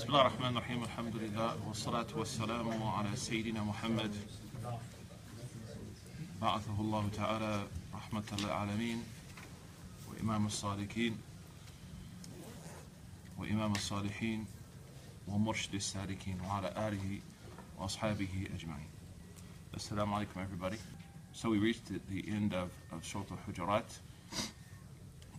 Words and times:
بسم 0.00 0.08
الله 0.08 0.20
الرحمن 0.20 0.56
الرحيم 0.56 0.84
الحمد 0.84 1.16
لله 1.16 1.68
والصلاة 1.68 2.06
والسلام 2.16 2.82
على 2.82 3.16
سيدنا 3.16 3.62
محمد 3.62 4.16
بعثه 6.42 6.80
الله 6.80 7.08
تعالى 7.08 7.66
رحمة 7.94 8.24
للعالمين 8.38 9.04
وإمام 10.08 10.46
الصالحين 10.46 11.18
وإمام 13.38 13.72
الصالحين 13.72 14.46
ومرشد 15.28 15.74
السالكين 15.74 16.40
وعلى 16.40 16.88
آله 16.88 17.20
وأصحابه 17.78 18.48
أجمعين 18.54 18.88
Assalamu 19.76 20.16
alaikum 20.16 20.42
everybody. 20.42 20.78
So 21.32 21.50
we 21.50 21.58
reached 21.58 21.86
the, 21.92 22.00
the 22.08 22.24
end 22.32 22.54
of, 22.54 22.70
of 22.90 23.04
Surah 23.04 23.24
Al-Hujurat 23.30 23.84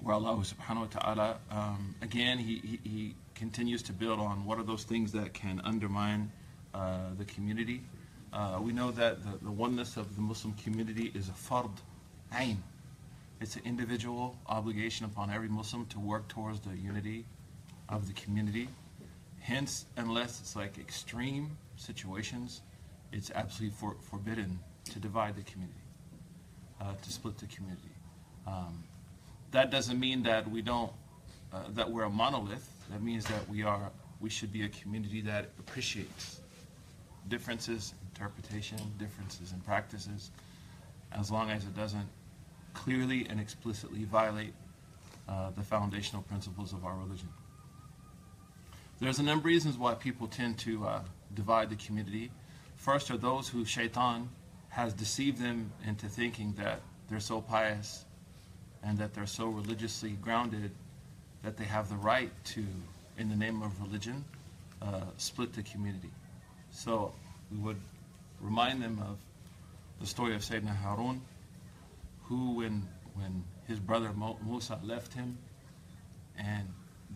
where 0.04 0.16
Allah 0.16 0.38
subhanahu 0.44 0.94
wa 0.94 1.00
ta'ala, 1.00 1.38
um, 1.52 1.96
again, 2.02 2.38
he, 2.40 2.56
he, 2.58 2.80
he, 2.90 3.16
continues 3.36 3.82
to 3.84 3.94
build 3.94 4.20
on 4.20 4.46
what 4.46 4.58
are 4.58 4.64
those 4.64 4.84
things 4.84 5.12
that 5.12 5.34
can 5.34 5.62
undermine 5.64 6.32
uh, 6.74 7.14
the 7.18 7.26
community. 7.26 7.82
Uh, 8.34 8.60
we 8.62 8.72
know 8.72 8.92
that 8.92 9.22
the, 9.24 9.44
the, 9.44 9.52
oneness 9.52 9.98
of 9.98 10.16
the 10.16 10.22
Muslim 10.22 10.54
community 10.54 11.12
is 11.14 11.28
a 11.28 11.34
fard, 11.34 11.70
ain. 12.38 12.64
It's 13.42 13.56
an 13.56 13.64
individual 13.66 14.38
obligation 14.48 15.06
upon 15.06 15.32
every 15.32 15.50
Muslim 15.50 15.86
to 15.88 16.00
work 16.00 16.28
towards 16.30 16.62
the 16.62 16.76
unity 16.78 17.26
of 17.90 18.08
the 18.08 18.14
community. 18.14 18.70
Hence, 19.40 19.86
unless 19.98 20.40
it's 20.40 20.56
like 20.56 20.78
extreme 20.78 21.58
situations, 21.76 22.62
it's 23.12 23.32
absolutely 23.32 23.76
for, 23.78 23.98
forbidden 24.02 24.60
to 24.86 25.00
divide 25.00 25.36
the 25.36 25.44
community, 25.44 25.82
uh, 26.80 26.94
to 27.02 27.12
split 27.12 27.38
the 27.38 27.48
community. 27.48 27.90
Um, 28.48 28.84
that 29.52 29.72
doesn't 29.72 30.00
mean 30.00 30.24
that 30.24 30.50
we 30.50 30.62
don't, 30.62 30.92
uh, 31.54 31.64
that 31.70 31.90
we're 31.90 32.04
a 32.04 32.10
monolith. 32.10 32.70
That 32.90 33.02
means 33.02 33.26
that 33.26 33.48
we 33.50 33.64
are, 33.64 33.92
we 34.20 34.30
should 34.30 34.52
be 34.52 34.64
a 34.64 34.70
community 34.70 35.22
that 35.22 35.50
appreciates 35.60 36.42
differences, 37.28 37.94
interpretation, 38.14 38.80
differences 38.98 39.52
in 39.52 39.60
practices, 39.62 40.32
as 41.12 41.32
long 41.32 41.50
as 41.50 41.64
it 41.64 41.76
doesn't 41.76 42.08
clearly 42.74 43.28
and 43.30 43.40
explicitly 43.40 44.04
violate 44.06 44.54
uh, 45.28 45.52
the 45.52 45.62
foundational 45.62 46.22
principles 46.24 46.74
of 46.74 46.86
our 46.86 46.96
religion. 46.96 47.30
There's 49.00 49.20
a 49.20 49.24
number 49.24 49.42
of 49.42 49.46
reasons 49.46 49.78
why 49.78 49.96
people 49.96 50.28
tend 50.28 50.58
to 50.60 50.86
uh, 50.86 51.02
divide 51.34 51.70
the 51.70 51.76
community. 51.76 52.32
First 52.76 53.10
are 53.12 53.18
those 53.18 53.50
who 53.50 53.66
shaitan 53.66 54.30
has 54.70 54.94
deceived 54.94 55.42
them 55.42 55.72
into 55.86 56.08
thinking 56.08 56.54
that 56.54 56.82
they're 57.10 57.20
so 57.20 57.42
pious 57.42 58.06
and 58.84 58.98
that 58.98 59.14
they're 59.14 59.26
so 59.26 59.48
religiously 59.48 60.12
grounded 60.22 60.72
that 61.44 61.58
they 61.58 61.66
have 61.66 61.90
the 61.90 61.96
right 61.96 62.32
to, 62.46 62.64
in 63.18 63.30
the 63.30 63.36
name 63.36 63.62
of 63.62 63.82
religion, 63.82 64.24
uh, 64.82 65.02
split 65.18 65.54
the 65.54 65.64
community. 65.64 66.10
So 66.72 67.14
we 67.52 67.58
would 67.60 67.82
remind 68.40 68.82
them 68.82 69.00
of 69.00 69.18
the 70.00 70.08
story 70.08 70.36
of 70.36 70.42
Sayyidina 70.42 70.76
Harun, 70.76 71.22
who, 72.24 72.56
when, 72.56 72.88
when 73.16 73.44
his 73.68 73.80
brother 73.80 74.12
Musa 74.46 74.80
left 74.84 75.14
him, 75.14 75.38
and 76.38 76.68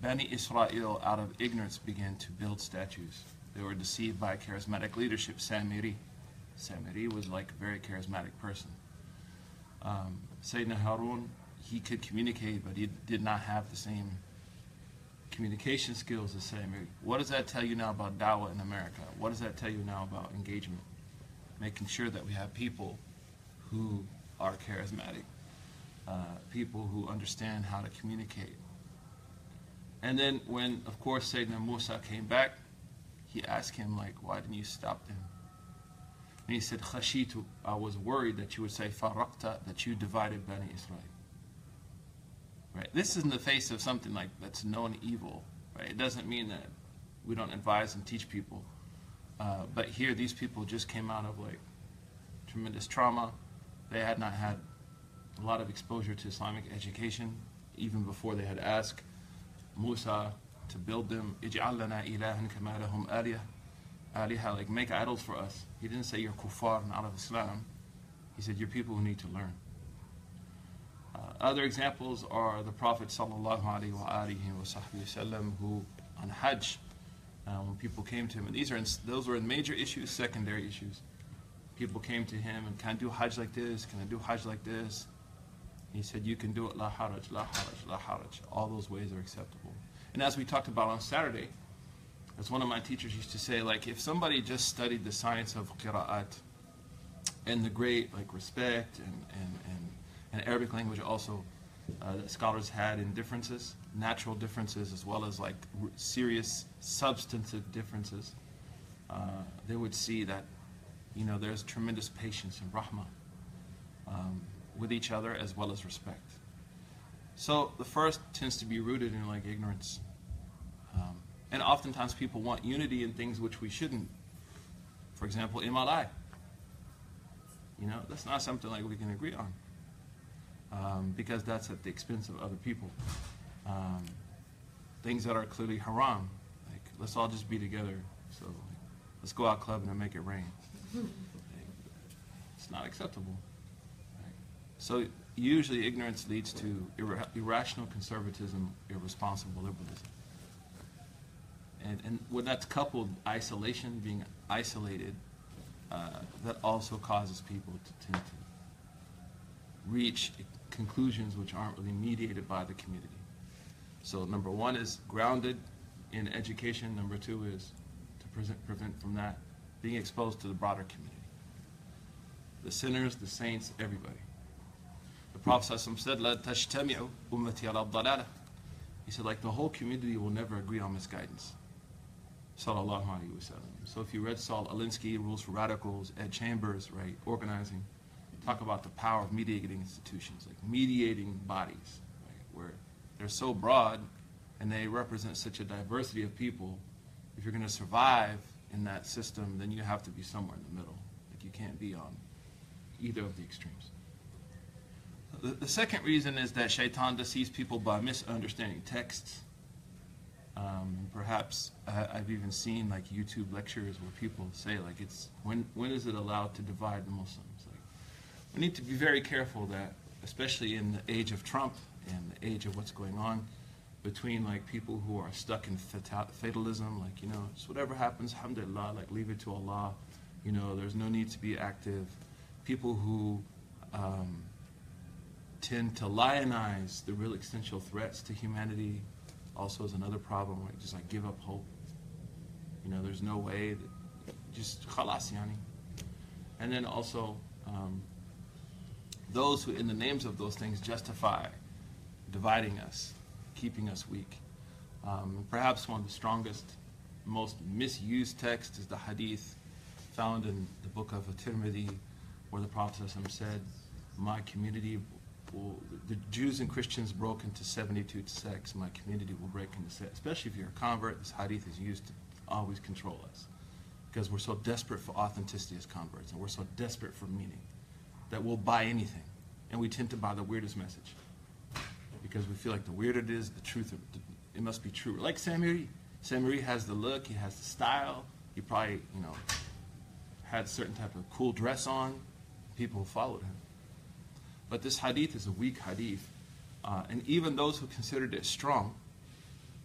Bani 0.01 0.27
Israel, 0.31 1.01
out 1.03 1.19
of 1.19 1.33
ignorance, 1.39 1.77
began 1.77 2.15
to 2.17 2.31
build 2.31 2.59
statues. 2.59 3.23
They 3.55 3.63
were 3.63 3.73
deceived 3.73 4.19
by 4.19 4.35
charismatic 4.35 4.97
leadership, 4.97 5.37
Samiri. 5.37 5.95
Samiri 6.59 7.11
was 7.11 7.27
like 7.27 7.49
a 7.51 7.63
very 7.63 7.79
charismatic 7.79 8.31
person. 8.41 8.69
Um, 9.81 10.19
Sayyidina 10.43 10.81
Harun 10.81 11.29
he 11.65 11.79
could 11.79 12.01
communicate, 12.01 12.63
but 12.63 12.77
he 12.77 12.89
did 13.07 13.23
not 13.23 13.39
have 13.41 13.69
the 13.69 13.75
same 13.75 14.11
communication 15.31 15.95
skills 15.95 16.35
as 16.35 16.43
Samir. 16.43 16.85
What 17.03 17.17
does 17.17 17.29
that 17.29 17.47
tell 17.47 17.65
you 17.65 17.75
now 17.75 17.89
about 17.89 18.17
Dawah 18.17 18.53
in 18.53 18.59
America? 18.59 19.01
What 19.17 19.29
does 19.29 19.39
that 19.39 19.57
tell 19.57 19.69
you 19.69 19.79
now 19.79 20.07
about 20.09 20.31
engagement? 20.35 20.81
Making 21.59 21.87
sure 21.87 22.09
that 22.09 22.25
we 22.25 22.33
have 22.33 22.53
people 22.53 22.99
who 23.71 24.05
are 24.39 24.53
charismatic, 24.67 25.23
uh, 26.07 26.35
people 26.51 26.87
who 26.93 27.07
understand 27.07 27.65
how 27.65 27.81
to 27.81 27.89
communicate. 27.99 28.55
And 30.03 30.19
then 30.19 30.41
when, 30.45 30.83
of 30.85 30.99
course, 30.99 31.33
Sayyidina 31.33 31.65
Musa 31.65 31.99
came 32.07 32.25
back, 32.25 32.51
he 33.27 33.43
asked 33.43 33.75
him, 33.75 33.97
like, 33.97 34.13
why 34.21 34.39
didn't 34.39 34.53
you 34.53 34.63
stop 34.63 35.05
them? 35.07 35.17
And 36.47 36.53
he 36.53 36.59
said, 36.59 36.81
Khashitu, 36.81 37.43
I 37.65 37.73
was 37.73 37.97
worried 37.97 38.37
that 38.37 38.55
you 38.55 38.61
would 38.61 38.71
say, 38.71 38.89
Farakta, 38.89 39.57
that 39.65 39.87
you 39.87 39.95
divided 39.95 40.47
Bani 40.47 40.67
Israel. 40.73 40.99
Right? 42.75 42.89
This 42.93 43.15
is 43.15 43.23
in 43.23 43.29
the 43.29 43.39
face 43.39 43.71
of 43.71 43.81
something 43.81 44.13
like 44.13 44.29
that's 44.41 44.63
known 44.63 44.97
evil. 45.01 45.43
Right? 45.77 45.89
It 45.89 45.97
doesn't 45.97 46.27
mean 46.27 46.49
that 46.49 46.65
we 47.25 47.35
don't 47.35 47.53
advise 47.53 47.95
and 47.95 48.05
teach 48.05 48.29
people. 48.29 48.63
Uh, 49.39 49.63
but 49.73 49.85
here, 49.87 50.13
these 50.13 50.33
people 50.33 50.63
just 50.63 50.87
came 50.87 51.09
out 51.09 51.25
of 51.25 51.39
like 51.39 51.59
tremendous 52.47 52.87
trauma. 52.87 53.31
They 53.91 54.01
had 54.01 54.19
not 54.19 54.33
had 54.33 54.57
a 55.41 55.45
lot 55.45 55.61
of 55.61 55.69
exposure 55.69 56.15
to 56.15 56.27
Islamic 56.27 56.65
education, 56.73 57.35
even 57.77 58.03
before 58.03 58.35
they 58.35 58.45
had 58.45 58.59
asked 58.59 59.01
Musa 59.77 60.33
to 60.69 60.77
build 60.77 61.09
them. 61.09 61.35
Aliha, 64.15 64.55
like 64.55 64.69
make 64.69 64.91
idols 64.91 65.21
for 65.21 65.35
us. 65.35 65.65
He 65.81 65.87
didn't 65.87 66.05
say 66.05 66.19
you're 66.19 66.31
kuffar 66.33 66.83
and 66.83 66.93
out 66.93 67.03
of 67.05 67.15
Islam. 67.15 67.65
He 68.37 68.41
said 68.41 68.57
you're 68.57 68.69
people 68.69 68.95
who 68.95 69.01
need 69.01 69.19
to 69.19 69.27
learn. 69.27 69.53
Uh, 71.15 71.19
other 71.39 71.63
examples 71.63 72.25
are 72.29 72.61
the 72.63 72.71
Prophet 72.71 73.07
wasallam, 73.07 73.57
who 75.59 75.85
on 76.21 76.29
Hajj, 76.29 76.79
uh, 77.47 77.51
when 77.51 77.75
people 77.77 78.03
came 78.03 78.27
to 78.27 78.37
him, 78.37 78.47
and 78.47 78.55
these 78.55 78.71
are 78.71 78.75
in, 78.75 78.85
those 79.05 79.27
were 79.27 79.39
major 79.39 79.73
issues, 79.73 80.09
secondary 80.09 80.67
issues. 80.67 81.01
People 81.77 82.01
came 82.01 82.25
to 82.25 82.35
him 82.35 82.65
and 82.67 82.77
can 82.77 82.91
I 82.91 82.93
do 82.93 83.09
Hajj 83.09 83.37
like 83.37 83.53
this? 83.53 83.85
Can 83.85 84.01
I 84.01 84.05
do 84.05 84.17
Hajj 84.17 84.45
like 84.45 84.63
this? 84.63 85.07
He 85.93 86.01
said, 86.01 86.25
you 86.25 86.35
can 86.35 86.51
do 86.51 86.69
it, 86.69 86.75
la 86.75 86.91
haraj, 86.91 87.31
la 87.31 87.45
haraj, 87.45 87.87
la 87.87 87.97
haraj. 87.97 88.41
All 88.51 88.67
those 88.67 88.89
ways 88.89 89.13
are 89.13 89.19
acceptable. 89.19 89.73
And 90.13 90.23
as 90.23 90.37
we 90.37 90.45
talked 90.45 90.67
about 90.67 90.87
on 90.89 90.99
Saturday, 90.99 91.49
as 92.39 92.51
one 92.51 92.61
of 92.61 92.67
my 92.67 92.79
teachers 92.79 93.15
used 93.15 93.31
to 93.31 93.39
say, 93.39 93.61
like 93.61 93.87
if 93.87 93.99
somebody 93.99 94.41
just 94.41 94.67
studied 94.67 95.05
the 95.05 95.11
science 95.11 95.55
of 95.55 95.77
qira'at 95.77 96.37
and 97.45 97.63
the 97.63 97.69
great 97.69 98.13
like 98.13 98.33
respect 98.33 98.99
and, 98.99 99.25
and, 99.33 99.59
and 99.69 99.84
and 100.35 100.45
Arabic 100.47 100.73
language 100.73 100.99
also 100.99 101.43
uh, 102.01 102.13
scholars 102.25 102.67
had 102.67 102.99
in 102.99 103.13
differences, 103.13 103.75
natural 103.95 104.35
differences 104.35 104.91
as 104.91 105.05
well 105.05 105.23
as 105.23 105.39
like 105.39 105.55
serious 105.95 106.65
substantive 106.81 107.71
differences. 107.71 108.35
Uh, 109.09 109.43
they 109.67 109.77
would 109.77 109.95
see 109.95 110.25
that, 110.25 110.43
you 111.15 111.23
know, 111.23 111.37
there's 111.37 111.63
tremendous 111.63 112.09
patience 112.09 112.59
and 112.59 112.73
rahmah 112.73 113.05
um, 114.07 114.41
with 114.77 114.91
each 114.91 115.11
other 115.11 115.33
as 115.35 115.55
well 115.55 115.71
as 115.71 115.85
respect. 115.85 116.31
So 117.35 117.71
the 117.77 117.85
first 117.85 118.19
tends 118.33 118.57
to 118.57 118.65
be 118.65 118.81
rooted 118.81 119.13
in 119.13 119.27
like 119.27 119.45
ignorance. 119.45 120.01
Um, 120.93 121.15
and 121.51 121.61
oftentimes 121.61 122.13
people 122.13 122.41
want 122.41 122.65
unity 122.65 123.03
in 123.03 123.13
things 123.13 123.39
which 123.39 123.61
we 123.61 123.69
shouldn't. 123.69 124.09
For 125.13 125.25
example, 125.25 125.61
imalai. 125.61 126.07
You 127.79 127.87
know, 127.87 127.99
that's 128.09 128.25
not 128.25 128.41
something 128.41 128.69
like 128.69 128.87
we 128.87 128.95
can 128.97 129.11
agree 129.11 129.33
on 129.33 129.53
um, 130.75 131.13
because 131.15 131.43
that's 131.43 131.69
at 131.69 131.83
the 131.83 131.89
expense 131.89 132.29
of 132.29 132.41
other 132.41 132.55
people. 132.63 132.89
Um, 133.65 134.03
things 135.03 135.23
that 135.23 135.35
are 135.35 135.45
clearly 135.45 135.77
haram, 135.77 136.29
like 136.71 136.81
let's 136.99 137.15
all 137.15 137.27
just 137.27 137.49
be 137.49 137.59
together. 137.59 137.97
So 138.39 138.45
let's 139.21 139.33
go 139.33 139.47
out 139.47 139.61
clubbing 139.61 139.89
and 139.89 139.97
make 139.97 140.15
it 140.15 140.21
rain. 140.21 140.45
it's 142.57 142.71
not 142.71 142.85
acceptable. 142.85 143.35
Right? 144.21 144.33
So 144.77 145.05
usually 145.35 145.87
ignorance 145.87 146.27
leads 146.29 146.53
to 146.53 146.85
ir 146.97 147.21
irrational 147.35 147.87
conservatism, 147.87 148.73
irresponsible 148.89 149.61
liberalism. 149.63 150.07
And, 151.83 152.01
and 152.03 152.19
when 152.29 152.45
that's 152.45 152.65
coupled, 152.65 153.09
isolation, 153.27 154.01
being 154.03 154.25
isolated, 154.49 155.13
uh, 155.91 156.09
that 156.43 156.57
also 156.63 156.97
causes 156.97 157.41
people 157.41 157.73
to 157.73 158.07
tend 158.07 158.25
to 158.25 158.31
reach 159.87 160.31
conclusions 160.75 161.37
which 161.37 161.53
aren't 161.53 161.77
really 161.77 161.91
mediated 161.91 162.47
by 162.47 162.63
the 162.63 162.73
community. 162.73 163.09
So 164.03 164.25
number 164.25 164.51
one 164.51 164.75
is 164.75 164.99
grounded 165.07 165.57
in 166.11 166.27
education. 166.27 166.95
Number 166.95 167.17
two 167.17 167.45
is 167.45 167.71
to 168.19 168.27
present, 168.27 168.65
prevent 168.67 168.99
from 169.01 169.15
that 169.15 169.37
being 169.81 169.95
exposed 169.95 170.39
to 170.41 170.47
the 170.47 170.53
broader 170.53 170.85
community. 170.87 171.15
The 172.63 172.71
sinners, 172.71 173.15
the 173.15 173.27
saints, 173.27 173.71
everybody. 173.79 174.17
The 175.33 175.39
Prophet 175.39 175.79
said, 175.79 176.21
La 176.21 176.35
tashtami'u 176.35 177.09
ummati 177.31 177.65
ala 177.67 178.25
He 179.05 179.11
said, 179.11 179.25
like 179.25 179.41
the 179.41 179.51
whole 179.51 179.69
community 179.69 180.17
will 180.17 180.29
never 180.29 180.57
agree 180.57 180.79
on 180.79 180.93
misguidance. 180.93 181.53
Sallallahu 182.57 183.05
alayhi 183.05 183.51
wa 183.51 183.57
So 183.83 184.01
if 184.01 184.13
you 184.13 184.21
read 184.21 184.39
Saul 184.39 184.65
Alinsky, 184.67 185.17
Rules 185.17 185.41
for 185.41 185.51
Radicals, 185.51 186.13
Ed 186.19 186.31
Chambers, 186.31 186.89
right, 186.91 187.15
organizing, 187.25 187.83
talk 188.45 188.61
about 188.61 188.83
the 188.83 188.89
power 188.89 189.23
of 189.23 189.33
mediating 189.33 189.79
institutions, 189.79 190.45
like 190.47 190.57
mediating 190.69 191.39
bodies, 191.45 192.01
right, 192.25 192.35
where 192.53 192.73
they're 193.17 193.27
so 193.27 193.53
broad 193.53 193.99
and 194.59 194.71
they 194.71 194.87
represent 194.87 195.37
such 195.37 195.59
a 195.59 195.63
diversity 195.63 196.23
of 196.23 196.35
people 196.35 196.77
if 197.37 197.43
you're 197.43 197.51
going 197.51 197.65
to 197.65 197.69
survive 197.69 198.39
in 198.73 198.83
that 198.85 199.05
system, 199.05 199.57
then 199.57 199.71
you 199.71 199.81
have 199.83 200.03
to 200.03 200.09
be 200.09 200.21
somewhere 200.21 200.57
in 200.57 200.63
the 200.63 200.81
middle. 200.81 200.97
Like 201.31 201.43
you 201.43 201.49
can't 201.51 201.79
be 201.79 201.93
on 201.93 202.15
either 202.99 203.21
of 203.21 203.35
the 203.35 203.43
extremes. 203.43 203.91
The, 205.41 205.51
the 205.51 205.67
second 205.67 206.03
reason 206.03 206.37
is 206.37 206.51
that 206.53 206.71
shaitan 206.71 207.15
deceives 207.15 207.49
people 207.49 207.79
by 207.79 207.99
misunderstanding 207.99 208.81
texts. 208.81 209.39
Um, 210.57 211.09
perhaps 211.13 211.71
I, 211.87 212.07
I've 212.13 212.31
even 212.31 212.51
seen 212.51 212.89
like 212.89 213.09
YouTube 213.09 213.51
lectures 213.51 213.99
where 214.01 214.11
people 214.19 214.47
say 214.53 214.79
like 214.79 215.01
it's 215.01 215.27
when 215.43 215.65
when 215.73 215.91
is 215.91 216.07
it 216.07 216.15
allowed 216.15 216.53
to 216.55 216.61
divide 216.61 217.05
the 217.05 217.11
Muslims? 217.11 217.54
We 218.55 218.61
need 218.61 218.75
to 218.75 218.81
be 218.81 218.93
very 218.93 219.19
careful 219.19 219.65
that, 219.65 219.95
especially 220.23 220.75
in 220.75 220.93
the 220.93 221.01
age 221.13 221.33
of 221.33 221.43
Trump 221.43 221.73
and 222.07 222.31
the 222.31 222.47
age 222.47 222.65
of 222.65 222.77
what's 222.77 222.91
going 222.91 223.17
on, 223.17 223.45
between 224.01 224.45
like 224.45 224.65
people 224.65 225.03
who 225.05 225.19
are 225.19 225.33
stuck 225.33 225.67
in 225.67 225.75
fata- 225.75 226.31
fatalism, 226.31 227.01
like 227.01 227.21
you 227.21 227.27
know, 227.27 227.49
just 227.53 227.67
whatever 227.67 227.93
happens, 227.93 228.33
alhamdulillah, 228.33 228.93
like 228.95 229.11
leave 229.11 229.29
it 229.29 229.39
to 229.39 229.51
Allah. 229.51 229.93
You 230.45 230.53
know, 230.53 230.73
there's 230.73 230.95
no 230.95 231.09
need 231.09 231.29
to 231.31 231.37
be 231.37 231.57
active. 231.57 232.07
People 232.63 232.93
who 232.93 233.43
um, 233.93 234.43
tend 235.59 235.97
to 235.97 236.05
lionize 236.05 237.03
the 237.03 237.11
real 237.11 237.33
existential 237.33 237.81
threats 237.81 238.21
to 238.21 238.31
humanity 238.31 239.01
also 239.57 239.83
is 239.83 239.93
another 239.93 240.17
problem 240.17 240.59
you 240.61 240.79
just 240.79 240.93
like 240.93 241.09
give 241.09 241.25
up 241.25 241.37
hope. 241.41 241.65
You 242.85 242.91
know, 242.91 243.01
there's 243.03 243.21
no 243.21 243.35
way 243.35 243.73
that 244.25 244.35
just 244.53 244.87
khalas 244.87 245.33
yani. 245.33 245.57
And 246.61 246.71
then 246.71 246.85
also 246.85 247.35
um, 247.67 248.01
those 249.33 249.63
who, 249.63 249.71
in 249.71 249.87
the 249.87 249.93
names 249.93 250.25
of 250.25 250.37
those 250.37 250.55
things, 250.55 250.79
justify 250.79 251.47
dividing 252.31 252.79
us, 252.79 253.13
keeping 253.55 253.89
us 253.89 254.07
weak. 254.09 254.37
Um, 255.05 255.45
perhaps 255.51 255.87
one 255.87 256.01
of 256.01 256.07
the 256.07 256.11
strongest, 256.11 256.71
most 257.25 257.57
misused 257.71 258.39
texts 258.39 258.79
is 258.79 258.87
the 258.87 258.97
hadith 258.97 259.55
found 260.13 260.45
in 260.45 260.67
the 260.83 260.89
book 260.89 261.11
of 261.11 261.27
At-Tirmidhi, 261.29 261.89
where 262.49 262.61
the 262.61 262.67
Prophet 262.67 263.09
said, 263.29 263.61
"My 264.17 264.41
community 264.41 264.99
will, 265.51 265.79
the 266.07 266.15
Jews 266.31 266.59
and 266.59 266.69
Christians 266.69 267.11
broke 267.11 267.43
into 267.43 267.63
72 267.63 268.23
sects. 268.25 268.75
My 268.75 268.89
community 268.89 269.33
will 269.39 269.47
break 269.49 269.69
into 269.75 269.89
sects. 269.89 270.13
Especially 270.13 270.51
if 270.51 270.57
you're 270.57 270.67
a 270.67 270.79
convert, 270.79 271.19
this 271.19 271.31
hadith 271.31 271.67
is 271.67 271.79
used 271.79 272.07
to 272.07 272.13
always 272.47 272.79
control 272.79 273.19
us, 273.29 273.47
because 274.11 274.31
we're 274.31 274.39
so 274.39 274.55
desperate 274.55 274.99
for 274.99 275.11
authenticity 275.15 275.75
as 275.77 275.85
converts, 275.85 276.31
and 276.31 276.39
we're 276.39 276.47
so 276.47 276.65
desperate 276.75 277.15
for 277.15 277.25
meaning 277.25 277.59
that 278.29 278.43
we'll 278.43 278.57
buy 278.57 278.85
anything, 278.85 279.23
and 279.71 279.79
we 279.79 279.89
tend 279.89 280.09
to 280.11 280.17
buy 280.17 280.33
the 280.33 280.43
weirdest 280.43 280.77
message 280.77 281.13
because 282.21 282.47
we 282.47 282.55
feel 282.55 282.71
like 282.71 282.85
the 282.85 282.91
weirder 282.91 283.19
it 283.19 283.29
is, 283.29 283.49
the 283.49 283.61
truth, 283.61 283.91
of, 283.91 283.99
it 284.55 284.61
must 284.61 284.83
be 284.83 284.89
true. 284.89 285.17
Like 285.19 285.35
Samiri, 285.35 285.87
Samiri 286.23 286.61
has 286.61 286.85
the 286.85 286.93
look, 286.93 287.27
he 287.27 287.35
has 287.35 287.55
the 287.55 287.63
style. 287.63 288.25
He 288.55 288.61
probably, 288.61 288.99
you 289.15 289.21
know, 289.21 289.33
had 290.43 290.67
certain 290.67 290.93
type 290.95 291.13
of 291.15 291.29
cool 291.29 291.51
dress 291.51 291.87
on. 291.87 292.19
People 292.77 293.03
followed 293.03 293.41
him. 293.41 293.55
But 294.69 294.81
this 294.81 294.97
hadith 294.97 295.35
is 295.35 295.47
a 295.47 295.51
weak 295.51 295.77
hadith, 295.79 296.27
uh, 296.83 297.03
and 297.09 297.25
even 297.27 297.55
those 297.55 297.77
who 297.77 297.87
considered 297.87 298.33
it 298.33 298.45
strong 298.45 298.95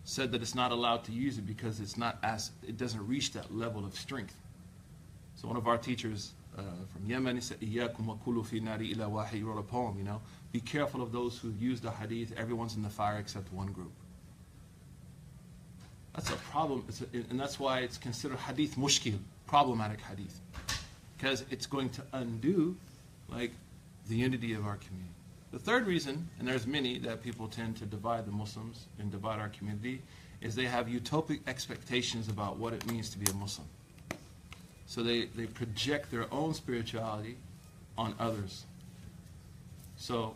said 0.05 0.33
that 0.33 0.41
it's 0.41 0.55
not 0.55 0.73
allowed 0.73 1.05
to 1.05 1.13
use 1.13 1.37
it 1.37 1.47
because 1.47 1.79
it's 1.79 1.97
not 1.97 2.19
as 2.23 2.51
it 2.67 2.79
doesn't 2.79 3.07
reach 3.07 3.33
that 3.33 3.55
level 3.55 3.85
of 3.85 3.95
strength. 3.95 4.35
So 5.37 5.47
one 5.47 5.57
of 5.57 5.69
our 5.69 5.79
teachers 5.79 6.33
uh, 6.57 6.63
from 6.93 7.07
Yemen, 7.07 7.37
he 7.37 7.43
said, 7.43 7.61
"Iyakum 7.61 8.07
wa 8.07 8.15
kulu 8.25 8.45
fi 8.45 8.61
nari 8.61 8.93
ila 8.93 9.09
wahi." 9.09 9.39
He 9.39 9.43
wrote 9.43 9.59
a 9.59 9.63
poem, 9.63 9.97
you 9.99 10.05
know, 10.05 10.21
be 10.53 10.61
careful 10.61 11.03
of 11.03 11.13
those 11.13 11.39
who 11.39 11.51
use 11.51 11.81
the 11.81 11.91
hadith. 11.91 12.33
Everyone's 12.37 12.77
in 12.77 12.83
the 12.83 12.91
fire 12.91 13.19
except 13.19 13.53
one 13.53 13.73
group. 13.73 13.93
That's 16.15 16.31
a 16.31 16.37
problem, 16.37 16.85
a, 16.89 17.17
and 17.31 17.39
that's 17.39 17.61
why 17.61 17.81
it's 17.81 17.97
considered 17.97 18.39
hadith 18.39 18.77
mushkil, 18.77 19.19
problematic 19.47 20.01
hadith, 20.01 20.41
because 21.17 21.45
it's 21.51 21.67
going 21.67 21.91
to 21.91 22.03
undo, 22.13 22.77
like, 23.29 23.53
the 24.09 24.17
unity 24.17 24.55
of 24.55 24.67
our 24.67 24.77
community. 24.77 25.15
The 25.53 25.61
third 25.61 25.87
reason, 25.87 26.29
and 26.39 26.49
there's 26.49 26.67
many 26.67 26.99
that 26.99 27.23
people 27.23 27.47
tend 27.47 27.77
to 27.77 27.85
divide 27.87 28.27
the 28.27 28.33
Muslims 28.33 28.87
and 28.99 29.11
divide 29.11 29.39
our 29.39 29.49
community, 29.51 30.03
is 30.41 30.57
they 30.57 30.67
have 30.67 30.87
utopic 30.89 31.41
expectations 31.47 32.29
about 32.29 32.57
what 32.57 32.73
it 32.73 32.85
means 32.91 33.11
to 33.11 33.19
be 33.19 33.31
a 33.31 33.35
Muslim. 33.35 33.69
So 34.91 35.05
they, 35.05 35.27
they 35.37 35.47
project 35.47 36.11
their 36.11 36.27
own 36.35 36.53
spirituality 36.53 37.37
on 37.97 38.13
others. 38.19 38.65
So 39.97 40.35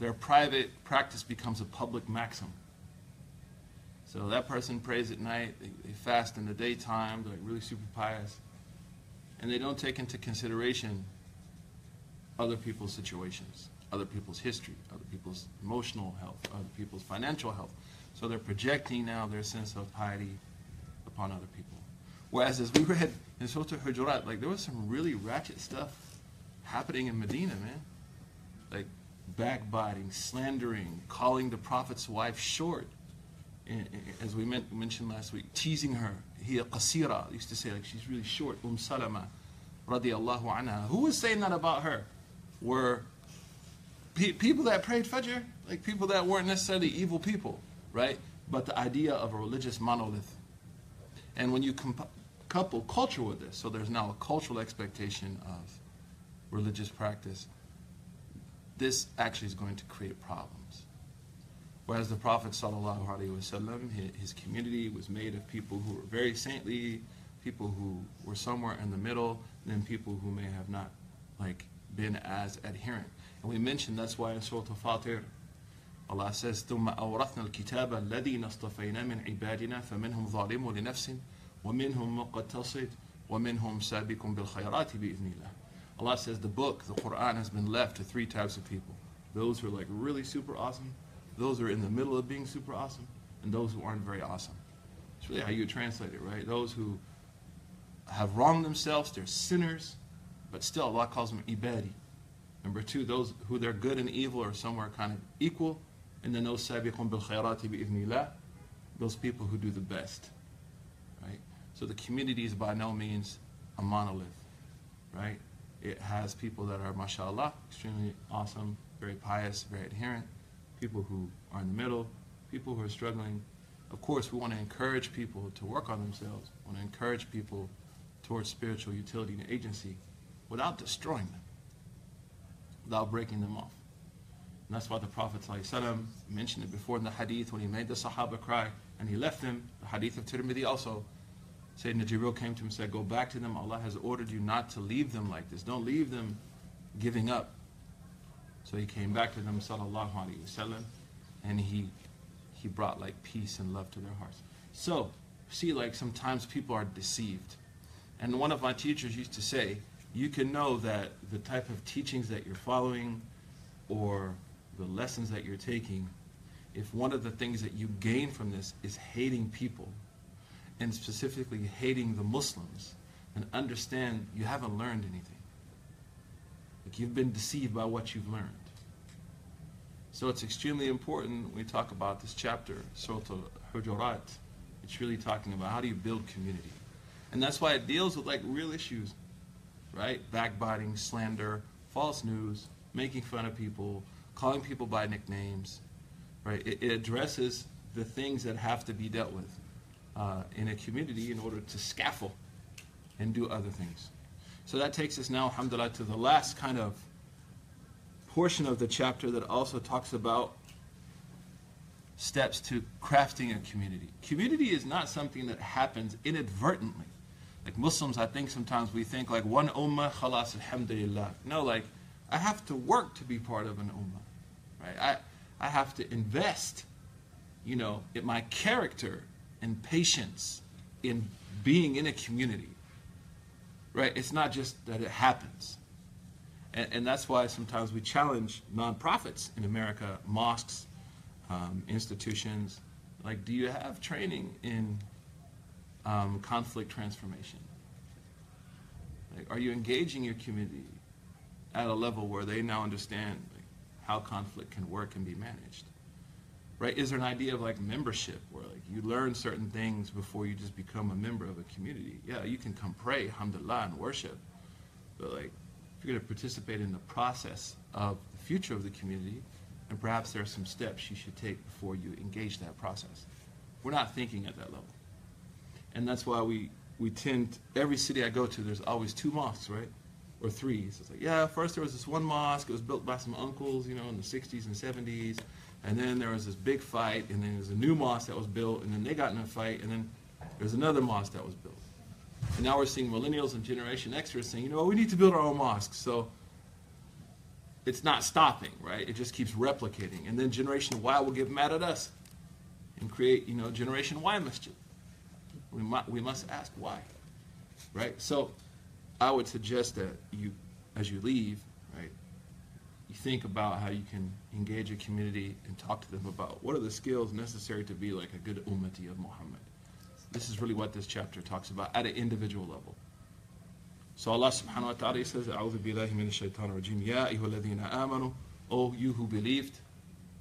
their 0.00 0.14
private 0.14 0.70
practice 0.84 1.22
becomes 1.22 1.60
a 1.60 1.66
public 1.66 2.08
maxim. 2.08 2.50
So 4.06 4.28
that 4.28 4.48
person 4.48 4.80
prays 4.80 5.10
at 5.10 5.20
night, 5.20 5.56
they, 5.60 5.68
they 5.84 5.92
fast 5.92 6.38
in 6.38 6.46
the 6.46 6.54
daytime, 6.54 7.22
they're 7.22 7.32
like 7.34 7.42
really 7.44 7.60
super 7.60 7.84
pious, 7.94 8.34
and 9.40 9.50
they 9.50 9.58
don't 9.58 9.78
take 9.78 9.98
into 9.98 10.16
consideration 10.16 11.04
other 12.38 12.56
people's 12.56 12.94
situations, 12.94 13.68
other 13.92 14.06
people's 14.06 14.38
history, 14.38 14.74
other 14.90 15.04
people's 15.10 15.48
emotional 15.62 16.14
health, 16.18 16.38
other 16.54 16.64
people's 16.78 17.02
financial 17.02 17.52
health. 17.52 17.74
So 18.14 18.26
they're 18.26 18.38
projecting 18.38 19.04
now 19.04 19.26
their 19.26 19.42
sense 19.42 19.76
of 19.76 19.92
piety 19.92 20.38
upon 21.06 21.30
other 21.30 21.48
people. 21.54 21.76
Whereas 22.30 22.58
as 22.58 22.72
we 22.72 22.84
read 22.84 23.12
in 23.40 23.48
Surah 23.48 23.64
Hujurat, 23.64 24.26
like 24.26 24.40
there 24.40 24.48
was 24.48 24.60
some 24.60 24.88
really 24.88 25.14
ratchet 25.14 25.60
stuff 25.60 25.96
happening 26.64 27.08
in 27.08 27.18
Medina, 27.18 27.54
man. 27.56 27.80
Like 28.70 28.86
backbiting, 29.36 30.10
slandering, 30.10 31.02
calling 31.08 31.50
the 31.50 31.56
Prophet's 31.56 32.08
wife 32.08 32.38
short. 32.38 32.86
And, 33.66 33.88
as 34.22 34.36
we 34.36 34.44
mentioned 34.44 35.08
last 35.08 35.32
week, 35.32 35.52
teasing 35.54 35.94
her. 35.94 36.14
He 36.42 36.58
qasira, 36.58 37.32
used 37.32 37.48
to 37.48 37.56
say 37.56 37.72
like 37.72 37.84
she's 37.84 38.08
really 38.08 38.22
short. 38.22 38.58
Um 38.62 38.76
Salama, 38.76 39.28
radiallahu 39.88 40.44
anha. 40.44 40.86
Who 40.88 41.02
was 41.02 41.16
saying 41.16 41.40
that 41.40 41.52
about 41.52 41.82
her? 41.82 42.04
Were 42.60 43.02
pe- 44.14 44.32
people 44.32 44.64
that 44.64 44.82
prayed 44.82 45.06
Fajr, 45.06 45.42
like 45.68 45.82
people 45.82 46.06
that 46.08 46.26
weren't 46.26 46.46
necessarily 46.46 46.88
evil 46.88 47.18
people, 47.18 47.60
right? 47.92 48.18
But 48.50 48.66
the 48.66 48.78
idea 48.78 49.14
of 49.14 49.32
a 49.32 49.36
religious 49.36 49.80
monolith. 49.80 50.30
And 51.36 51.52
when 51.52 51.62
you 51.62 51.72
comp- 51.72 52.08
couple 52.53 52.81
culture 52.81 53.21
with 53.21 53.39
this, 53.39 53.55
so 53.55 53.69
there's 53.69 53.89
now 53.89 54.09
a 54.09 54.23
cultural 54.23 54.59
expectation 54.59 55.39
of 55.45 55.79
religious 56.51 56.89
practice, 56.89 57.47
this 58.77 59.07
actually 59.17 59.47
is 59.47 59.53
going 59.53 59.75
to 59.75 59.85
create 59.85 60.19
problems. 60.21 60.83
Whereas 61.85 62.09
the 62.09 62.15
Prophet 62.15 62.51
wasallam, 62.51 63.91
his 64.19 64.33
community 64.33 64.89
was 64.89 65.09
made 65.09 65.35
of 65.35 65.47
people 65.47 65.79
who 65.79 65.95
were 65.95 66.07
very 66.09 66.33
saintly, 66.35 67.01
people 67.43 67.67
who 67.67 68.03
were 68.23 68.35
somewhere 68.35 68.77
in 68.81 68.91
the 68.91 68.97
middle, 68.97 69.41
and 69.63 69.73
then 69.73 69.83
people 69.83 70.19
who 70.23 70.31
may 70.31 70.43
have 70.43 70.69
not 70.69 70.91
like 71.39 71.65
been 71.95 72.15
as 72.17 72.57
adherent. 72.63 73.07
And 73.41 73.51
we 73.51 73.57
mentioned 73.57 73.97
that's 73.97 74.17
why 74.17 74.33
in 74.33 74.41
Surah 74.41 74.65
Al-Fatir, 74.69 75.23
Allah 76.09 76.33
says, 76.33 76.63
ثم 76.63 76.89
أورثنا 76.89 77.43
الكتاب 77.43 77.93
الذين 77.93 78.43
اصطفينا 78.43 79.03
من 79.03 79.19
عبادنا 79.27 79.81
فمنهم 79.81 80.27
ظالم 80.27 80.71
لنفسه 80.71 81.17
ومنهم 81.63 82.19
مقتصد 82.19 82.89
ومنهم 83.29 83.79
سابق 83.79 84.25
بالخيرات 84.25 84.97
بإذن 84.97 85.33
الله. 85.33 85.49
Allah 85.99 86.17
says 86.17 86.39
the 86.39 86.47
book, 86.47 86.83
the 86.85 86.93
Quran, 86.93 87.35
has 87.35 87.49
been 87.49 87.71
left 87.71 87.97
to 87.97 88.03
three 88.03 88.25
types 88.25 88.57
of 88.57 88.67
people. 88.69 88.95
Those 89.35 89.59
who 89.59 89.67
are 89.67 89.77
like 89.77 89.87
really 89.89 90.23
super 90.23 90.55
awesome, 90.55 90.93
those 91.37 91.59
who 91.59 91.65
are 91.65 91.69
in 91.69 91.81
the 91.81 91.89
middle 91.89 92.17
of 92.17 92.27
being 92.27 92.45
super 92.45 92.73
awesome, 92.73 93.07
and 93.43 93.53
those 93.53 93.73
who 93.73 93.83
aren't 93.83 94.01
very 94.01 94.21
awesome. 94.21 94.55
It's 95.19 95.29
really 95.29 95.41
how 95.41 95.51
you 95.51 95.65
translate 95.65 96.13
it, 96.13 96.21
right? 96.21 96.47
Those 96.47 96.71
who 96.71 96.97
have 98.09 98.35
wronged 98.35 98.65
themselves, 98.65 99.11
they're 99.11 99.25
sinners, 99.25 99.97
but 100.51 100.63
still 100.63 100.83
Allah 100.83 101.07
calls 101.07 101.31
them 101.31 101.43
ibadi. 101.47 101.91
Number 102.63 102.81
two, 102.81 103.03
those 103.03 103.33
who 103.47 103.57
they're 103.59 103.73
good 103.73 103.97
and 103.97 104.09
evil 104.09 104.43
are 104.43 104.53
somewhere 104.53 104.89
kind 104.95 105.13
of 105.13 105.19
equal. 105.39 105.79
And 106.23 106.35
then 106.35 106.43
those 106.43 106.67
sabiqun 106.67 107.09
bil 107.09 107.21
khayrati 107.21 107.69
bi 107.69 108.27
those 108.99 109.15
people 109.15 109.45
who 109.45 109.57
do 109.57 109.71
the 109.71 109.79
best. 109.79 110.29
So 111.74 111.86
the 111.86 111.94
community 111.94 112.44
is 112.44 112.54
by 112.54 112.74
no 112.74 112.92
means 112.92 113.38
a 113.78 113.82
monolith. 113.82 114.26
Right? 115.12 115.38
It 115.82 115.98
has 115.98 116.34
people 116.34 116.64
that 116.66 116.80
are, 116.80 116.92
mashallah, 116.92 117.52
extremely 117.68 118.14
awesome, 118.30 118.76
very 119.00 119.14
pious, 119.14 119.64
very 119.70 119.86
adherent, 119.86 120.24
people 120.80 121.02
who 121.02 121.28
are 121.52 121.60
in 121.60 121.68
the 121.68 121.74
middle, 121.74 122.06
people 122.50 122.74
who 122.74 122.82
are 122.82 122.88
struggling. 122.88 123.42
Of 123.90 124.00
course, 124.00 124.32
we 124.32 124.38
want 124.38 124.52
to 124.52 124.58
encourage 124.58 125.12
people 125.12 125.52
to 125.54 125.66
work 125.66 125.90
on 125.90 126.00
themselves. 126.00 126.50
We 126.64 126.72
want 126.72 126.78
to 126.78 126.82
encourage 126.82 127.30
people 127.30 127.68
towards 128.22 128.48
spiritual 128.48 128.94
utility 128.94 129.34
and 129.34 129.44
agency 129.50 129.96
without 130.48 130.78
destroying 130.78 131.26
them, 131.26 131.40
without 132.84 133.10
breaking 133.10 133.40
them 133.40 133.56
off. 133.56 133.72
And 134.68 134.74
that's 134.74 134.88
why 134.88 134.98
the 134.98 135.06
Prophet 135.06 135.42
ﷺ 135.42 136.06
mentioned 136.30 136.64
it 136.64 136.72
before 136.72 136.96
in 136.96 137.04
the 137.04 137.10
hadith 137.10 137.52
when 137.52 137.60
he 137.60 137.66
made 137.66 137.86
the 137.86 137.94
Sahaba 137.94 138.40
cry 138.40 138.68
and 138.98 139.08
he 139.08 139.16
left 139.16 139.42
them. 139.42 139.68
The 139.82 139.86
hadith 139.86 140.16
of 140.16 140.24
Tirmidhi 140.24 140.66
also 140.66 141.04
Sayyidina 141.82 142.06
Jibril 142.06 142.36
came 142.36 142.54
to 142.54 142.60
him 142.60 142.66
and 142.66 142.72
said, 142.72 142.90
Go 142.90 143.02
back 143.02 143.30
to 143.30 143.38
them. 143.38 143.56
Allah 143.56 143.80
has 143.82 143.96
ordered 143.96 144.30
you 144.30 144.40
not 144.40 144.70
to 144.70 144.80
leave 144.80 145.12
them 145.12 145.28
like 145.30 145.50
this. 145.50 145.62
Don't 145.62 145.84
leave 145.84 146.10
them 146.10 146.38
giving 147.00 147.30
up. 147.30 147.54
So 148.64 148.76
he 148.76 148.86
came 148.86 149.12
back 149.12 149.34
to 149.34 149.40
them, 149.40 149.60
sallallahu 149.60 150.12
alayhi 150.14 150.42
wasallam, 150.44 150.82
and 151.42 151.60
he, 151.60 151.88
he 152.54 152.68
brought 152.68 153.00
like 153.00 153.20
peace 153.22 153.58
and 153.58 153.74
love 153.74 153.90
to 153.92 154.00
their 154.00 154.14
hearts. 154.18 154.42
So, 154.72 155.10
see 155.50 155.72
like 155.72 155.94
sometimes 155.94 156.46
people 156.46 156.74
are 156.74 156.84
deceived. 156.84 157.56
And 158.20 158.38
one 158.38 158.52
of 158.52 158.62
my 158.62 158.72
teachers 158.72 159.16
used 159.16 159.32
to 159.34 159.42
say, 159.42 159.78
you 160.14 160.28
can 160.28 160.52
know 160.52 160.78
that 160.78 161.10
the 161.30 161.38
type 161.38 161.68
of 161.68 161.84
teachings 161.84 162.28
that 162.28 162.46
you're 162.46 162.54
following 162.54 163.20
or 163.88 164.34
the 164.78 164.84
lessons 164.84 165.30
that 165.30 165.44
you're 165.44 165.56
taking, 165.56 166.08
if 166.74 166.92
one 166.94 167.12
of 167.12 167.22
the 167.22 167.30
things 167.30 167.62
that 167.62 167.72
you 167.72 167.88
gain 168.00 168.30
from 168.30 168.50
this 168.50 168.74
is 168.82 168.96
hating 168.96 169.50
people, 169.50 169.88
and 170.80 170.94
specifically 170.94 171.58
hating 171.80 172.16
the 172.16 172.22
Muslims, 172.22 172.94
then 173.34 173.46
understand 173.52 174.26
you 174.36 174.44
haven't 174.44 174.76
learned 174.76 175.04
anything. 175.04 175.36
Like 176.84 176.98
you've 176.98 177.14
been 177.14 177.32
deceived 177.32 177.74
by 177.74 177.84
what 177.84 178.14
you've 178.14 178.30
learned. 178.30 178.48
So 180.12 180.28
it's 180.28 180.42
extremely 180.42 180.88
important 180.88 181.54
we 181.54 181.64
talk 181.64 181.90
about 181.90 182.20
this 182.20 182.34
chapter, 182.34 182.76
Surah 182.94 183.20
Al-Hujurat. 183.30 184.20
It's 184.84 185.00
really 185.00 185.16
talking 185.16 185.52
about 185.52 185.70
how 185.70 185.80
do 185.80 185.88
you 185.88 185.94
build 185.94 186.26
community. 186.26 186.70
And 187.32 187.42
that's 187.42 187.60
why 187.60 187.74
it 187.74 187.86
deals 187.86 188.16
with 188.16 188.26
like 188.26 188.40
real 188.44 188.72
issues, 188.72 189.12
right? 189.92 190.20
Backbiting, 190.30 190.96
slander, 190.96 191.62
false 191.90 192.22
news, 192.22 192.68
making 192.92 193.22
fun 193.22 193.44
of 193.44 193.56
people, 193.56 194.04
calling 194.34 194.60
people 194.60 194.86
by 194.86 195.06
nicknames, 195.06 195.80
right? 196.44 196.64
It, 196.64 196.78
it 196.80 196.92
addresses 196.92 197.64
the 197.94 198.04
things 198.04 198.44
that 198.44 198.56
have 198.56 198.84
to 198.84 198.92
be 198.92 199.08
dealt 199.08 199.32
with 199.32 199.50
uh, 200.16 200.42
in 200.56 200.68
a 200.68 200.74
community 200.74 201.30
in 201.30 201.38
order 201.38 201.60
to 201.60 201.78
scaffold 201.78 202.32
and 203.18 203.34
do 203.34 203.48
other 203.48 203.70
things. 203.70 204.08
So 204.66 204.78
that 204.78 204.92
takes 204.92 205.18
us 205.18 205.30
now, 205.30 205.44
alhamdulillah, 205.44 205.90
to 205.90 206.04
the 206.04 206.16
last 206.16 206.56
kind 206.56 206.78
of 206.78 206.94
portion 208.28 208.66
of 208.66 208.78
the 208.78 208.88
chapter 208.88 209.30
that 209.30 209.44
also 209.44 209.78
talks 209.78 210.12
about 210.12 210.56
steps 212.16 212.60
to 212.60 212.82
crafting 213.02 213.54
a 213.54 213.70
community. 213.70 214.08
Community 214.22 214.66
is 214.66 214.84
not 214.84 215.08
something 215.08 215.46
that 215.46 215.58
happens 215.58 216.16
inadvertently. 216.24 217.06
Like 217.64 217.78
Muslims, 217.78 218.18
I 218.18 218.26
think 218.26 218.50
sometimes 218.50 218.92
we 218.92 219.04
think 219.04 219.30
like 219.30 219.44
one 219.44 219.68
ummah, 219.70 220.10
khalas, 220.10 220.54
alhamdulillah. 220.54 221.34
No, 221.44 221.62
like 221.62 221.84
I 222.30 222.38
have 222.38 222.64
to 222.66 222.74
work 222.74 223.14
to 223.16 223.24
be 223.24 223.38
part 223.38 223.66
of 223.66 223.78
an 223.78 223.90
ummah. 223.90 224.86
Right? 224.86 225.00
I, 225.00 225.66
I 225.66 225.68
have 225.68 225.94
to 225.96 226.12
invest, 226.12 226.84
you 227.64 227.76
know, 227.76 228.02
in 228.14 228.24
my 228.24 228.42
character 228.42 229.22
and 229.62 229.82
patience 229.82 230.62
in 231.02 231.28
being 231.62 231.96
in 231.96 232.06
a 232.06 232.12
community. 232.12 232.68
Right? 233.92 234.12
It's 234.16 234.32
not 234.32 234.52
just 234.52 234.84
that 234.86 235.00
it 235.00 235.08
happens. 235.08 235.78
And, 236.74 236.88
and 236.92 237.06
that's 237.06 237.28
why 237.28 237.46
sometimes 237.46 237.92
we 237.92 238.00
challenge 238.00 238.62
nonprofits 238.74 239.50
in 239.56 239.64
America, 239.64 240.18
mosques, 240.26 240.86
um, 241.48 241.82
institutions. 241.88 242.80
Like, 243.24 243.44
do 243.44 243.52
you 243.52 243.68
have 243.68 244.00
training 244.00 244.54
in 244.62 244.98
um, 246.04 246.40
conflict 246.40 246.90
transformation? 246.90 247.58
Like, 249.36 249.50
are 249.50 249.58
you 249.58 249.72
engaging 249.72 250.22
your 250.22 250.34
community 250.34 250.84
at 251.74 251.86
a 251.86 251.94
level 251.94 252.28
where 252.28 252.44
they 252.44 252.62
now 252.62 252.82
understand 252.82 253.40
like, 253.54 253.64
how 254.06 254.20
conflict 254.20 254.70
can 254.70 254.88
work 254.90 255.16
and 255.16 255.24
be 255.24 255.34
managed? 255.34 255.84
Right? 256.78 256.96
Is 256.98 257.10
there 257.10 257.18
an 257.18 257.24
idea 257.24 257.54
of 257.54 257.60
like 257.60 257.80
membership 257.80 258.40
where 258.50 258.64
like 258.64 258.82
you 258.90 259.00
learn 259.02 259.34
certain 259.34 259.70
things 259.70 260.10
before 260.10 260.46
you 260.46 260.54
just 260.54 260.76
become 260.76 261.10
a 261.10 261.14
member 261.14 261.44
of 261.44 261.58
a 261.58 261.62
community? 261.74 262.18
Yeah, 262.26 262.44
you 262.44 262.58
can 262.58 262.72
come 262.72 262.94
pray, 262.98 263.28
alhamdulillah, 263.28 263.88
and 263.90 263.98
worship, 263.98 264.36
but 265.18 265.32
like 265.32 265.50
if 265.98 266.04
you're 266.04 266.14
going 266.14 266.20
to 266.20 266.26
participate 266.26 266.80
in 266.80 266.92
the 266.92 266.98
process 266.98 267.76
of 267.94 268.18
the 268.32 268.42
future 268.44 268.74
of 268.74 268.82
the 268.82 268.90
community, 268.90 269.40
and 269.88 270.00
perhaps 270.00 270.32
there 270.32 270.42
are 270.42 270.46
some 270.46 270.66
steps 270.66 271.08
you 271.08 271.16
should 271.16 271.36
take 271.36 271.64
before 271.64 271.94
you 271.94 272.14
engage 272.20 272.58
that 272.58 272.76
process. 272.78 273.26
We're 273.82 273.92
not 273.92 274.14
thinking 274.14 274.46
at 274.46 274.56
that 274.56 274.72
level. 274.72 274.84
And 275.94 276.08
that's 276.08 276.26
why 276.26 276.42
we, 276.42 276.70
we 276.98 277.10
tend, 277.10 277.58
every 277.76 277.96
city 277.96 278.24
I 278.24 278.28
go 278.28 278.46
to, 278.46 278.60
there's 278.62 278.80
always 278.80 279.14
two 279.14 279.30
mosques, 279.30 279.70
right? 279.70 279.88
Or 280.42 280.50
three. 280.50 280.90
So 280.90 281.02
it's 281.02 281.10
like, 281.10 281.20
yeah, 281.22 281.46
first 281.46 281.74
there 281.74 281.82
was 281.82 281.92
this 281.92 282.06
one 282.06 282.24
mosque, 282.24 282.68
it 282.68 282.72
was 282.72 282.80
built 282.80 283.06
by 283.06 283.18
some 283.18 283.34
uncles, 283.34 283.86
you 283.86 283.94
know, 283.94 284.08
in 284.08 284.16
the 284.16 284.22
60s 284.22 284.66
and 284.66 284.74
70s. 284.74 285.38
And 285.84 285.98
then 285.98 286.18
there 286.18 286.30
was 286.30 286.46
this 286.46 286.54
big 286.54 286.80
fight, 286.80 287.28
and 287.28 287.42
then 287.42 287.54
there's 287.56 287.70
a 287.70 287.74
new 287.74 287.94
mosque 287.94 288.28
that 288.28 288.36
was 288.36 288.46
built, 288.46 288.82
and 288.82 288.92
then 288.92 289.04
they 289.04 289.14
got 289.14 289.32
in 289.32 289.38
a 289.38 289.44
fight, 289.44 289.82
and 289.82 289.90
then 289.90 290.10
there's 290.58 290.74
another 290.74 291.00
mosque 291.00 291.32
that 291.32 291.44
was 291.44 291.54
built. 291.54 291.74
And 292.56 292.64
now 292.64 292.78
we're 292.78 292.86
seeing 292.86 293.10
millennials 293.10 293.54
and 293.54 293.62
Generation 293.62 294.12
Xers 294.12 294.44
saying, 294.44 294.64
you 294.64 294.70
know, 294.70 294.84
we 294.84 294.94
need 294.94 295.10
to 295.10 295.16
build 295.16 295.34
our 295.34 295.40
own 295.40 295.56
mosques. 295.56 295.96
So 295.96 296.28
it's 297.84 298.04
not 298.04 298.22
stopping, 298.24 298.70
right? 298.80 299.08
It 299.08 299.14
just 299.14 299.34
keeps 299.34 299.52
replicating. 299.52 300.28
And 300.28 300.38
then 300.38 300.50
Generation 300.50 301.02
Y 301.02 301.20
will 301.20 301.32
get 301.32 301.50
mad 301.50 301.72
at 301.72 301.82
us 301.82 302.10
and 303.00 303.10
create, 303.10 303.48
you 303.48 303.54
know, 303.54 303.70
Generation 303.70 304.20
Y 304.20 304.38
mischief. 304.38 304.74
We, 305.72 305.82
we 306.08 306.20
must 306.20 306.48
ask 306.50 306.72
why, 306.76 306.98
right? 307.92 308.14
So 308.18 308.52
I 309.20 309.30
would 309.30 309.48
suggest 309.48 309.96
that 309.96 310.16
you, 310.30 310.52
as 310.96 311.10
you 311.10 311.20
leave, 311.20 311.58
you 313.14 313.20
think 313.20 313.44
about 313.44 313.78
how 313.78 313.90
you 313.90 314.02
can 314.10 314.32
engage 314.52 314.90
a 314.90 314.96
community 314.96 315.54
and 315.66 315.78
talk 315.78 316.00
to 316.00 316.10
them 316.10 316.26
about 316.26 316.62
what 316.64 316.74
are 316.74 316.80
the 316.80 316.90
skills 316.90 317.32
necessary 317.32 317.84
to 317.84 317.94
be 317.94 318.10
like 318.10 318.30
a 318.34 318.38
good 318.38 318.64
ummati 318.66 319.08
of 319.08 319.18
Muhammad. 319.18 319.60
This 320.32 320.48
is 320.50 320.60
really 320.60 320.74
what 320.74 320.92
this 320.92 321.06
chapter 321.06 321.40
talks 321.40 321.70
about 321.70 321.94
at 321.94 322.06
an 322.06 322.16
individual 322.16 322.66
level. 322.66 322.96
So 324.16 324.32
Allah 324.32 324.48
subhanahu 324.48 324.82
wa 324.82 324.92
ta'ala 324.94 325.24
says, 325.24 325.46
A'udhu 325.46 325.78
billahi 325.78 326.10
minash 326.10 326.32
shaitan 326.32 326.70
rajim, 326.70 327.06
Ya 327.06 327.26
ayyuhalladhina 327.26 327.88
amanu, 327.92 328.32
O 328.68 328.92
you 328.94 329.12
who 329.12 329.28
believed, 329.28 329.78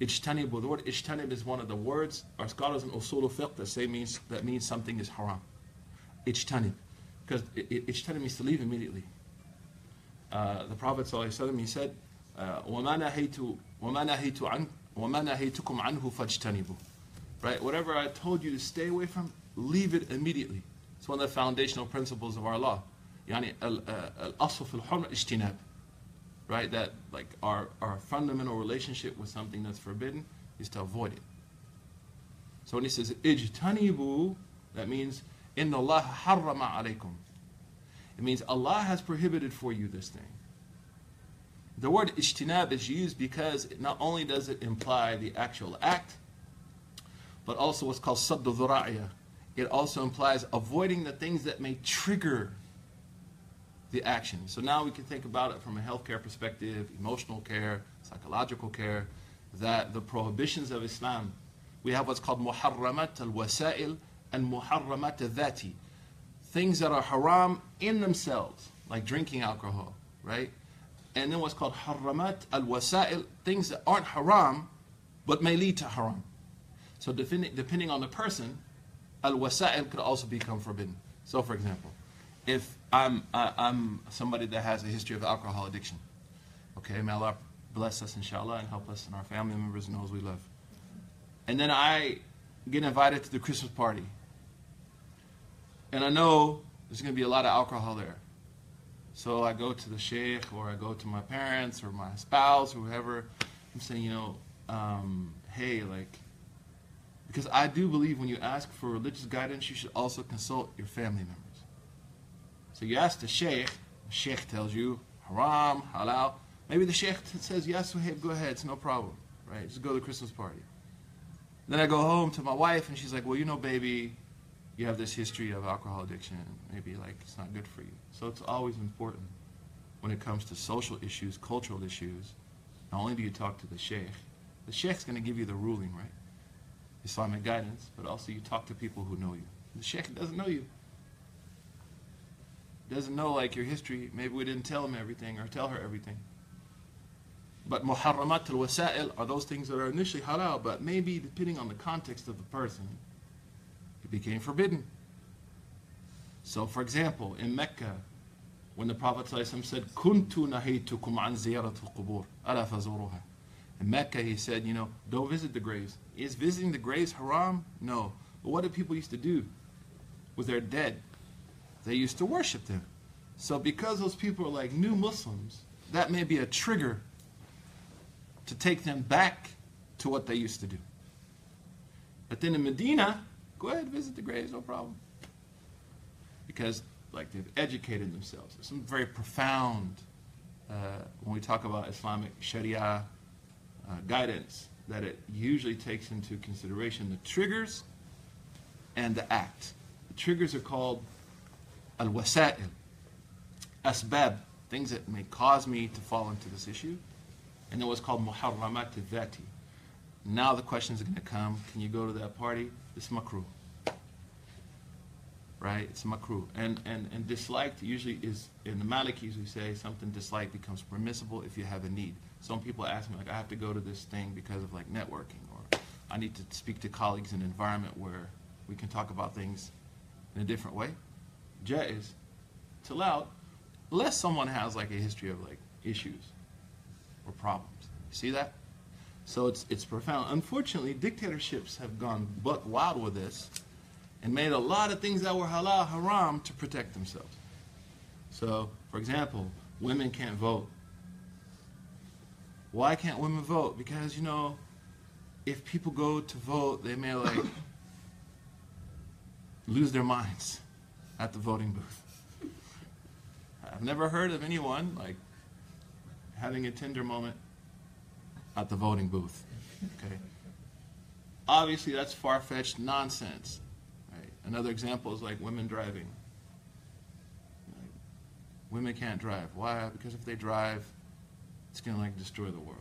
ijtanib, 0.01 0.49
the 0.49 0.67
word 0.67 0.83
ijtanib 0.85 1.31
is 1.31 1.45
one 1.45 1.59
of 1.59 1.67
the 1.67 1.75
words, 1.75 2.23
our 2.39 2.47
scholars 2.47 2.83
in 2.83 2.89
usul 2.89 3.31
fiqh 3.31 3.55
that 3.55 3.67
say 3.67 3.85
means, 3.85 4.19
that 4.29 4.43
means 4.43 4.65
something 4.65 4.99
is 4.99 5.09
haram. 5.09 5.41
Ijtanib, 6.25 6.73
because 7.25 7.43
ijtanib 7.55 8.19
means 8.19 8.35
to 8.37 8.43
leave 8.43 8.61
immediately. 8.61 9.03
Uh, 10.31 10.65
the 10.65 10.75
Prophet 10.75 11.05
sallallahu 11.05 11.59
he 11.59 11.67
said, 11.67 11.95
وما 12.66 12.96
نهيت 12.96 13.36
وما 13.80 14.04
نهيت 14.04 14.42
عن 14.42 14.66
وما 14.96 15.22
نهيتكم 15.22 15.80
عنه 15.80 16.10
فاجتنبوا 16.10 16.76
Right? 17.40 17.62
Whatever 17.62 17.96
I 17.96 18.08
told 18.08 18.42
you 18.42 18.50
to 18.50 18.58
stay 18.58 18.88
away 18.88 19.06
from, 19.06 19.32
leave 19.54 19.94
it 19.94 20.10
immediately. 20.10 20.60
It's 20.98 21.08
one 21.08 21.20
of 21.20 21.28
the 21.28 21.32
foundational 21.32 21.86
principles 21.86 22.36
of 22.36 22.44
our 22.46 22.58
law. 22.58 22.82
يعني 23.28 23.54
الأصل 23.62 24.66
في 24.66 24.74
الحرمة 24.74 25.06
اجتناب 25.10 25.56
right 26.48 26.70
that 26.70 26.92
like 27.12 27.26
our, 27.42 27.68
our 27.82 27.98
fundamental 27.98 28.56
relationship 28.56 29.16
with 29.18 29.28
something 29.28 29.62
that's 29.62 29.78
forbidden 29.78 30.24
is 30.58 30.68
to 30.70 30.80
avoid 30.80 31.12
it 31.12 31.22
so 32.64 32.78
when 32.78 32.84
he 32.84 32.90
says 32.90 33.14
اجتنبوا 33.24 34.34
that 34.74 34.88
means 34.88 35.22
إن 35.58 35.74
الله 35.74 36.00
حرم 36.00 36.62
عليكم 36.62 37.12
it 38.18 38.24
means 38.24 38.42
Allah 38.48 38.80
has 38.80 39.02
prohibited 39.02 39.52
for 39.52 39.72
you 39.72 39.88
this 39.88 40.08
thing 40.08 40.32
the 41.77 41.89
word 41.89 42.11
ijtinab 42.15 42.71
is 42.71 42.89
used 42.89 43.17
because 43.17 43.67
not 43.79 43.97
only 43.99 44.23
does 44.23 44.49
it 44.49 44.61
imply 44.63 45.15
the 45.15 45.33
actual 45.35 45.77
act 45.81 46.13
but 47.45 47.57
also 47.57 47.85
what's 47.85 47.99
called 47.99 48.17
sadd 48.17 48.43
dhura'iyah 48.43 49.09
it 49.55 49.67
also 49.67 50.03
implies 50.03 50.45
avoiding 50.51 51.03
the 51.03 51.11
things 51.11 51.43
that 51.43 51.59
may 51.59 51.77
trigger 51.83 52.53
the 53.91 54.03
action. 54.03 54.39
So 54.47 54.59
now 54.59 54.83
we 54.83 54.91
can 54.91 55.03
think 55.03 55.23
about 55.23 55.51
it 55.51 55.61
from 55.61 55.77
a 55.77 55.81
healthcare 55.81 56.21
perspective, 56.21 56.89
emotional 56.99 57.41
care, 57.41 57.83
psychological 58.01 58.69
care, 58.69 59.07
that 59.59 59.93
the 59.93 60.01
prohibitions 60.01 60.71
of 60.71 60.83
Islam, 60.83 61.31
we 61.83 61.91
have 61.91 62.07
what's 62.07 62.19
called 62.19 62.43
muharramat 62.43 63.21
al-wasail 63.21 63.97
and 64.31 64.51
muharramat 64.51 65.21
al-dhati. 65.21 65.73
Things 66.45 66.79
that 66.79 66.91
are 66.91 67.03
haram 67.03 67.61
in 67.79 68.01
themselves, 68.01 68.69
like 68.89 69.05
drinking 69.05 69.41
alcohol, 69.41 69.95
right? 70.23 70.49
And 71.15 71.31
then 71.31 71.39
what's 71.39 71.53
called 71.53 71.73
haramat 71.73 72.37
al-wasail, 72.51 73.25
things 73.45 73.69
that 73.69 73.83
aren't 73.85 74.05
haram, 74.05 74.67
but 75.25 75.43
may 75.43 75.55
lead 75.55 75.77
to 75.77 75.85
haram. 75.85 76.23
So 76.99 77.11
depending, 77.13 77.89
on 77.89 78.01
the 78.01 78.07
person, 78.07 78.57
al-wasail 79.23 79.89
could 79.89 79.99
also 79.99 80.25
become 80.25 80.59
forbidden. 80.59 80.95
So 81.25 81.41
for 81.41 81.53
example, 81.53 81.91
if 82.45 82.77
I'm 82.91 83.23
I'm 83.33 84.01
somebody 84.09 84.45
that 84.47 84.61
has 84.61 84.83
a 84.83 84.87
history 84.87 85.15
of 85.15 85.23
alcohol 85.23 85.65
addiction, 85.65 85.97
okay, 86.77 87.01
may 87.01 87.13
Allah 87.13 87.35
bless 87.73 88.01
us 88.01 88.15
inshallah 88.15 88.57
and 88.57 88.67
help 88.67 88.89
us 88.89 89.05
and 89.05 89.15
our 89.15 89.23
family 89.23 89.55
members 89.55 89.87
and 89.87 89.95
those 89.95 90.11
we 90.11 90.19
love. 90.19 90.39
And 91.47 91.59
then 91.59 91.71
I 91.71 92.19
get 92.69 92.83
invited 92.83 93.23
to 93.23 93.31
the 93.31 93.39
Christmas 93.39 93.71
party. 93.71 94.05
And 95.91 96.03
I 96.03 96.09
know 96.09 96.61
there's 96.89 97.01
going 97.01 97.13
to 97.13 97.15
be 97.15 97.23
a 97.23 97.27
lot 97.27 97.45
of 97.45 97.51
alcohol 97.51 97.95
there. 97.95 98.15
So 99.13 99.43
I 99.43 99.53
go 99.53 99.73
to 99.73 99.89
the 99.89 99.97
sheikh 99.97 100.51
or 100.53 100.69
I 100.69 100.75
go 100.75 100.93
to 100.93 101.07
my 101.07 101.21
parents 101.21 101.83
or 101.83 101.91
my 101.91 102.13
spouse 102.15 102.75
or 102.75 102.79
whoever. 102.79 103.25
I'm 103.73 103.79
saying, 103.79 104.03
you 104.03 104.11
know, 104.11 104.35
um, 104.69 105.33
hey, 105.51 105.83
like, 105.83 106.19
because 107.27 107.47
I 107.51 107.67
do 107.67 107.87
believe 107.87 108.19
when 108.19 108.27
you 108.27 108.37
ask 108.41 108.71
for 108.73 108.89
religious 108.89 109.25
guidance, 109.25 109.69
you 109.69 109.75
should 109.75 109.91
also 109.95 110.23
consult 110.23 110.71
your 110.77 110.87
family 110.87 111.23
members. 111.23 111.37
So 112.73 112.85
you 112.85 112.97
ask 112.97 113.19
the 113.19 113.27
sheikh, 113.27 113.67
the 113.67 114.11
sheikh 114.11 114.47
tells 114.49 114.73
you 114.73 114.99
haram, 115.27 115.83
halal. 115.93 116.33
Maybe 116.69 116.85
the 116.85 116.93
sheikh 116.93 117.17
says, 117.39 117.67
yes, 117.67 117.93
hey, 117.93 118.11
go 118.11 118.31
ahead, 118.31 118.51
it's 118.51 118.65
no 118.65 118.75
problem, 118.75 119.15
right? 119.49 119.67
Just 119.67 119.81
go 119.81 119.89
to 119.89 119.95
the 119.95 120.01
Christmas 120.01 120.31
party. 120.31 120.61
Then 121.67 121.79
I 121.79 121.85
go 121.85 121.97
home 121.97 122.31
to 122.31 122.41
my 122.41 122.53
wife 122.53 122.89
and 122.89 122.97
she's 122.97 123.13
like, 123.13 123.25
well, 123.25 123.37
you 123.37 123.45
know, 123.45 123.57
baby, 123.57 124.15
you 124.77 124.85
have 124.87 124.97
this 124.97 125.13
history 125.13 125.51
of 125.51 125.65
alcohol 125.65 126.03
addiction, 126.03 126.37
maybe 126.71 126.95
like 126.95 127.15
it's 127.21 127.37
not 127.37 127.53
good 127.53 127.67
for 127.67 127.81
you. 127.81 127.91
So 128.11 128.27
it's 128.27 128.41
always 128.41 128.75
important 128.77 129.23
when 130.01 130.11
it 130.11 130.19
comes 130.19 130.43
to 130.45 130.55
social 130.55 130.97
issues, 131.01 131.37
cultural 131.37 131.83
issues. 131.83 132.33
Not 132.91 133.01
only 133.01 133.15
do 133.15 133.23
you 133.23 133.29
talk 133.29 133.59
to 133.59 133.67
the 133.67 133.77
sheikh, 133.77 134.09
the 134.65 134.71
sheikh's 134.71 135.03
going 135.03 135.15
to 135.15 135.21
give 135.21 135.37
you 135.37 135.45
the 135.45 135.53
ruling, 135.53 135.93
right? 135.95 136.11
Islamic 137.05 137.43
guidance, 137.43 137.89
but 137.97 138.05
also 138.07 138.31
you 138.31 138.39
talk 138.39 138.65
to 138.67 138.73
people 138.73 139.03
who 139.03 139.15
know 139.17 139.33
you. 139.33 139.43
The 139.75 139.83
sheikh 139.83 140.13
doesn't 140.15 140.37
know 140.37 140.47
you. 140.47 140.65
Doesn't 142.91 143.15
know 143.15 143.33
like 143.33 143.55
your 143.55 143.65
history. 143.65 144.09
Maybe 144.13 144.33
we 144.33 144.45
didn't 144.45 144.63
tell 144.63 144.85
him 144.85 144.95
everything 144.99 145.39
or 145.39 145.47
tell 145.47 145.67
her 145.67 145.79
everything. 145.83 146.17
But 147.65 147.85
muharramat 147.85 148.49
al-wasa'il 148.49 149.11
are 149.17 149.25
those 149.25 149.45
things 149.45 149.67
that 149.69 149.79
are 149.79 149.87
initially 149.87 150.21
halal, 150.21 150.61
but 150.61 150.81
maybe 150.81 151.19
depending 151.19 151.57
on 151.57 151.67
the 151.69 151.75
context 151.75 152.27
of 152.27 152.37
the 152.37 152.43
person, 152.43 152.87
became 154.13 154.39
forbidden. 154.39 154.83
So, 156.43 156.67
for 156.67 156.83
example, 156.83 157.35
in 157.39 157.55
Mecca, 157.55 157.95
when 158.75 158.87
the 158.87 158.93
Prophet 158.93 159.25
ﷺ 159.25 159.65
said, 159.65 159.87
"Kuntu 159.95 160.47
nahaytukum 160.47 161.17
an 161.17 161.33
al-qubur, 161.55 162.23
ala 162.47 162.63
fazuruha." 162.63 163.19
In 163.81 163.89
Mecca, 163.89 164.21
he 164.21 164.35
said, 164.35 164.65
you 164.65 164.75
know, 164.75 164.89
don't 165.09 165.27
visit 165.27 165.51
the 165.51 165.59
graves. 165.59 165.97
Is 166.15 166.35
visiting 166.35 166.71
the 166.71 166.77
graves 166.77 167.11
haram? 167.11 167.65
No. 167.81 168.13
But 168.43 168.51
what 168.51 168.61
did 168.61 168.73
people 168.73 168.95
used 168.95 169.09
to 169.09 169.17
do 169.17 169.45
with 170.35 170.45
their 170.45 170.61
dead? 170.61 171.01
They 171.83 171.95
used 171.95 172.19
to 172.19 172.25
worship 172.25 172.65
them. 172.65 172.85
So 173.37 173.57
because 173.57 173.99
those 173.99 174.13
people 174.13 174.45
are 174.45 174.55
like 174.61 174.73
new 174.73 174.95
Muslims, 174.95 175.61
that 175.91 176.11
may 176.11 176.23
be 176.23 176.37
a 176.37 176.45
trigger 176.45 177.01
to 178.45 178.53
take 178.53 178.83
them 178.83 179.01
back 179.01 179.49
to 179.97 180.09
what 180.09 180.27
they 180.27 180.35
used 180.35 180.59
to 180.59 180.67
do. 180.67 180.77
But 182.29 182.41
then 182.41 182.53
in 182.53 182.63
Medina, 182.63 183.25
go 183.63 183.69
ahead, 183.69 183.87
visit 183.87 184.15
the 184.15 184.21
graves, 184.21 184.51
no 184.51 184.61
problem. 184.61 184.93
Because 186.45 186.83
like 187.13 187.31
they've 187.31 187.49
educated 187.55 188.13
themselves. 188.13 188.55
There's 188.55 188.67
some 188.67 188.81
very 188.81 189.05
profound, 189.05 189.95
uh, 190.69 190.73
when 191.23 191.33
we 191.33 191.39
talk 191.39 191.63
about 191.63 191.87
Islamic 191.87 192.31
Sharia 192.39 193.05
uh, 193.89 193.95
guidance, 194.07 194.67
that 194.89 195.03
it 195.03 195.17
usually 195.33 195.75
takes 195.75 196.11
into 196.11 196.35
consideration 196.37 197.09
the 197.09 197.29
triggers 197.29 197.83
and 198.95 199.15
the 199.15 199.31
act. 199.31 199.73
The 200.09 200.15
triggers 200.15 200.53
are 200.53 200.59
called 200.59 201.01
al-wasa'il, 201.99 202.69
asbab, 203.85 204.37
things 204.69 204.89
that 204.89 205.07
may 205.07 205.23
cause 205.29 205.67
me 205.67 205.87
to 205.87 206.01
fall 206.01 206.29
into 206.29 206.49
this 206.49 206.67
issue, 206.67 206.97
and 207.71 207.79
then 207.79 207.87
what's 207.87 208.01
called 208.01 208.25
muharramat 208.25 208.87
dhati. 209.11 209.37
Now 210.25 210.53
the 210.53 210.61
questions 210.61 211.01
are 211.01 211.05
going 211.05 211.15
to 211.15 211.21
come, 211.21 211.61
can 211.71 211.81
you 211.81 211.89
go 211.89 212.07
to 212.07 212.13
that 212.13 212.37
party? 212.37 212.71
It's 212.97 213.07
makruh. 213.07 213.43
Right? 215.63 215.87
It's 215.89 216.03
makruh. 216.03 216.45
And, 216.55 216.81
and, 216.83 217.09
and 217.13 217.25
disliked 217.25 217.81
usually 217.81 218.19
is, 218.21 218.49
in 218.65 218.79
the 218.79 218.85
Malikis 218.85 219.37
we 219.37 219.45
say, 219.45 219.73
something 219.75 220.09
disliked 220.09 220.51
becomes 220.51 220.81
permissible 220.81 221.41
if 221.41 221.57
you 221.57 221.63
have 221.63 221.85
a 221.85 221.89
need. 221.89 222.15
Some 222.41 222.59
people 222.59 222.85
ask 222.85 223.09
me, 223.09 223.15
like, 223.15 223.29
I 223.29 223.33
have 223.33 223.47
to 223.47 223.55
go 223.55 223.71
to 223.71 223.79
this 223.79 224.03
thing 224.03 224.33
because 224.35 224.61
of 224.61 224.73
like 224.73 224.91
networking, 224.91 225.39
or 225.53 225.79
I 226.11 226.17
need 226.17 226.35
to 226.35 226.43
speak 226.49 226.81
to 226.81 226.89
colleagues 226.89 227.31
in 227.31 227.39
an 227.39 227.45
environment 227.45 227.97
where 227.97 228.27
we 228.67 228.75
can 228.75 228.89
talk 228.89 229.09
about 229.09 229.33
things 229.33 229.71
in 230.35 230.41
a 230.41 230.43
different 230.43 230.75
way. 230.75 230.89
Jaiz, 231.65 232.09
allowed, 232.89 233.27
unless 233.89 234.17
someone 234.17 234.47
has 234.47 234.75
like 234.75 234.91
a 234.91 234.95
history 234.95 235.29
of 235.29 235.41
like 235.47 235.59
issues 235.85 236.23
or 237.25 237.31
problems. 237.31 237.87
See 238.11 238.31
that? 238.31 238.51
So 239.23 239.47
it's 239.47 239.65
it's 239.69 239.85
profound. 239.85 240.33
Unfortunately, 240.33 240.93
dictatorships 240.93 241.77
have 241.77 241.97
gone 241.97 242.27
buck 242.43 242.67
wild 242.67 243.01
with 243.01 243.15
this 243.15 243.49
and 244.23 244.33
made 244.33 244.53
a 244.53 244.57
lot 244.57 244.91
of 244.91 245.01
things 245.01 245.21
that 245.21 245.35
were 245.35 245.45
halal 245.45 245.87
haram 245.87 246.39
to 246.41 246.53
protect 246.53 246.93
themselves. 246.93 247.35
So, 248.31 248.69
for 248.89 248.97
example, 248.97 249.51
women 249.81 250.09
can't 250.09 250.35
vote. 250.35 250.67
Why 252.71 252.95
can't 252.95 253.19
women 253.19 253.43
vote? 253.43 253.77
Because 253.77 254.15
you 254.15 254.23
know, 254.23 254.57
if 255.45 255.63
people 255.65 255.91
go 255.91 256.21
to 256.21 256.37
vote, 256.37 256.83
they 256.83 256.95
may 256.95 257.13
like 257.13 257.37
lose 259.67 259.91
their 259.91 260.03
minds 260.03 260.61
at 261.19 261.33
the 261.33 261.39
voting 261.39 261.71
booth. 261.71 262.51
I've 263.71 263.83
never 263.83 264.09
heard 264.09 264.31
of 264.31 264.43
anyone 264.43 264.95
like 264.97 265.15
having 266.39 266.65
a 266.65 266.71
tender 266.71 267.03
moment 267.03 267.35
at 268.55 268.69
the 268.69 268.75
voting 268.75 269.07
booth. 269.07 269.43
Okay. 269.97 270.15
Obviously, 271.47 271.93
that's 271.93 272.13
far-fetched 272.13 272.79
nonsense. 272.79 273.59
Another 274.45 274.69
example 274.69 275.13
is 275.13 275.21
like 275.21 275.39
women 275.39 275.67
driving. 275.67 276.07
Like, 277.67 277.91
women 278.69 278.93
can't 278.93 279.19
drive. 279.19 279.49
Why? 279.55 279.89
Because 279.89 280.13
if 280.13 280.25
they 280.25 280.35
drive, 280.35 280.85
it's 281.71 281.81
going 281.81 281.95
to 281.95 282.01
like 282.01 282.17
destroy 282.17 282.51
the 282.51 282.59
world. 282.59 282.79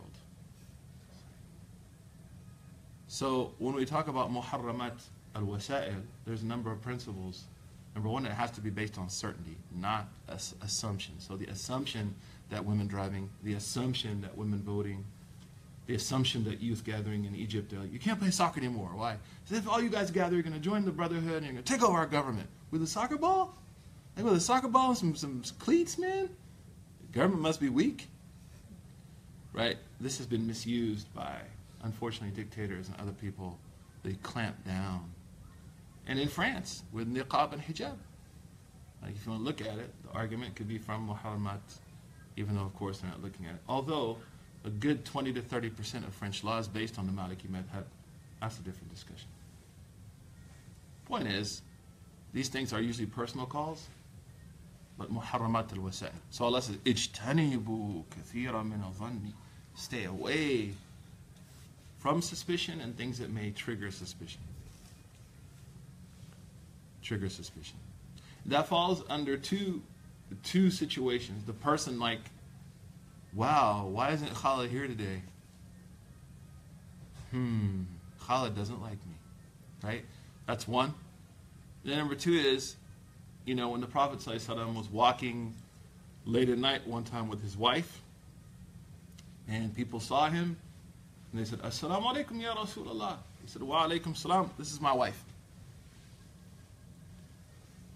So 3.06 3.52
when 3.58 3.74
we 3.74 3.84
talk 3.84 4.08
about 4.08 4.32
muharramat 4.32 4.98
al-wasa'il, 5.36 6.02
there's 6.26 6.42
a 6.42 6.46
number 6.46 6.72
of 6.72 6.80
principles. 6.80 7.44
Number 7.94 8.08
one, 8.08 8.24
it 8.24 8.32
has 8.32 8.50
to 8.52 8.60
be 8.62 8.70
based 8.70 8.96
on 8.96 9.10
certainty, 9.10 9.56
not 9.74 10.08
ass- 10.30 10.54
assumption. 10.62 11.14
So 11.18 11.36
the 11.36 11.46
assumption 11.46 12.14
that 12.48 12.64
women 12.64 12.86
driving, 12.86 13.28
the 13.42 13.54
assumption 13.54 14.22
that 14.22 14.36
women 14.36 14.62
voting, 14.62 15.04
the 15.86 15.94
assumption 15.94 16.44
that 16.44 16.60
youth 16.60 16.84
gathering 16.84 17.24
in 17.24 17.34
Egypt, 17.34 17.72
uh, 17.72 17.82
you 17.82 17.98
can't 17.98 18.18
play 18.20 18.30
soccer 18.30 18.60
anymore. 18.60 18.90
Why? 18.94 19.16
If 19.50 19.68
all 19.68 19.82
you 19.82 19.90
guys 19.90 20.10
gather, 20.10 20.34
you're 20.34 20.42
going 20.42 20.54
to 20.54 20.60
join 20.60 20.84
the 20.84 20.92
brotherhood 20.92 21.38
and 21.38 21.44
you're 21.44 21.52
going 21.52 21.64
to 21.64 21.72
take 21.72 21.82
over 21.82 21.98
our 21.98 22.06
government 22.06 22.48
with 22.70 22.82
a 22.82 22.86
soccer 22.86 23.16
ball? 23.16 23.56
Like 24.16 24.24
with 24.24 24.34
a 24.34 24.40
soccer 24.40 24.68
ball 24.68 24.90
and 24.90 24.98
some, 24.98 25.14
some 25.16 25.42
cleats, 25.58 25.98
man? 25.98 26.28
The 27.00 27.18
government 27.18 27.42
must 27.42 27.60
be 27.60 27.68
weak. 27.68 28.08
Right? 29.52 29.76
This 30.00 30.18
has 30.18 30.26
been 30.26 30.46
misused 30.46 31.12
by, 31.14 31.36
unfortunately, 31.82 32.34
dictators 32.34 32.88
and 32.88 33.00
other 33.00 33.12
people. 33.12 33.58
They 34.02 34.14
clamp 34.14 34.64
down. 34.64 35.10
And 36.06 36.18
in 36.18 36.28
France, 36.28 36.82
with 36.92 37.12
niqab 37.12 37.52
and 37.52 37.62
hijab. 37.62 37.96
Like 39.02 39.16
if 39.16 39.26
you 39.26 39.32
want 39.32 39.42
to 39.42 39.44
look 39.44 39.60
at 39.60 39.78
it, 39.78 39.90
the 40.04 40.10
argument 40.12 40.54
could 40.54 40.68
be 40.68 40.78
from 40.78 41.06
Muhammad, 41.06 41.60
even 42.36 42.54
though, 42.54 42.62
of 42.62 42.74
course, 42.74 42.98
they're 42.98 43.10
not 43.10 43.22
looking 43.22 43.46
at 43.46 43.54
it. 43.54 43.60
Although, 43.68 44.18
a 44.65 44.69
good 44.69 45.05
20 45.05 45.33
to 45.33 45.41
30 45.41 45.69
percent 45.69 46.05
of 46.05 46.13
French 46.13 46.43
law 46.43 46.57
is 46.59 46.67
based 46.67 46.99
on 46.99 47.05
the 47.05 47.11
Maliki 47.13 47.47
madhab. 47.49 47.83
That's 48.41 48.59
a 48.59 48.61
different 48.61 48.93
discussion. 48.93 49.27
Point 51.05 51.27
is, 51.27 51.61
these 52.33 52.49
things 52.49 52.73
are 52.73 52.81
usually 52.81 53.07
personal 53.07 53.45
calls, 53.45 53.87
but 54.97 55.11
muharramat 55.13 55.71
al 55.71 55.83
wasa'il. 55.83 56.09
So 56.31 56.45
Allah 56.45 56.61
says, 56.61 56.77
اجتنبوا 56.85 58.03
كثيرا 58.11 58.63
من 58.63 58.83
الظن. 58.83 59.31
Stay 59.75 60.03
away 60.05 60.73
from 61.97 62.21
suspicion 62.21 62.81
and 62.81 62.97
things 62.97 63.19
that 63.19 63.29
may 63.29 63.51
trigger 63.51 63.91
suspicion. 63.91 64.41
Trigger 67.01 67.29
suspicion. 67.29 67.77
That 68.45 68.67
falls 68.67 69.03
under 69.09 69.37
two 69.37 69.81
two 70.43 70.71
situations. 70.71 71.45
The 71.45 71.53
person 71.53 71.99
like, 71.99 72.19
wow, 73.34 73.86
why 73.86 74.10
isn't 74.10 74.34
Khalid 74.34 74.70
here 74.70 74.86
today? 74.86 75.22
Hmm, 77.30 77.82
Khalid 78.26 78.54
doesn't 78.54 78.80
like 78.82 78.98
me, 79.06 79.14
right? 79.82 80.04
That's 80.46 80.68
one. 80.68 80.94
Then 81.84 81.98
number 81.98 82.14
two 82.14 82.34
is, 82.34 82.76
you 83.44 83.54
know, 83.54 83.70
when 83.70 83.80
the 83.80 83.86
Prophet 83.86 84.24
was 84.26 84.88
walking 84.90 85.54
late 86.26 86.48
at 86.48 86.58
night 86.58 86.86
one 86.86 87.04
time 87.04 87.28
with 87.28 87.42
his 87.42 87.56
wife, 87.56 88.00
and 89.48 89.74
people 89.74 89.98
saw 89.98 90.28
him, 90.28 90.56
and 91.32 91.40
they 91.40 91.44
said, 91.44 91.60
Assalamu 91.60 92.14
alaikum 92.14 92.40
ya 92.40 92.54
Rasulullah. 92.54 93.16
He 93.42 93.48
said, 93.48 93.62
Wa 93.62 93.88
alaikum 93.88 94.16
salam, 94.16 94.50
this 94.58 94.70
is 94.72 94.80
my 94.80 94.92
wife. 94.92 95.20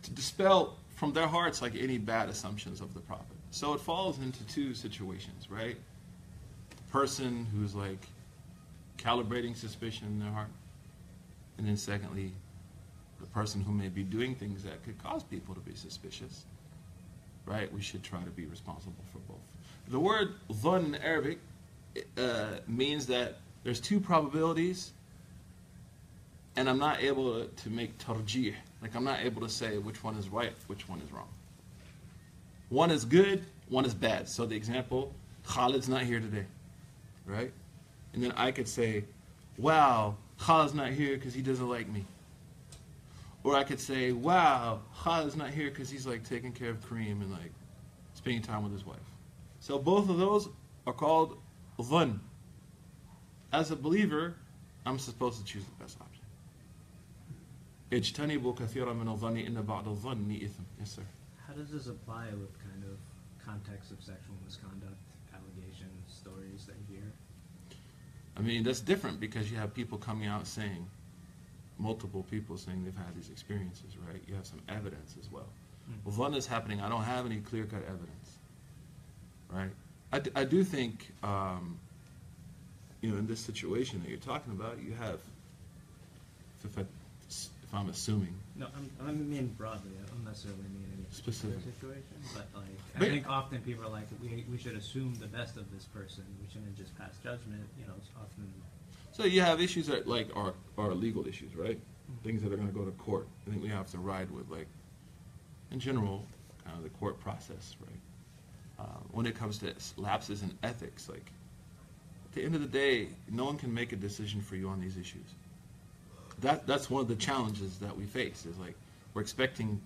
To 0.04 0.10
dispel 0.10 0.76
from 0.96 1.12
their 1.12 1.26
hearts 1.26 1.60
like 1.62 1.74
any 1.76 1.98
bad 1.98 2.28
assumptions 2.28 2.80
of 2.80 2.94
the 2.94 3.00
Prophet. 3.00 3.35
So 3.50 3.72
it 3.74 3.80
falls 3.80 4.18
into 4.18 4.44
two 4.46 4.74
situations, 4.74 5.50
right? 5.50 5.76
Person 6.90 7.46
who's 7.52 7.74
like 7.74 8.06
calibrating 8.98 9.56
suspicion 9.56 10.08
in 10.08 10.18
their 10.18 10.30
heart, 10.30 10.50
and 11.58 11.66
then 11.66 11.76
secondly, 11.76 12.32
the 13.20 13.26
person 13.26 13.62
who 13.62 13.72
may 13.72 13.88
be 13.88 14.02
doing 14.02 14.34
things 14.34 14.62
that 14.64 14.82
could 14.84 15.02
cause 15.02 15.22
people 15.22 15.54
to 15.54 15.60
be 15.60 15.74
suspicious, 15.74 16.44
right? 17.46 17.72
We 17.72 17.80
should 17.80 18.02
try 18.02 18.20
to 18.20 18.30
be 18.30 18.46
responsible 18.46 19.04
for 19.12 19.18
both. 19.20 19.40
The 19.88 20.00
word 20.00 20.34
dhun 20.50 20.84
in 20.86 20.94
Arabic 20.96 21.38
uh, 22.18 22.58
means 22.66 23.06
that 23.06 23.38
there's 23.64 23.80
two 23.80 24.00
probabilities, 24.00 24.92
and 26.56 26.68
I'm 26.68 26.78
not 26.78 27.02
able 27.02 27.40
to, 27.40 27.46
to 27.48 27.70
make 27.70 27.96
tarjih. 27.98 28.54
Like 28.82 28.94
I'm 28.94 29.04
not 29.04 29.20
able 29.20 29.42
to 29.42 29.48
say 29.48 29.78
which 29.78 30.04
one 30.04 30.16
is 30.16 30.28
right, 30.28 30.52
which 30.66 30.88
one 30.88 31.00
is 31.00 31.10
wrong. 31.12 31.28
One 32.69 32.91
is 32.91 33.05
good, 33.05 33.43
one 33.69 33.85
is 33.85 33.93
bad. 33.93 34.29
So 34.29 34.45
the 34.45 34.55
example, 34.55 35.13
Khalid's 35.45 35.89
not 35.89 36.03
here 36.03 36.19
today, 36.19 36.45
right? 37.25 37.51
And 38.13 38.23
then 38.23 38.31
I 38.33 38.51
could 38.51 38.67
say, 38.67 39.05
wow, 39.57 40.15
Khalid's 40.39 40.73
not 40.73 40.89
here 40.89 41.15
because 41.15 41.33
he 41.33 41.41
doesn't 41.41 41.67
like 41.67 41.87
me. 41.89 42.05
Or 43.43 43.55
I 43.55 43.63
could 43.63 43.79
say, 43.79 44.11
wow, 44.11 44.81
Khalid's 45.03 45.35
not 45.35 45.49
here 45.49 45.69
because 45.69 45.89
he's 45.89 46.05
like 46.05 46.23
taking 46.23 46.51
care 46.51 46.69
of 46.69 46.79
Kareem 46.87 47.21
and 47.21 47.31
like 47.31 47.51
spending 48.13 48.41
time 48.41 48.63
with 48.63 48.71
his 48.71 48.85
wife. 48.85 48.97
So 49.59 49.79
both 49.79 50.09
of 50.09 50.17
those 50.17 50.49
are 50.85 50.93
called 50.93 51.37
dhann. 51.79 52.19
As 53.51 53.71
a 53.71 53.75
believer, 53.75 54.35
I'm 54.85 54.99
supposed 54.99 55.39
to 55.39 55.45
choose 55.45 55.65
the 55.65 55.83
best 55.83 55.97
option. 55.99 56.23
اجتنبوا 57.91 58.55
كثيرا 58.55 58.93
من 58.93 59.07
الظن 59.07 59.37
إن 59.37 59.61
بعض 59.61 59.87
الظن 59.87 60.31
إثم. 60.41 60.63
Yes, 60.79 60.91
sir. 60.91 61.03
How 61.46 61.54
does 61.54 61.70
this 61.70 61.86
apply 61.86 62.26
with 62.26 62.52
kind 62.60 62.82
of 62.84 62.96
context 63.44 63.90
of 63.92 63.98
sexual 64.02 64.34
misconduct, 64.44 64.96
allegations, 65.32 66.02
stories 66.08 66.66
that 66.66 66.74
you 66.88 66.96
hear? 66.96 67.12
I 68.36 68.40
mean, 68.40 68.64
that's 68.64 68.80
different 68.80 69.20
because 69.20 69.50
you 69.50 69.56
have 69.56 69.72
people 69.72 69.96
coming 69.98 70.26
out 70.28 70.46
saying, 70.46 70.86
multiple 71.78 72.24
people 72.30 72.56
saying 72.56 72.84
they've 72.84 72.96
had 72.96 73.14
these 73.16 73.30
experiences, 73.30 73.96
right? 74.06 74.20
You 74.26 74.34
have 74.34 74.46
some 74.46 74.60
evidence 74.68 75.14
as 75.20 75.30
well. 75.30 75.46
Well, 76.04 76.14
one 76.16 76.34
is 76.34 76.46
happening. 76.46 76.80
I 76.80 76.88
don't 76.88 77.04
have 77.04 77.26
any 77.26 77.36
clear-cut 77.38 77.82
evidence, 77.84 78.38
right? 79.50 79.70
I, 80.12 80.18
d- 80.18 80.30
I 80.34 80.44
do 80.44 80.64
think, 80.64 81.12
um, 81.22 81.78
you 83.00 83.10
know, 83.12 83.18
in 83.18 83.26
this 83.26 83.38
situation 83.40 84.02
that 84.02 84.08
you're 84.10 84.18
talking 84.18 84.52
about, 84.52 84.78
you 84.84 84.94
have, 84.94 85.20
if, 86.64 86.76
I, 86.76 86.80
if 87.28 87.72
I'm 87.72 87.88
assuming, 87.88 88.34
No, 88.56 88.66
I'm, 88.76 88.90
I 89.08 89.12
mean 89.12 89.54
broadly. 89.56 89.92
I 90.04 90.08
don't 90.10 90.24
necessarily 90.24 90.62
mean 90.62 90.95
Specific. 91.16 91.58
situation, 91.64 92.02
but 92.34 92.46
like 92.54 92.64
I 92.94 92.98
But- 92.98 93.08
think 93.08 93.28
often 93.28 93.60
people 93.62 93.84
are 93.84 93.88
like, 93.90 94.06
we, 94.22 94.44
we 94.50 94.58
should 94.58 94.76
assume 94.76 95.14
the 95.20 95.26
best 95.26 95.56
of 95.56 95.70
this 95.72 95.84
person. 95.84 96.24
We 96.40 96.46
shouldn't 96.52 96.76
just 96.76 96.96
pass 96.98 97.16
judgment. 97.22 97.64
You 97.80 97.86
know, 97.86 97.94
it's 97.98 98.08
often 98.20 98.52
so 99.12 99.24
you 99.24 99.40
have 99.40 99.60
issues 99.62 99.86
that 99.86 100.06
like 100.06 100.28
are, 100.36 100.52
are 100.76 100.92
legal 100.94 101.26
issues, 101.26 101.54
right? 101.56 101.78
Things 102.22 102.42
that 102.42 102.52
are 102.52 102.56
going 102.56 102.68
to 102.68 102.74
go 102.74 102.84
to 102.84 102.90
court. 102.92 103.26
I 103.46 103.50
think 103.50 103.62
we 103.62 103.68
have 103.70 103.90
to 103.92 103.98
ride 103.98 104.30
with, 104.30 104.48
like, 104.50 104.66
in 105.70 105.80
general, 105.80 106.24
kind 106.64 106.76
of 106.76 106.82
the 106.84 106.90
court 106.90 107.18
process, 107.18 107.74
right? 107.80 107.98
Uh, 108.86 109.00
when 109.12 109.24
it 109.26 109.34
comes 109.34 109.58
to 109.58 109.70
s- 109.74 109.94
lapses 109.96 110.42
in 110.42 110.56
ethics, 110.62 111.08
like, 111.08 111.32
at 112.26 112.32
the 112.34 112.44
end 112.44 112.54
of 112.54 112.60
the 112.60 112.68
day, 112.68 113.08
no 113.30 113.44
one 113.46 113.56
can 113.56 113.72
make 113.72 113.92
a 113.92 113.96
decision 113.96 114.40
for 114.42 114.54
you 114.54 114.68
on 114.68 114.80
these 114.80 114.96
issues. 114.98 115.26
That, 116.42 116.66
that's 116.66 116.90
one 116.90 117.00
of 117.00 117.08
the 117.08 117.16
challenges 117.16 117.78
that 117.78 117.96
we 117.96 118.04
face, 118.04 118.44
is 118.46 118.58
like, 118.58 118.76
we're 119.14 119.22
expecting 119.22 119.80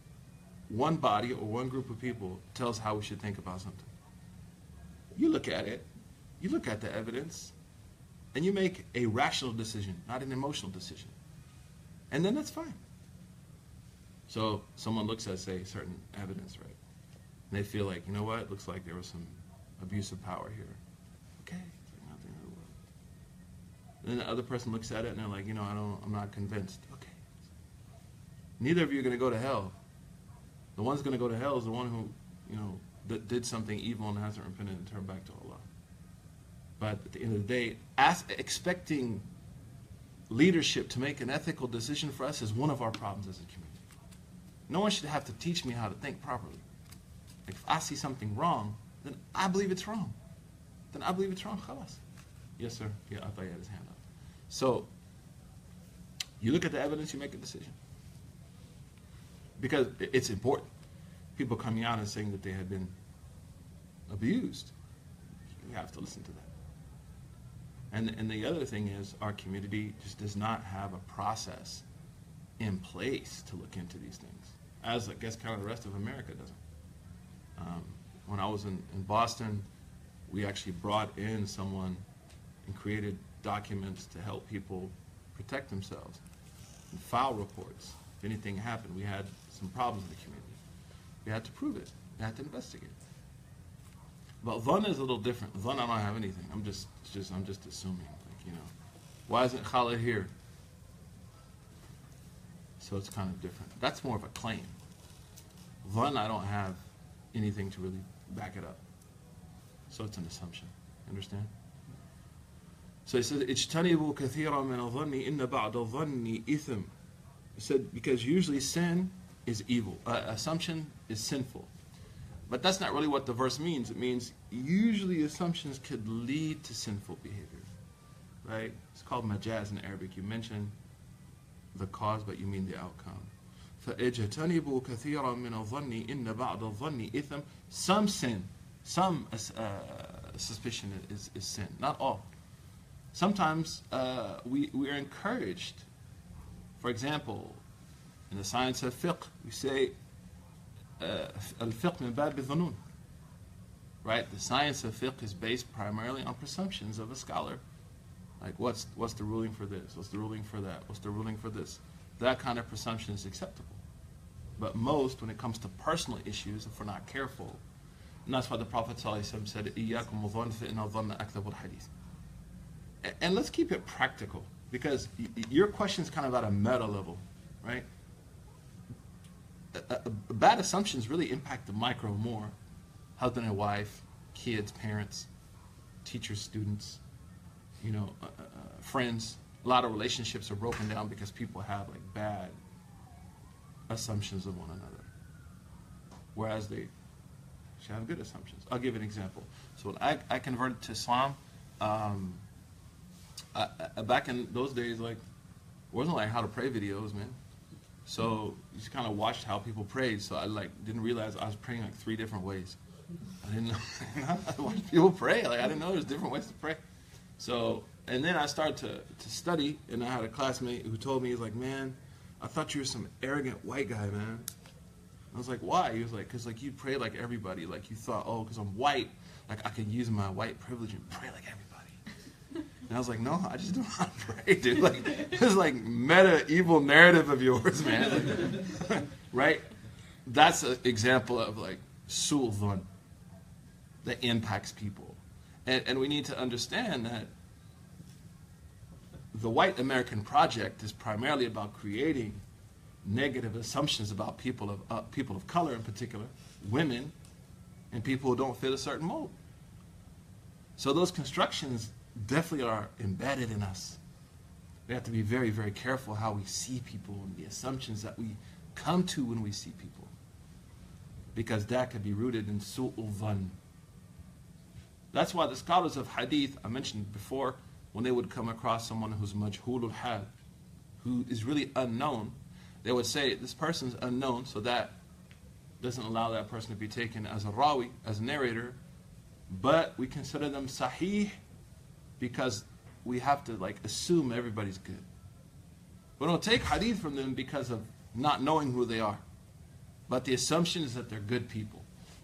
one 0.70 0.96
body 0.96 1.32
or 1.32 1.44
one 1.44 1.68
group 1.68 1.90
of 1.90 2.00
people 2.00 2.40
tells 2.54 2.78
how 2.78 2.94
we 2.94 3.02
should 3.02 3.20
think 3.20 3.38
about 3.38 3.60
something. 3.60 3.84
You 5.16 5.28
look 5.28 5.48
at 5.48 5.66
it, 5.66 5.84
you 6.40 6.48
look 6.48 6.68
at 6.68 6.80
the 6.80 6.94
evidence, 6.94 7.52
and 8.34 8.44
you 8.44 8.52
make 8.52 8.86
a 8.94 9.06
rational 9.06 9.52
decision, 9.52 10.00
not 10.08 10.22
an 10.22 10.32
emotional 10.32 10.70
decision. 10.70 11.08
And 12.12 12.24
then 12.24 12.34
that's 12.34 12.50
fine. 12.50 12.74
So 14.28 14.62
someone 14.76 15.06
looks 15.06 15.26
at, 15.26 15.40
say, 15.40 15.64
certain 15.64 15.98
evidence, 16.22 16.56
right? 16.58 16.76
And 17.50 17.58
they 17.58 17.64
feel 17.64 17.84
like, 17.84 18.06
you 18.06 18.12
know 18.12 18.22
what, 18.22 18.38
it 18.38 18.50
looks 18.50 18.68
like 18.68 18.84
there 18.84 18.94
was 18.94 19.06
some 19.06 19.26
abuse 19.82 20.12
of 20.12 20.22
power 20.24 20.52
here. 20.54 20.76
Okay, 21.42 21.60
like 22.08 22.22
the 22.22 22.28
world. 22.48 22.68
Then 24.04 24.18
the 24.18 24.28
other 24.28 24.42
person 24.42 24.70
looks 24.70 24.92
at 24.92 25.04
it 25.04 25.08
and 25.08 25.18
they're 25.18 25.26
like, 25.26 25.48
you 25.48 25.54
know, 25.54 25.64
I 25.64 25.74
don't, 25.74 25.98
I'm 26.04 26.12
not 26.12 26.30
convinced. 26.30 26.80
Okay. 26.92 27.08
Neither 28.60 28.84
of 28.84 28.92
you 28.92 29.00
are 29.00 29.02
going 29.02 29.14
to 29.14 29.18
go 29.18 29.30
to 29.30 29.38
hell. 29.38 29.72
The 30.80 30.84
one's 30.84 31.02
going 31.02 31.12
to 31.12 31.18
go 31.18 31.28
to 31.28 31.36
hell 31.36 31.58
is 31.58 31.66
the 31.66 31.70
one 31.70 31.90
who, 31.90 32.08
you 32.50 32.58
know, 32.58 32.80
that 33.08 33.28
did 33.28 33.44
something 33.44 33.78
evil 33.78 34.08
and 34.08 34.16
hasn't 34.16 34.46
repented 34.46 34.78
and 34.78 34.86
turned 34.86 35.06
back 35.06 35.26
to 35.26 35.32
Allah. 35.32 35.58
But 36.78 37.04
at 37.04 37.12
the 37.12 37.22
end 37.22 37.36
of 37.36 37.46
the 37.46 37.54
day, 37.54 37.76
expecting 38.38 39.20
leadership 40.30 40.88
to 40.88 40.98
make 40.98 41.20
an 41.20 41.28
ethical 41.28 41.68
decision 41.68 42.08
for 42.08 42.24
us 42.24 42.40
is 42.40 42.54
one 42.54 42.70
of 42.70 42.80
our 42.80 42.90
problems 42.90 43.28
as 43.28 43.36
a 43.36 43.44
community. 43.52 43.78
No 44.70 44.80
one 44.80 44.90
should 44.90 45.04
have 45.04 45.22
to 45.26 45.34
teach 45.34 45.66
me 45.66 45.74
how 45.74 45.86
to 45.86 45.94
think 45.96 46.22
properly. 46.22 46.54
Like 47.46 47.56
if 47.56 47.64
I 47.68 47.78
see 47.78 47.94
something 47.94 48.34
wrong, 48.34 48.74
then 49.04 49.14
I 49.34 49.48
believe 49.48 49.70
it's 49.70 49.86
wrong. 49.86 50.14
Then 50.94 51.02
I 51.02 51.12
believe 51.12 51.30
it's 51.30 51.44
wrong. 51.44 51.60
Khalas. 51.68 51.96
Yes, 52.58 52.78
sir. 52.78 52.90
Yeah, 53.10 53.18
I 53.18 53.26
thought 53.26 53.42
you 53.42 53.50
had 53.50 53.58
his 53.58 53.68
hand 53.68 53.84
up. 53.86 53.98
So, 54.48 54.86
you 56.40 56.52
look 56.52 56.64
at 56.64 56.72
the 56.72 56.80
evidence, 56.80 57.12
you 57.12 57.20
make 57.20 57.34
a 57.34 57.36
decision. 57.36 57.70
Because 59.60 59.86
it's 60.00 60.30
important. 60.30 60.68
People 61.36 61.56
coming 61.56 61.84
out 61.84 61.98
and 61.98 62.08
saying 62.08 62.32
that 62.32 62.42
they 62.42 62.52
had 62.52 62.68
been 62.68 62.88
abused. 64.12 64.70
You 65.68 65.76
have 65.76 65.92
to 65.92 66.00
listen 66.00 66.22
to 66.24 66.32
that. 66.32 66.38
And, 67.92 68.14
and 68.18 68.30
the 68.30 68.44
other 68.46 68.64
thing 68.64 68.88
is, 68.88 69.14
our 69.20 69.32
community 69.32 69.92
just 70.02 70.18
does 70.18 70.36
not 70.36 70.62
have 70.62 70.94
a 70.94 70.98
process 71.12 71.82
in 72.60 72.78
place 72.78 73.42
to 73.48 73.56
look 73.56 73.76
into 73.76 73.98
these 73.98 74.16
things, 74.16 74.46
as 74.84 75.08
I 75.08 75.14
guess 75.14 75.34
kind 75.34 75.54
of 75.54 75.60
the 75.60 75.66
rest 75.66 75.86
of 75.86 75.94
America 75.96 76.32
doesn't. 76.32 76.56
Um, 77.58 77.84
when 78.26 78.38
I 78.38 78.46
was 78.46 78.64
in, 78.64 78.80
in 78.94 79.02
Boston, 79.02 79.62
we 80.30 80.46
actually 80.46 80.72
brought 80.72 81.10
in 81.18 81.46
someone 81.46 81.96
and 82.66 82.76
created 82.76 83.18
documents 83.42 84.04
to 84.06 84.20
help 84.20 84.48
people 84.48 84.88
protect 85.34 85.70
themselves 85.70 86.18
and 86.92 87.00
file 87.00 87.34
reports 87.34 87.94
If 88.19 88.25
anything 88.25 88.57
happened, 88.57 88.95
we 88.95 89.03
had 89.03 89.25
some 89.51 89.69
problems 89.69 90.03
in 90.03 90.09
the 90.09 90.21
community. 90.23 90.53
We 91.25 91.31
had 91.31 91.43
to 91.45 91.51
prove 91.51 91.77
it. 91.77 91.89
We 92.19 92.25
had 92.25 92.35
to 92.37 92.43
investigate. 92.43 92.89
But 94.43 94.59
Van 94.59 94.85
is 94.85 94.99
a 94.99 95.01
little 95.01 95.17
different. 95.17 95.53
Van, 95.55 95.79
I 95.79 95.87
don't 95.87 95.99
have 95.99 96.15
anything. 96.15 96.45
I'm 96.53 96.63
just, 96.63 96.87
it's 97.03 97.13
just, 97.13 97.33
I'm 97.33 97.45
just 97.45 97.65
assuming. 97.65 97.99
Like, 97.99 98.45
you 98.45 98.51
know, 98.51 98.67
why 99.27 99.43
isn't 99.45 99.63
Khalid 99.63 99.99
here? 99.99 100.27
So 102.79 102.97
it's 102.97 103.09
kind 103.09 103.29
of 103.29 103.41
different. 103.41 103.71
That's 103.81 104.03
more 104.03 104.15
of 104.15 104.23
a 104.23 104.27
claim. 104.27 104.61
Van, 105.87 106.15
I 106.15 106.27
don't 106.27 106.45
have 106.45 106.75
anything 107.33 107.71
to 107.71 107.81
really 107.81 108.03
back 108.31 108.55
it 108.55 108.63
up. 108.63 108.77
So 109.89 110.03
it's 110.03 110.17
an 110.17 110.25
assumption. 110.27 110.67
Understand? 111.09 111.47
So 113.05 113.17
he 113.17 113.23
says, 113.23 113.41
اجتنبوا 113.41 114.13
كثيرا 114.15 114.63
من 114.63 114.79
الظن 114.79 115.13
إن 115.13 115.45
بعد 115.45 115.75
الظن 115.75 116.43
إثم. 116.49 116.81
He 117.59 117.61
said, 117.61 117.93
because 117.93 118.25
usually 118.25 118.59
sin 118.59 119.09
is 119.45 119.63
evil. 119.67 119.97
Uh, 120.05 120.21
assumption 120.27 120.87
is 121.09 121.19
sinful. 121.19 121.65
But 122.49 122.61
that's 122.61 122.79
not 122.79 122.93
really 122.93 123.07
what 123.07 123.25
the 123.25 123.33
verse 123.33 123.59
means. 123.59 123.89
It 123.89 123.97
means 123.97 124.33
usually 124.51 125.23
assumptions 125.23 125.79
could 125.79 126.07
lead 126.07 126.63
to 126.63 126.73
sinful 126.73 127.17
behavior. 127.23 127.47
Right? 128.43 128.71
It's 128.93 129.01
called 129.01 129.25
majaz 129.25 129.71
in 129.71 129.79
Arabic. 129.79 130.15
You 130.15 130.23
mention 130.23 130.71
the 131.75 131.87
cause, 131.87 132.23
but 132.23 132.39
you 132.39 132.45
mean 132.45 132.69
the 132.69 132.77
outcome. 132.77 133.21
فَاجْتَنِبُوا 133.85 134.83
كَثِيرًا 134.83 135.35
مِنَ 135.35 135.53
الظَّنِّ 135.53 136.07
إِنَّ 136.07 136.33
بَعْدَ 136.33 136.61
الظَّنِّ 136.61 137.11
إِثْمٌ 137.11 137.43
Some 137.69 138.07
sin, 138.07 138.43
some 138.83 139.27
uh, 139.31 139.69
suspicion 140.37 140.91
is, 141.09 141.29
is 141.35 141.45
sin, 141.45 141.67
not 141.79 141.99
all. 141.99 142.25
Sometimes 143.13 143.81
uh, 143.91 144.39
we, 144.45 144.69
we 144.73 144.89
are 144.89 144.95
encouraged. 144.95 145.83
for 146.80 146.90
example, 146.90 147.54
in 148.30 148.38
the 148.38 148.44
science 148.44 148.82
of 148.82 148.94
fiqh, 148.94 149.26
we 149.44 149.50
say 149.50 149.90
uh, 151.00 151.28
al-fiqh 151.60 152.00
min 152.00 152.12
bab 152.12 152.38
Right? 154.02 154.30
The 154.32 154.40
science 154.40 154.82
of 154.84 154.94
fiqh 154.94 155.22
is 155.22 155.34
based 155.34 155.70
primarily 155.72 156.22
on 156.22 156.34
presumptions 156.34 156.98
of 156.98 157.10
a 157.10 157.16
scholar. 157.16 157.58
Like 158.40 158.54
what's 158.58 158.86
what's 158.94 159.12
the 159.12 159.24
ruling 159.24 159.52
for 159.52 159.66
this? 159.66 159.94
What's 159.94 160.08
the 160.08 160.18
ruling 160.18 160.42
for 160.42 160.60
that? 160.62 160.82
What's 160.86 161.00
the 161.00 161.10
ruling 161.10 161.36
for 161.36 161.50
this? 161.50 161.78
That 162.18 162.38
kind 162.38 162.58
of 162.58 162.66
presumption 162.68 163.14
is 163.14 163.26
acceptable. 163.26 163.68
But 164.58 164.74
most, 164.76 165.20
when 165.20 165.30
it 165.30 165.38
comes 165.38 165.58
to 165.58 165.68
personal 165.68 166.20
issues, 166.24 166.66
if 166.66 166.78
we're 166.78 166.86
not 166.86 167.06
careful, 167.06 167.56
and 168.26 168.34
that's 168.34 168.50
why 168.50 168.58
the 168.58 168.64
Prophet 168.64 169.00
said, 169.00 169.72
And 173.22 173.34
let's 173.34 173.50
keep 173.50 173.72
it 173.72 173.86
practical 173.86 174.44
because 174.70 175.08
your 175.48 175.66
question 175.66 176.04
is 176.04 176.10
kind 176.10 176.26
of 176.26 176.34
at 176.34 176.44
a 176.44 176.50
meta 176.50 176.86
level, 176.86 177.18
right? 177.64 177.82
Bad 180.30 180.58
assumptions 180.58 181.08
really 181.08 181.30
impact 181.30 181.66
the 181.66 181.72
micro 181.72 182.10
more. 182.12 182.50
Husband 183.16 183.46
and 183.46 183.56
wife, 183.56 184.02
kids, 184.34 184.72
parents, 184.72 185.26
teachers, 186.04 186.40
students, 186.40 186.98
you 187.84 187.92
know, 187.92 188.10
uh, 188.22 188.26
uh, 188.26 188.42
uh, 188.42 188.46
friends. 188.80 189.36
A 189.64 189.68
lot 189.68 189.84
of 189.84 189.92
relationships 189.92 190.50
are 190.50 190.54
broken 190.54 190.88
down 190.88 191.08
because 191.08 191.30
people 191.30 191.60
have 191.60 191.88
like 191.88 192.00
bad 192.14 192.48
assumptions 193.90 194.46
of 194.46 194.56
one 194.56 194.70
another, 194.70 195.04
whereas 196.34 196.68
they 196.68 196.88
should 197.80 197.92
have 197.92 198.06
good 198.06 198.20
assumptions. 198.20 198.64
I'll 198.70 198.78
give 198.78 198.96
an 198.96 199.02
example. 199.02 199.42
So 199.76 199.90
when 199.90 199.98
I, 200.00 200.18
I 200.30 200.38
converted 200.38 200.80
to 200.82 200.92
Islam, 200.92 201.34
um, 201.80 202.34
I, 203.54 203.68
I, 203.96 204.02
back 204.02 204.28
in 204.28 204.48
those 204.52 204.72
days, 204.72 205.00
like, 205.00 205.16
wasn't 205.92 206.16
like 206.16 206.28
how 206.28 206.40
to 206.40 206.48
pray 206.48 206.70
videos, 206.70 207.14
man. 207.14 207.34
So 208.04 208.56
you 208.72 208.78
just 208.78 208.92
kind 208.92 209.06
of 209.06 209.16
watched 209.16 209.44
how 209.44 209.58
people 209.58 209.84
prayed. 209.84 210.22
So 210.22 210.36
I 210.36 210.46
like 210.46 210.70
didn't 210.84 211.02
realize 211.02 211.36
I 211.36 211.46
was 211.46 211.56
praying 211.56 211.82
like 211.82 211.94
three 211.94 212.16
different 212.16 212.44
ways. 212.44 212.76
I 213.46 213.54
didn't 213.54 213.68
know. 213.68 213.76
I 214.28 214.60
watched 214.60 214.90
people 214.90 215.10
pray. 215.10 215.46
Like 215.46 215.60
I 215.60 215.68
didn't 215.68 215.80
know 215.80 215.92
there's 215.92 216.04
different 216.04 216.32
ways 216.32 216.46
to 216.46 216.54
pray. 216.54 216.76
So 217.38 217.84
and 218.10 218.24
then 218.24 218.36
I 218.36 218.46
started 218.46 218.76
to, 218.78 219.00
to 219.22 219.30
study, 219.30 219.78
and 219.90 220.02
I 220.02 220.08
had 220.08 220.24
a 220.24 220.28
classmate 220.28 220.84
who 220.84 220.96
told 220.96 221.22
me, 221.22 221.30
he's 221.30 221.38
like, 221.38 221.54
man, 221.54 221.96
I 222.42 222.48
thought 222.48 222.74
you 222.74 222.80
were 222.80 222.84
some 222.86 223.08
arrogant 223.22 223.64
white 223.64 223.88
guy, 223.88 224.06
man. 224.06 224.40
I 225.32 225.38
was 225.38 225.48
like, 225.48 225.60
why? 225.60 225.92
He 225.92 226.02
was 226.02 226.12
like, 226.12 226.26
because 226.26 226.44
like 226.44 226.60
you 226.60 226.72
pray 226.72 226.96
like 226.96 227.14
everybody. 227.14 227.66
Like 227.66 227.88
you 227.88 227.96
thought, 227.96 228.24
oh, 228.26 228.42
because 228.42 228.58
I'm 228.58 228.76
white, 228.76 229.10
like 229.48 229.64
I 229.64 229.68
can 229.68 229.88
use 229.90 230.10
my 230.10 230.28
white 230.28 230.58
privilege 230.58 230.92
and 230.92 231.08
pray 231.10 231.28
like 231.28 231.44
everybody. 231.46 231.69
And 232.90 232.96
I 232.96 232.98
was 232.98 233.08
like, 233.08 233.20
no, 233.20 233.40
I 233.48 233.56
just 233.56 233.72
don't 233.72 233.84
want 234.00 234.18
to 234.18 234.26
pray, 234.26 234.54
dude. 234.56 234.80
Like 234.80 235.30
this 235.30 235.54
like 235.54 235.74
meta 235.74 236.44
evil 236.48 236.80
narrative 236.80 237.30
of 237.30 237.40
yours, 237.40 237.84
man. 237.84 238.66
Right? 239.32 239.60
That's 240.26 240.64
an 240.64 240.76
example 240.82 241.38
of 241.38 241.56
like 241.56 241.78
sulvan 242.08 242.84
that 244.04 244.24
impacts 244.24 244.72
people. 244.72 245.14
And, 245.68 245.84
and 245.86 246.00
we 246.00 246.08
need 246.08 246.24
to 246.24 246.36
understand 246.36 247.06
that 247.06 247.26
the 249.36 249.48
white 249.48 249.78
American 249.78 250.22
project 250.22 250.82
is 250.82 250.90
primarily 250.90 251.46
about 251.46 251.74
creating 251.74 252.40
negative 253.06 253.54
assumptions 253.54 254.10
about 254.10 254.36
people 254.36 254.68
of 254.68 254.80
uh, 254.90 255.00
people 255.12 255.36
of 255.36 255.46
color 255.46 255.74
in 255.74 255.84
particular, 255.84 256.24
women, 256.68 257.12
and 257.92 258.02
people 258.02 258.30
who 258.30 258.36
don't 258.36 258.56
fit 258.56 258.72
a 258.72 258.78
certain 258.78 259.06
mold. 259.06 259.30
So 260.74 260.92
those 260.92 261.12
constructions 261.12 261.90
definitely 262.26 262.66
are 262.66 262.88
embedded 263.00 263.50
in 263.50 263.62
us. 263.62 263.98
We 264.88 264.94
have 264.94 265.04
to 265.04 265.10
be 265.10 265.22
very, 265.22 265.50
very 265.50 265.70
careful 265.70 266.14
how 266.14 266.32
we 266.32 266.44
see 266.44 266.80
people 266.84 267.14
and 267.24 267.36
the 267.36 267.44
assumptions 267.44 268.02
that 268.02 268.18
we 268.18 268.36
come 268.74 269.04
to 269.04 269.24
when 269.24 269.42
we 269.42 269.52
see 269.52 269.70
people. 269.70 270.08
Because 271.34 271.66
that 271.66 271.90
could 271.90 272.02
be 272.02 272.12
rooted 272.12 272.48
in 272.48 272.58
su'ul. 272.58 273.48
That's 275.12 275.34
why 275.34 275.46
the 275.46 275.56
scholars 275.56 275.96
of 275.96 276.08
hadith, 276.08 276.58
I 276.64 276.68
mentioned 276.68 277.12
before, 277.12 277.56
when 277.92 278.04
they 278.04 278.10
would 278.10 278.30
come 278.30 278.48
across 278.48 278.86
someone 278.86 279.12
who's 279.12 279.32
majhulul 279.32 279.92
hal, 279.92 280.26
who 281.04 281.24
is 281.28 281.44
really 281.44 281.70
unknown, 281.76 282.32
they 282.82 282.92
would 282.92 283.06
say, 283.06 283.34
this 283.34 283.54
person's 283.54 283.96
unknown, 284.02 284.44
so 284.46 284.60
that 284.60 284.92
doesn't 285.82 286.04
allow 286.04 286.30
that 286.30 286.48
person 286.48 286.70
to 286.70 286.76
be 286.76 286.88
taken 286.88 287.26
as 287.26 287.44
a 287.44 287.48
rawi, 287.48 287.90
as 288.06 288.18
a 288.18 288.22
narrator, 288.22 288.74
but 289.50 289.94
we 289.98 290.06
consider 290.06 290.48
them 290.48 290.66
sahih 290.66 291.30
because 292.19 292.63
we 293.03 293.19
have 293.19 293.43
to 293.45 293.53
like 293.53 293.77
assume 293.83 294.31
everybody's 294.31 294.77
good. 294.77 295.03
We 296.19 296.27
don't 296.27 296.41
take 296.41 296.63
hadith 296.63 296.99
from 296.99 297.15
them 297.15 297.33
because 297.33 297.71
of 297.71 297.81
not 298.13 298.41
knowing 298.41 298.71
who 298.71 298.85
they 298.85 298.99
are. 298.99 299.17
But 300.07 300.25
the 300.25 300.33
assumption 300.33 300.83
is 300.83 300.93
that 300.95 301.09
they're 301.09 301.19
good 301.19 301.49
people. 301.49 301.81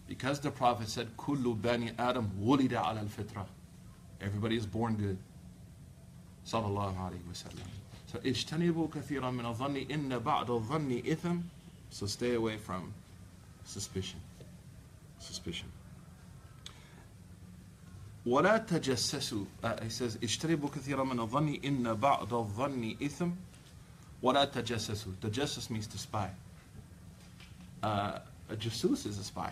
Because 0.07 0.39
the 0.39 0.51
Prophet 0.51 0.89
said, 0.89 1.15
Kullu 1.17 1.59
bani 1.61 1.91
Adam 1.97 2.31
wulida 2.39 2.73
ala 2.73 2.99
al-fitra. 2.99 3.45
Everybody 4.21 4.55
is 4.55 4.65
born 4.65 4.95
good. 4.95 5.17
Sallallahu 6.45 6.95
alayhi 6.95 7.25
wa 7.25 7.33
sallam. 7.33 7.67
So, 8.11 8.19
اجتنبوا 8.19 8.89
كثيرا 8.89 9.31
من 9.31 9.45
الظن 9.45 9.89
إن 9.89 10.19
بعد 10.19 10.49
الظن 10.49 11.03
إثم. 11.05 11.41
So 11.91 12.05
stay 12.05 12.35
away 12.35 12.57
from 12.57 12.93
suspicion. 13.65 14.19
Suspicion. 15.19 15.67
ولا 18.25 18.57
تجسسوا 18.57 19.45
uh, 19.63 19.83
he 19.83 19.89
says 19.89 20.17
اجتنبوا 20.23 20.69
كثيرا 20.69 21.03
من 21.03 21.19
الظن 21.19 21.59
إن 21.65 21.93
بعض 21.93 22.33
الظن 22.33 22.95
إثم 23.03 23.29
ولا 24.21 24.45
تجسسوا 24.45 25.11
تجسس 25.21 25.71
means 25.71 25.87
to 25.87 25.97
spy 25.97 26.29
uh, 27.83 28.19
a 28.49 28.55
jasus 28.55 29.05
is 29.05 29.17
a 29.17 29.23
spy 29.23 29.51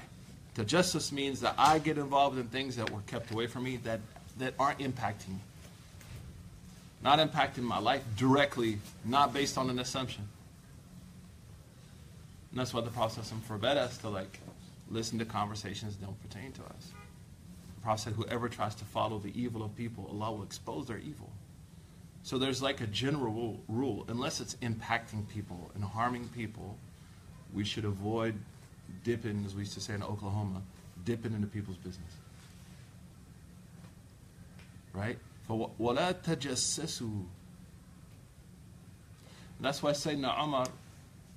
tajassus 0.55 1.12
means 1.12 1.41
that 1.41 1.55
I 1.57 1.79
get 1.79 1.97
involved 1.97 2.38
in 2.38 2.47
things 2.47 2.75
that 2.75 2.89
were 2.91 3.01
kept 3.07 3.31
away 3.31 3.47
from 3.47 3.63
me 3.63 3.77
that, 3.77 3.99
that 4.38 4.53
aren't 4.59 4.79
impacting 4.79 5.29
me 5.29 5.41
not 7.03 7.19
impacting 7.19 7.63
my 7.63 7.79
life 7.79 8.03
directly 8.17 8.79
not 9.05 9.33
based 9.33 9.57
on 9.57 9.69
an 9.69 9.79
assumption 9.79 10.27
and 12.51 12.59
that's 12.59 12.73
why 12.73 12.81
the 12.81 12.91
process 12.91 13.31
forbade 13.47 13.77
us 13.77 13.97
to 13.97 14.09
like 14.09 14.39
listen 14.91 15.17
to 15.19 15.25
conversations 15.25 15.95
that 15.95 16.05
don't 16.05 16.21
pertain 16.29 16.51
to 16.51 16.62
us 16.62 16.91
Prophet 17.83 18.01
said, 18.01 18.13
whoever 18.13 18.49
tries 18.49 18.75
to 18.75 18.85
follow 18.85 19.19
the 19.19 19.31
evil 19.39 19.63
of 19.63 19.75
people, 19.75 20.07
Allah 20.12 20.35
will 20.35 20.43
expose 20.43 20.88
their 20.88 20.97
evil. 20.97 21.29
So 22.23 22.38
there's 22.38 22.62
like 22.62 22.81
a 22.81 22.88
general 22.88 23.59
rule, 23.67 24.05
unless 24.07 24.41
it's 24.41 24.55
impacting 24.55 25.27
people 25.29 25.71
and 25.75 25.83
harming 25.83 26.27
people, 26.29 26.77
we 27.53 27.63
should 27.63 27.85
avoid 27.85 28.35
dipping, 29.03 29.43
as 29.45 29.55
we 29.55 29.62
used 29.62 29.73
to 29.73 29.81
say 29.81 29.93
in 29.93 30.03
Oklahoma, 30.03 30.62
dipping 31.05 31.33
into 31.33 31.47
people's 31.47 31.77
business. 31.77 32.12
Right? 34.93 35.17
وَلَا 35.49 36.13
تَجَسَّسُوا 36.13 37.25
That's 39.62 39.81
why 39.81 39.91
Sayyidina 39.91 40.43
Umar, 40.43 40.67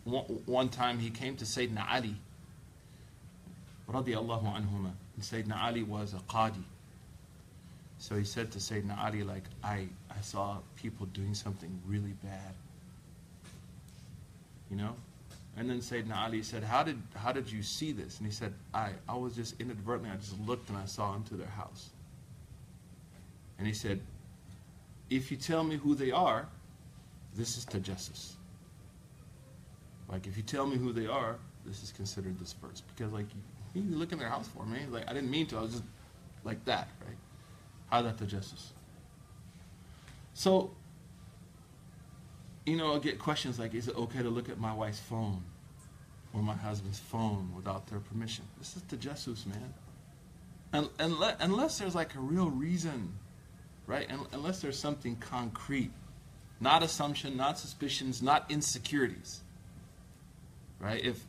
one 0.05 0.69
time 0.69 0.99
he 0.99 1.11
came 1.11 1.37
to 1.37 1.45
Sayyidina 1.45 1.87
Ali, 1.91 2.17
radiallahu 3.89 4.45
anhumah, 4.45 4.93
and 5.18 5.26
Sayyidina 5.26 5.62
Ali 5.62 5.84
was 5.84 6.14
a 6.14 6.18
qadi. 6.32 6.64
So 7.98 8.16
he 8.16 8.24
said 8.24 8.52
to 8.52 8.60
Sayyidina 8.60 9.04
Ali, 9.04 9.24
like, 9.24 9.44
I, 9.64 9.88
I 10.12 10.22
saw 10.22 10.60
people 10.76 11.08
doing 11.08 11.34
something 11.34 11.82
really 11.88 12.14
bad. 12.24 12.54
You 14.70 14.78
know? 14.78 14.96
And 15.58 15.68
then 15.68 15.80
Sayyidina 15.80 16.16
Ali 16.16 16.44
said, 16.44 16.64
how 16.64 16.84
did, 16.84 17.02
how 17.16 17.32
did 17.32 17.52
you 17.52 17.64
see 17.64 17.92
this? 17.92 18.20
And 18.20 18.28
he 18.28 18.32
said, 18.32 18.54
I, 18.76 18.92
I 19.10 19.16
was 19.16 19.36
just 19.36 19.60
inadvertently, 19.60 20.12
I 20.12 20.18
just 20.18 20.40
looked 20.42 20.70
and 20.70 20.78
I 20.78 20.86
saw 20.86 21.16
into 21.16 21.34
their 21.34 21.48
house. 21.48 21.90
And 23.58 23.66
he 23.66 23.74
said, 23.74 24.00
if 25.10 25.32
you 25.32 25.38
tell 25.38 25.64
me 25.64 25.78
who 25.78 25.96
they 25.96 26.12
are, 26.12 26.48
this 27.36 27.58
is 27.58 27.66
tajassus. 27.66 28.34
Like, 30.08 30.28
if 30.28 30.38
you 30.38 30.44
tell 30.44 30.68
me 30.68 30.78
who 30.78 30.94
they 30.94 31.08
are, 31.08 31.38
this 31.66 31.82
is 31.82 31.92
considered 31.92 32.36
first. 32.62 32.84
Because, 32.96 33.12
like, 33.12 33.26
you 33.82 33.96
look 33.96 34.12
in 34.12 34.20
their 34.20 34.30
house 34.30 34.48
for 34.48 34.66
me. 34.66 34.80
Like 34.90 35.10
I 35.10 35.14
didn't 35.14 35.32
mean 35.32 35.48
to. 35.48 35.58
I 35.58 35.62
was 35.62 35.72
just 35.72 35.84
like 36.44 36.64
that, 36.66 36.88
right? 37.06 37.18
How 37.90 38.02
that 38.02 38.18
tajassus. 38.18 38.72
So, 40.34 40.72
you 42.66 42.76
know, 42.78 42.96
I 42.96 43.00
get 43.00 43.18
questions 43.18 43.58
like, 43.58 43.74
is 43.74 43.88
it 43.88 43.96
okay 43.96 44.22
to 44.22 44.30
look 44.30 44.50
at 44.50 44.60
my 44.60 44.74
wife's 44.74 45.00
phone 45.00 45.42
or 46.34 46.42
my 46.42 46.54
husband's 46.54 47.00
phone 47.00 47.52
without 47.56 47.88
their 47.88 48.00
permission? 48.00 48.46
This 48.60 48.76
is 48.76 48.84
tajassus, 48.84 49.46
man. 49.48 49.74
And, 50.74 50.90
and 51.00 51.16
unless 51.40 51.80
there's 51.80 51.96
like 51.96 52.14
a 52.16 52.20
real 52.20 52.50
reason, 52.50 53.14
right? 53.88 54.06
And, 54.10 54.22
unless 54.32 54.62
there's 54.62 54.78
something 54.78 55.16
concrete, 55.16 55.92
not 56.60 56.84
assumption, 56.84 57.38
not 57.38 57.58
suspicions, 57.58 58.22
not 58.22 58.52
insecurities, 58.52 59.42
right? 60.80 61.04
If 61.04 61.26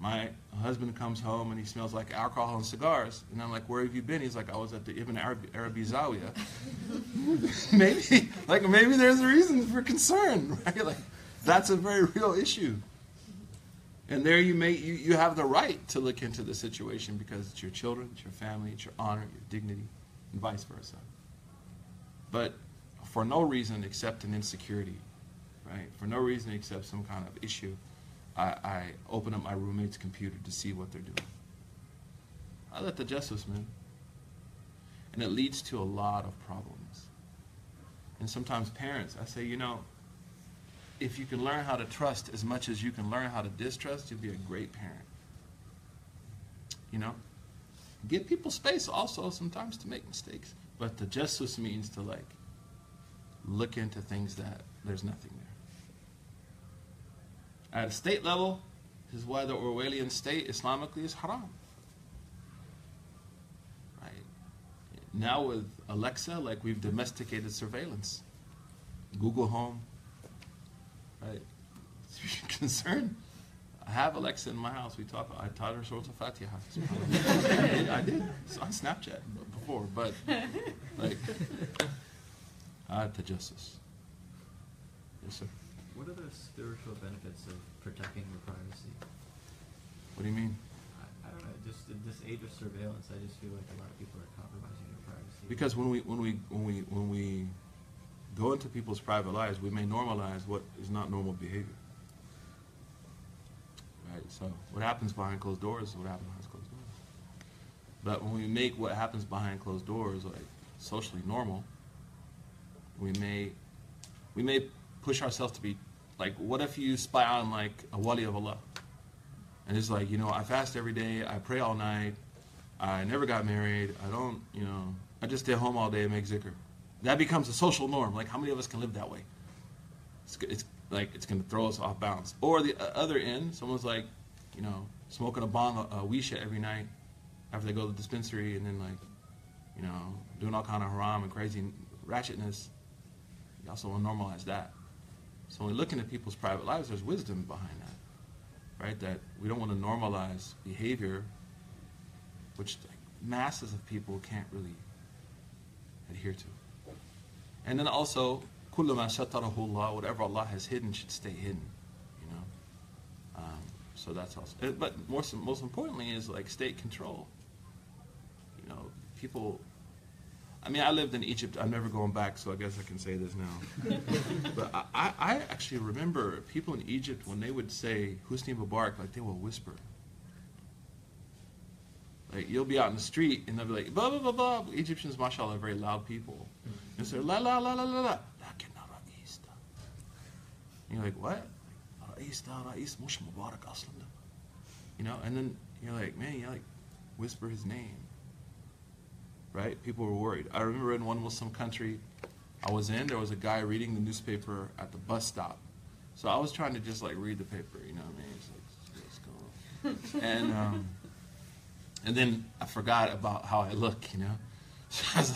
my 0.00 0.28
husband 0.62 0.94
comes 0.96 1.20
home 1.20 1.50
and 1.50 1.58
he 1.58 1.66
smells 1.66 1.92
like 1.92 2.12
alcohol 2.12 2.56
and 2.56 2.64
cigars. 2.64 3.24
And 3.32 3.42
I'm 3.42 3.50
like, 3.50 3.64
where 3.68 3.82
have 3.82 3.94
you 3.94 4.02
been? 4.02 4.20
He's 4.20 4.36
like, 4.36 4.52
I 4.52 4.56
was 4.56 4.72
at 4.72 4.84
the 4.84 4.98
Ibn 4.98 5.16
Arabi, 5.16 5.48
Arabi 5.54 5.84
Zawiya. 5.84 6.30
maybe, 7.72 8.28
like, 8.46 8.68
maybe 8.68 8.96
there's 8.96 9.20
a 9.20 9.26
reason 9.26 9.66
for 9.66 9.82
concern, 9.82 10.56
right? 10.66 10.84
Like, 10.84 10.96
that's 11.44 11.70
a 11.70 11.76
very 11.76 12.04
real 12.04 12.34
issue. 12.34 12.76
And 14.08 14.24
there 14.24 14.38
you 14.38 14.54
may, 14.54 14.70
you, 14.70 14.94
you 14.94 15.16
have 15.16 15.36
the 15.36 15.44
right 15.44 15.86
to 15.88 16.00
look 16.00 16.22
into 16.22 16.42
the 16.42 16.54
situation 16.54 17.16
because 17.16 17.50
it's 17.50 17.62
your 17.62 17.72
children, 17.72 18.08
it's 18.14 18.22
your 18.22 18.32
family, 18.32 18.70
it's 18.72 18.84
your 18.84 18.94
honor, 18.98 19.20
your 19.20 19.42
dignity, 19.50 19.86
and 20.32 20.40
vice 20.40 20.64
versa. 20.64 20.96
But 22.30 22.54
for 23.04 23.24
no 23.24 23.42
reason 23.42 23.84
except 23.84 24.24
an 24.24 24.32
insecurity, 24.32 24.96
right? 25.66 25.88
For 25.98 26.06
no 26.06 26.18
reason 26.18 26.52
except 26.52 26.86
some 26.86 27.04
kind 27.04 27.26
of 27.26 27.32
issue 27.42 27.76
I, 28.38 28.54
I 28.64 28.82
open 29.10 29.34
up 29.34 29.42
my 29.42 29.52
roommate's 29.52 29.96
computer 29.96 30.36
to 30.44 30.50
see 30.50 30.72
what 30.72 30.92
they're 30.92 31.02
doing. 31.02 31.28
I 32.72 32.80
let 32.80 32.96
the 32.96 33.04
justice, 33.04 33.46
man. 33.48 33.66
And 35.12 35.22
it 35.22 35.28
leads 35.28 35.60
to 35.62 35.78
a 35.78 35.82
lot 35.82 36.24
of 36.24 36.38
problems. 36.46 37.06
And 38.20 38.30
sometimes 38.30 38.70
parents, 38.70 39.16
I 39.20 39.24
say, 39.24 39.44
you 39.44 39.56
know, 39.56 39.80
if 41.00 41.18
you 41.18 41.26
can 41.26 41.44
learn 41.44 41.64
how 41.64 41.76
to 41.76 41.84
trust 41.84 42.30
as 42.32 42.44
much 42.44 42.68
as 42.68 42.82
you 42.82 42.92
can 42.92 43.10
learn 43.10 43.30
how 43.30 43.42
to 43.42 43.48
distrust, 43.48 44.10
you'll 44.10 44.20
be 44.20 44.30
a 44.30 44.36
great 44.48 44.72
parent. 44.72 45.04
You 46.92 47.00
know? 47.00 47.14
Give 48.06 48.26
people 48.26 48.50
space 48.50 48.88
also 48.88 49.30
sometimes 49.30 49.76
to 49.78 49.88
make 49.88 50.06
mistakes. 50.06 50.54
But 50.78 50.96
tajassus 50.96 51.58
means 51.58 51.88
to 51.90 52.02
like 52.02 52.26
look 53.46 53.76
into 53.76 54.00
things 54.00 54.36
that 54.36 54.60
there's 54.84 55.02
nothing. 55.02 55.32
At 57.78 57.86
a 57.86 57.90
state 57.92 58.24
level, 58.24 58.60
this 59.12 59.20
is 59.20 59.26
why 59.26 59.44
the 59.44 59.54
Orwellian 59.54 60.10
state 60.10 60.48
Islamically 60.48 61.04
is 61.04 61.14
haram. 61.14 61.48
Right? 64.02 64.10
Now 65.14 65.42
with 65.42 65.70
Alexa, 65.88 66.40
like 66.40 66.64
we've 66.64 66.80
domesticated 66.80 67.52
surveillance. 67.52 68.24
Google 69.20 69.46
Home. 69.46 69.80
Right? 71.22 71.40
Concerned, 72.48 73.14
I 73.86 73.92
have 73.92 74.16
Alexa 74.16 74.50
in 74.50 74.56
my 74.56 74.70
house. 74.70 74.98
We 74.98 75.04
talk. 75.04 75.30
I 75.38 75.46
taught 75.46 75.76
her 75.76 75.84
Surah 75.84 76.02
Fatiha. 76.18 76.56
I 77.94 78.02
did. 78.02 78.24
It's 78.44 78.58
on 78.58 78.70
Snapchat 78.70 79.20
before, 79.52 79.86
but 79.94 80.14
like, 80.98 81.16
had 82.88 83.14
tajassus. 83.14 83.76
Yes, 85.24 85.36
sir. 85.36 85.46
What 85.98 86.06
are 86.06 86.14
the 86.14 86.30
spiritual 86.30 86.94
benefits 87.02 87.42
of 87.48 87.58
protecting 87.82 88.22
your 88.30 88.38
privacy? 88.46 88.94
What 90.14 90.22
do 90.22 90.28
you 90.28 90.34
mean? 90.36 90.56
I, 91.02 91.26
I 91.26 91.30
don't 91.32 91.42
know. 91.42 91.50
Just 91.66 91.90
in 91.90 92.00
this 92.06 92.22
age 92.22 92.38
of 92.46 92.52
surveillance, 92.54 93.08
I 93.10 93.18
just 93.26 93.40
feel 93.40 93.50
like 93.50 93.66
a 93.74 93.82
lot 93.82 93.90
of 93.90 93.98
people 93.98 94.20
are 94.22 94.30
compromising 94.38 94.86
their 94.94 95.02
privacy. 95.10 95.42
Because 95.48 95.74
when 95.74 95.90
we 95.90 95.98
when 96.06 96.20
we 96.20 96.38
when 96.50 96.64
we 96.64 96.74
when 96.94 97.10
we 97.10 97.48
go 98.36 98.52
into 98.52 98.68
people's 98.68 99.00
private 99.00 99.34
lives, 99.34 99.60
we 99.60 99.70
may 99.70 99.82
normalize 99.82 100.46
what 100.46 100.62
is 100.80 100.88
not 100.88 101.10
normal 101.10 101.32
behavior. 101.32 101.66
Right. 104.14 104.22
So 104.28 104.52
what 104.70 104.84
happens 104.84 105.12
behind 105.12 105.40
closed 105.40 105.60
doors 105.60 105.90
is 105.90 105.96
what 105.96 106.06
happens 106.06 106.28
behind 106.28 106.48
closed 106.48 106.70
doors. 106.70 106.96
But 108.04 108.22
when 108.22 108.34
we 108.34 108.46
make 108.46 108.78
what 108.78 108.92
happens 108.92 109.24
behind 109.24 109.58
closed 109.58 109.84
doors 109.84 110.24
like 110.24 110.46
socially 110.78 111.22
normal, 111.26 111.64
we 113.00 113.10
may 113.14 113.50
we 114.36 114.44
may 114.44 114.66
push 115.02 115.22
ourselves 115.22 115.52
to 115.54 115.60
be 115.60 115.76
like, 116.18 116.34
what 116.36 116.60
if 116.60 116.78
you 116.78 116.96
spy 116.96 117.24
on 117.24 117.50
like 117.50 117.84
a 117.92 117.98
wali 117.98 118.24
of 118.24 118.34
Allah? 118.34 118.58
And 119.68 119.76
it's 119.76 119.90
like, 119.90 120.10
you 120.10 120.18
know, 120.18 120.30
I 120.30 120.42
fast 120.42 120.76
every 120.76 120.92
day, 120.92 121.24
I 121.26 121.38
pray 121.38 121.60
all 121.60 121.74
night, 121.74 122.14
I 122.80 123.04
never 123.04 123.26
got 123.26 123.44
married, 123.44 123.94
I 124.06 124.10
don't, 124.10 124.40
you 124.54 124.64
know, 124.64 124.94
I 125.20 125.26
just 125.26 125.44
stay 125.44 125.52
home 125.52 125.76
all 125.76 125.90
day 125.90 126.02
and 126.02 126.12
make 126.12 126.26
zikr. 126.26 126.52
That 127.02 127.18
becomes 127.18 127.48
a 127.48 127.52
social 127.52 127.86
norm. 127.86 128.14
Like, 128.14 128.28
how 128.28 128.38
many 128.38 128.50
of 128.50 128.58
us 128.58 128.66
can 128.66 128.80
live 128.80 128.94
that 128.94 129.10
way? 129.10 129.20
It's, 130.24 130.38
it's 130.42 130.64
like, 130.90 131.14
it's 131.14 131.26
going 131.26 131.42
to 131.42 131.48
throw 131.48 131.68
us 131.68 131.78
off 131.78 132.00
balance. 132.00 132.34
Or 132.40 132.62
the 132.62 132.74
uh, 132.74 132.90
other 132.94 133.18
end, 133.18 133.54
someone's 133.54 133.84
like, 133.84 134.04
you 134.56 134.62
know, 134.62 134.86
smoking 135.08 135.42
a 135.42 135.46
bong, 135.46 135.86
a, 135.92 135.96
a 135.96 136.00
wisha 136.00 136.42
every 136.42 136.58
night 136.58 136.86
after 137.52 137.66
they 137.66 137.72
go 137.72 137.82
to 137.82 137.88
the 137.88 137.96
dispensary 137.96 138.56
and 138.56 138.66
then, 138.66 138.78
like, 138.80 138.98
you 139.76 139.82
know, 139.82 140.14
doing 140.40 140.54
all 140.54 140.62
kind 140.62 140.82
of 140.82 140.90
haram 140.90 141.22
and 141.22 141.32
crazy 141.32 141.62
ratchetness. 142.06 142.66
You 143.64 143.70
also 143.70 143.88
want 143.88 144.02
to 144.02 144.08
normalize 144.08 144.44
that. 144.46 144.72
So 145.48 145.64
when 145.64 145.72
we 145.72 145.78
look 145.78 145.92
into 145.92 146.04
people's 146.04 146.34
private 146.34 146.66
lives, 146.66 146.88
there's 146.88 147.02
wisdom 147.02 147.44
behind 147.48 147.80
that, 147.80 148.84
right? 148.84 148.98
That 149.00 149.18
we 149.40 149.48
don't 149.48 149.58
want 149.58 149.72
to 149.72 149.76
normalize 149.76 150.52
behavior, 150.64 151.24
which 152.56 152.76
masses 153.22 153.72
of 153.72 153.84
people 153.86 154.20
can't 154.28 154.46
really 154.52 154.74
adhere 156.10 156.34
to. 156.34 156.92
And 157.66 157.78
then 157.78 157.88
also, 157.88 158.42
kullama 158.72 159.06
shatarahu 159.06 159.58
Allah, 159.58 159.94
whatever 159.94 160.22
Allah 160.22 160.44
has 160.44 160.66
hidden 160.66 160.92
should 160.92 161.10
stay 161.10 161.30
hidden, 161.30 161.60
you 162.20 162.30
know. 162.30 163.42
Um, 163.42 163.62
so 163.94 164.12
that's 164.12 164.36
also. 164.36 164.54
But 164.72 164.94
most 165.08 165.34
most 165.34 165.62
importantly 165.62 166.10
is 166.10 166.28
like 166.28 166.48
state 166.48 166.78
control. 166.78 167.26
You 168.62 168.68
know, 168.68 168.82
people 169.20 169.60
I 170.62 170.70
mean, 170.70 170.82
I 170.82 170.90
lived 170.90 171.14
in 171.14 171.22
Egypt. 171.24 171.56
I'm 171.58 171.70
never 171.70 171.88
going 171.88 172.12
back, 172.12 172.36
so 172.36 172.52
I 172.52 172.56
guess 172.56 172.78
I 172.78 172.82
can 172.82 172.98
say 172.98 173.16
this 173.16 173.32
now. 173.34 173.96
but 174.56 174.70
I, 174.94 175.12
I 175.18 175.34
actually 175.50 175.78
remember 175.78 176.40
people 176.52 176.74
in 176.74 176.82
Egypt 176.88 177.26
when 177.26 177.40
they 177.40 177.50
would 177.50 177.70
say 177.70 178.16
Husni 178.30 178.54
Mubarak, 178.56 178.98
like 178.98 179.12
they 179.12 179.20
will 179.20 179.34
whisper. 179.36 179.72
Like 182.32 182.50
you'll 182.50 182.64
be 182.64 182.78
out 182.78 182.90
in 182.90 182.96
the 182.96 183.00
street 183.00 183.44
and 183.46 183.58
they'll 183.58 183.66
be 183.66 183.72
like, 183.72 183.94
blah, 183.94 184.10
blah, 184.10 184.18
blah, 184.18 184.32
blah. 184.32 184.64
Egyptians, 184.72 185.18
mashallah, 185.18 185.54
are 185.54 185.58
very 185.58 185.74
loud 185.74 186.06
people. 186.06 186.46
And 186.98 187.06
so, 187.06 187.20
la, 187.20 187.38
la, 187.38 187.58
la, 187.58 187.72
la, 187.72 187.84
la, 187.84 188.00
la. 188.00 188.18
And 190.88 190.98
you're 190.98 191.04
like, 191.04 191.22
what? 191.22 191.46
Ra'is 192.18 192.44
da, 192.44 192.62
mush 193.00 193.18
Mubarak 193.20 193.70
aslan. 193.70 193.94
You 194.98 195.04
know, 195.04 195.16
and 195.24 195.36
then 195.36 195.56
you're 195.82 195.92
like, 195.92 196.16
man, 196.16 196.40
you 196.40 196.46
like 196.48 196.62
whisper 197.16 197.48
his 197.48 197.64
name. 197.64 197.96
Right? 199.52 199.82
People 199.82 200.04
were 200.06 200.12
worried. 200.12 200.46
I 200.52 200.62
remember 200.62 200.94
in 200.94 201.04
one 201.04 201.22
Muslim 201.22 201.50
country 201.50 201.98
I 202.66 202.72
was 202.72 202.90
in, 202.90 203.06
there 203.06 203.18
was 203.18 203.30
a 203.30 203.36
guy 203.36 203.60
reading 203.60 203.94
the 203.94 204.00
newspaper 204.00 204.68
at 204.78 204.92
the 204.92 204.98
bus 204.98 205.26
stop. 205.26 205.58
So 206.14 206.28
I 206.28 206.36
was 206.36 206.50
trying 206.52 206.74
to 206.74 206.80
just 206.80 207.02
like 207.02 207.14
read 207.16 207.38
the 207.38 207.44
paper, 207.44 207.78
you 207.86 207.92
know 207.92 208.00
what 208.00 208.14
I 208.14 208.22
mean? 208.22 208.34
It's 208.36 208.50
like, 209.84 209.94
what's 209.94 210.12
going 210.12 210.22
on? 210.22 210.22
and 210.22 210.52
um, 210.52 210.88
and 212.04 212.16
then 212.16 212.44
I 212.60 212.66
forgot 212.66 213.12
about 213.12 213.44
how 213.44 213.60
I 213.60 213.72
look, 213.72 214.12
you 214.12 214.20
know. 214.20 214.30
So 214.90 215.04
I 215.14 215.18
was 215.18 215.34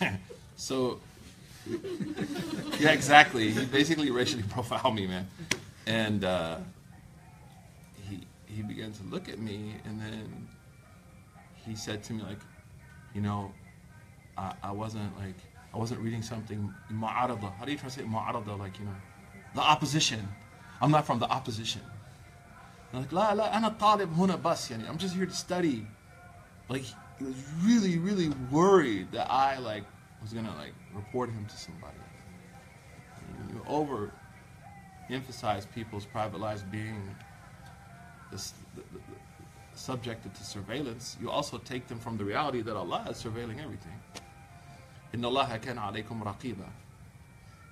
like, 0.00 0.12
so 0.56 1.00
yeah, 2.78 2.92
exactly. 2.92 3.50
He 3.50 3.64
basically 3.66 4.10
racially 4.10 4.42
profiled 4.48 4.94
me, 4.94 5.06
man. 5.06 5.28
And 5.86 6.24
uh, 6.24 6.56
he 8.08 8.20
he 8.46 8.62
began 8.62 8.92
to 8.92 9.02
look 9.04 9.28
at 9.28 9.38
me, 9.38 9.74
and 9.84 10.00
then 10.00 10.48
he 11.66 11.74
said 11.76 12.02
to 12.04 12.14
me 12.14 12.22
like, 12.22 12.38
you 13.14 13.20
know, 13.20 13.52
I, 14.36 14.54
I 14.62 14.72
wasn't 14.72 15.16
like, 15.18 15.36
I 15.74 15.78
wasn't 15.78 16.00
reading 16.00 16.22
something 16.22 16.72
ma'arada. 16.92 17.56
How 17.56 17.64
do 17.64 17.72
you 17.72 17.78
translate 17.78 18.08
ma'arada? 18.08 18.58
Like, 18.58 18.78
you 18.78 18.84
know, 18.84 18.94
the 19.54 19.60
opposition. 19.60 20.26
I'm 20.80 20.90
not 20.90 21.06
from 21.06 21.18
the 21.18 21.28
opposition. 21.28 21.82
Like, 22.92 23.12
la 23.12 23.32
la, 23.32 23.44
ana 23.44 23.74
talib 23.78 24.12
huna 24.14 24.40
bas, 24.40 24.68
yani. 24.68 24.88
I'm 24.88 24.98
just 24.98 25.14
here 25.14 25.26
to 25.26 25.32
study. 25.32 25.86
Like, 26.68 26.82
he 27.18 27.24
was 27.24 27.34
really, 27.62 27.98
really 27.98 28.30
worried 28.50 29.12
that 29.12 29.30
I, 29.30 29.58
like, 29.58 29.84
was 30.22 30.32
gonna, 30.32 30.54
like, 30.56 30.72
report 30.94 31.30
him 31.30 31.46
to 31.46 31.56
somebody. 31.56 31.96
You, 33.48 33.54
you 33.54 33.64
over 33.68 34.12
emphasize 35.10 35.66
people's 35.66 36.04
private 36.06 36.40
lives 36.40 36.62
being 36.62 37.14
this, 38.30 38.54
subjected 39.79 40.33
to 40.33 40.43
surveillance. 40.43 41.17
You 41.21 41.29
also 41.29 41.57
take 41.57 41.87
them 41.87 41.99
from 41.99 42.17
the 42.17 42.23
reality 42.23 42.61
that 42.61 42.75
Allah 42.75 43.05
is 43.09 43.23
surveilling 43.23 43.61
everything. 43.61 43.99
إن 45.13 45.23
الله 45.23 45.57
كان 45.57 45.77
عليكم 45.77 46.23
رقيبا. 46.23 46.67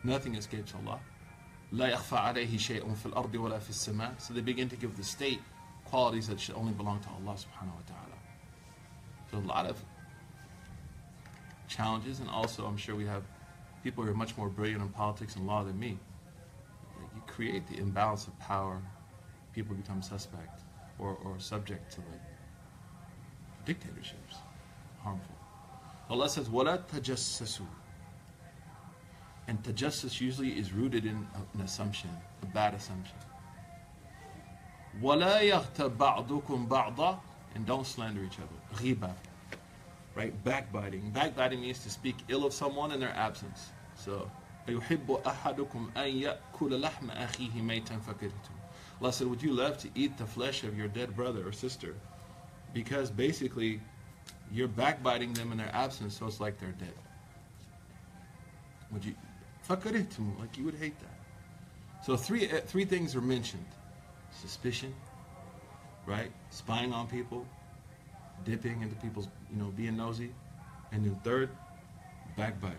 Nothing 0.03 0.35
escapes 0.35 0.73
Allah. 0.75 0.99
لا 1.71 1.87
يخفى 1.87 2.15
عليه 2.15 2.57
شيء 2.57 2.93
في 2.93 3.05
الأرض 3.05 3.35
ولا 3.35 3.59
في 3.59 3.69
السماء. 3.69 4.19
So 4.19 4.33
they 4.33 4.41
begin 4.41 4.69
to 4.69 4.75
give 4.75 4.95
the 4.97 5.03
state 5.03 5.39
qualities 5.85 6.27
that 6.27 6.39
should 6.39 6.55
only 6.55 6.73
belong 6.73 6.99
to 6.99 7.09
Allah 7.09 7.35
subhanahu 7.35 7.73
wa 7.73 7.85
ta'ala. 7.87 8.17
So 9.31 9.37
a 9.37 9.47
lot 9.47 9.65
of 9.65 9.77
challenges, 11.67 12.19
and 12.19 12.29
also 12.29 12.65
I'm 12.65 12.77
sure 12.77 12.95
we 12.95 13.05
have 13.05 13.23
people 13.83 14.03
who 14.03 14.11
are 14.11 14.15
much 14.15 14.37
more 14.37 14.49
brilliant 14.49 14.81
in 14.81 14.89
politics 14.89 15.35
and 15.35 15.47
law 15.47 15.63
than 15.63 15.79
me. 15.79 15.97
Like, 16.99 17.09
you 17.15 17.21
create 17.27 17.67
the 17.67 17.77
imbalance 17.77 18.27
of 18.27 18.37
power, 18.39 18.81
people 19.53 19.75
become 19.75 20.01
suspect 20.01 20.56
or, 20.98 21.16
or 21.24 21.38
subject 21.38 21.92
to 21.92 22.00
like 22.00 22.20
dictatorships. 23.64 24.36
Harmful. 25.02 25.34
Allah 26.10 26.28
says, 26.28 26.48
وَلَا 26.48 26.82
تَجَسَّسُوا 26.86 27.66
And 29.46 29.62
tajassus 29.62 30.20
usually 30.20 30.58
is 30.58 30.72
rooted 30.72 31.04
in 31.04 31.26
an 31.54 31.60
assumption, 31.60 32.10
a 32.42 32.46
bad 32.46 32.74
assumption. 32.74 33.16
"Wala 35.00 35.40
يَغْتَ 35.40 35.96
بَعْضُكُمْ 35.96 36.66
بَعْضًا 36.68 37.20
And 37.54 37.66
don't 37.66 37.86
slander 37.86 38.24
each 38.24 38.38
other. 38.38 38.82
Ghiba. 38.82 39.12
Right? 40.14 40.32
Backbiting. 40.44 41.10
Backbiting 41.10 41.60
means 41.60 41.78
to 41.80 41.90
speak 41.90 42.16
ill 42.28 42.44
of 42.44 42.52
someone 42.52 42.90
in 42.92 43.00
their 43.00 43.14
absence. 43.14 43.70
So, 43.94 44.30
فَيُحِبُّ 44.66 45.22
أَحَدُكُمْ 45.22 45.92
أَن 45.96 46.22
يَأْكُلَ 46.22 46.80
لَحْمَ 46.82 47.10
أَخِيهِ 47.10 47.62
مَيْتًا 47.62 48.00
فَكِرْتُمْ 48.00 48.57
Allah 49.01 49.13
said, 49.13 49.27
would 49.27 49.41
you 49.41 49.53
love 49.53 49.77
to 49.79 49.89
eat 49.95 50.17
the 50.17 50.25
flesh 50.25 50.63
of 50.63 50.77
your 50.77 50.87
dead 50.87 51.15
brother 51.15 51.47
or 51.47 51.51
sister? 51.51 51.95
Because 52.73 53.09
basically, 53.09 53.81
you're 54.51 54.67
backbiting 54.67 55.33
them 55.33 55.51
in 55.51 55.57
their 55.57 55.73
absence, 55.73 56.17
so 56.17 56.27
it's 56.27 56.39
like 56.39 56.59
they're 56.59 56.71
dead. 56.71 56.93
Would 58.91 59.03
you, 59.03 59.13
فَكَرِهْتُمْ 59.67 60.39
Like 60.39 60.57
you 60.57 60.65
would 60.65 60.75
hate 60.75 60.97
that. 60.99 62.05
So 62.05 62.15
three, 62.15 62.49
uh, 62.51 62.59
three 62.61 62.85
things 62.85 63.15
are 63.15 63.21
mentioned. 63.21 63.65
Suspicion, 64.31 64.93
right? 66.05 66.31
Spying 66.49 66.93
on 66.93 67.07
people, 67.07 67.45
dipping 68.45 68.81
into 68.81 68.95
people's, 68.95 69.27
you 69.51 69.57
know, 69.57 69.71
being 69.75 69.97
nosy. 69.97 70.31
And 70.91 71.03
then 71.03 71.15
third, 71.23 71.49
backbiting. 72.37 72.77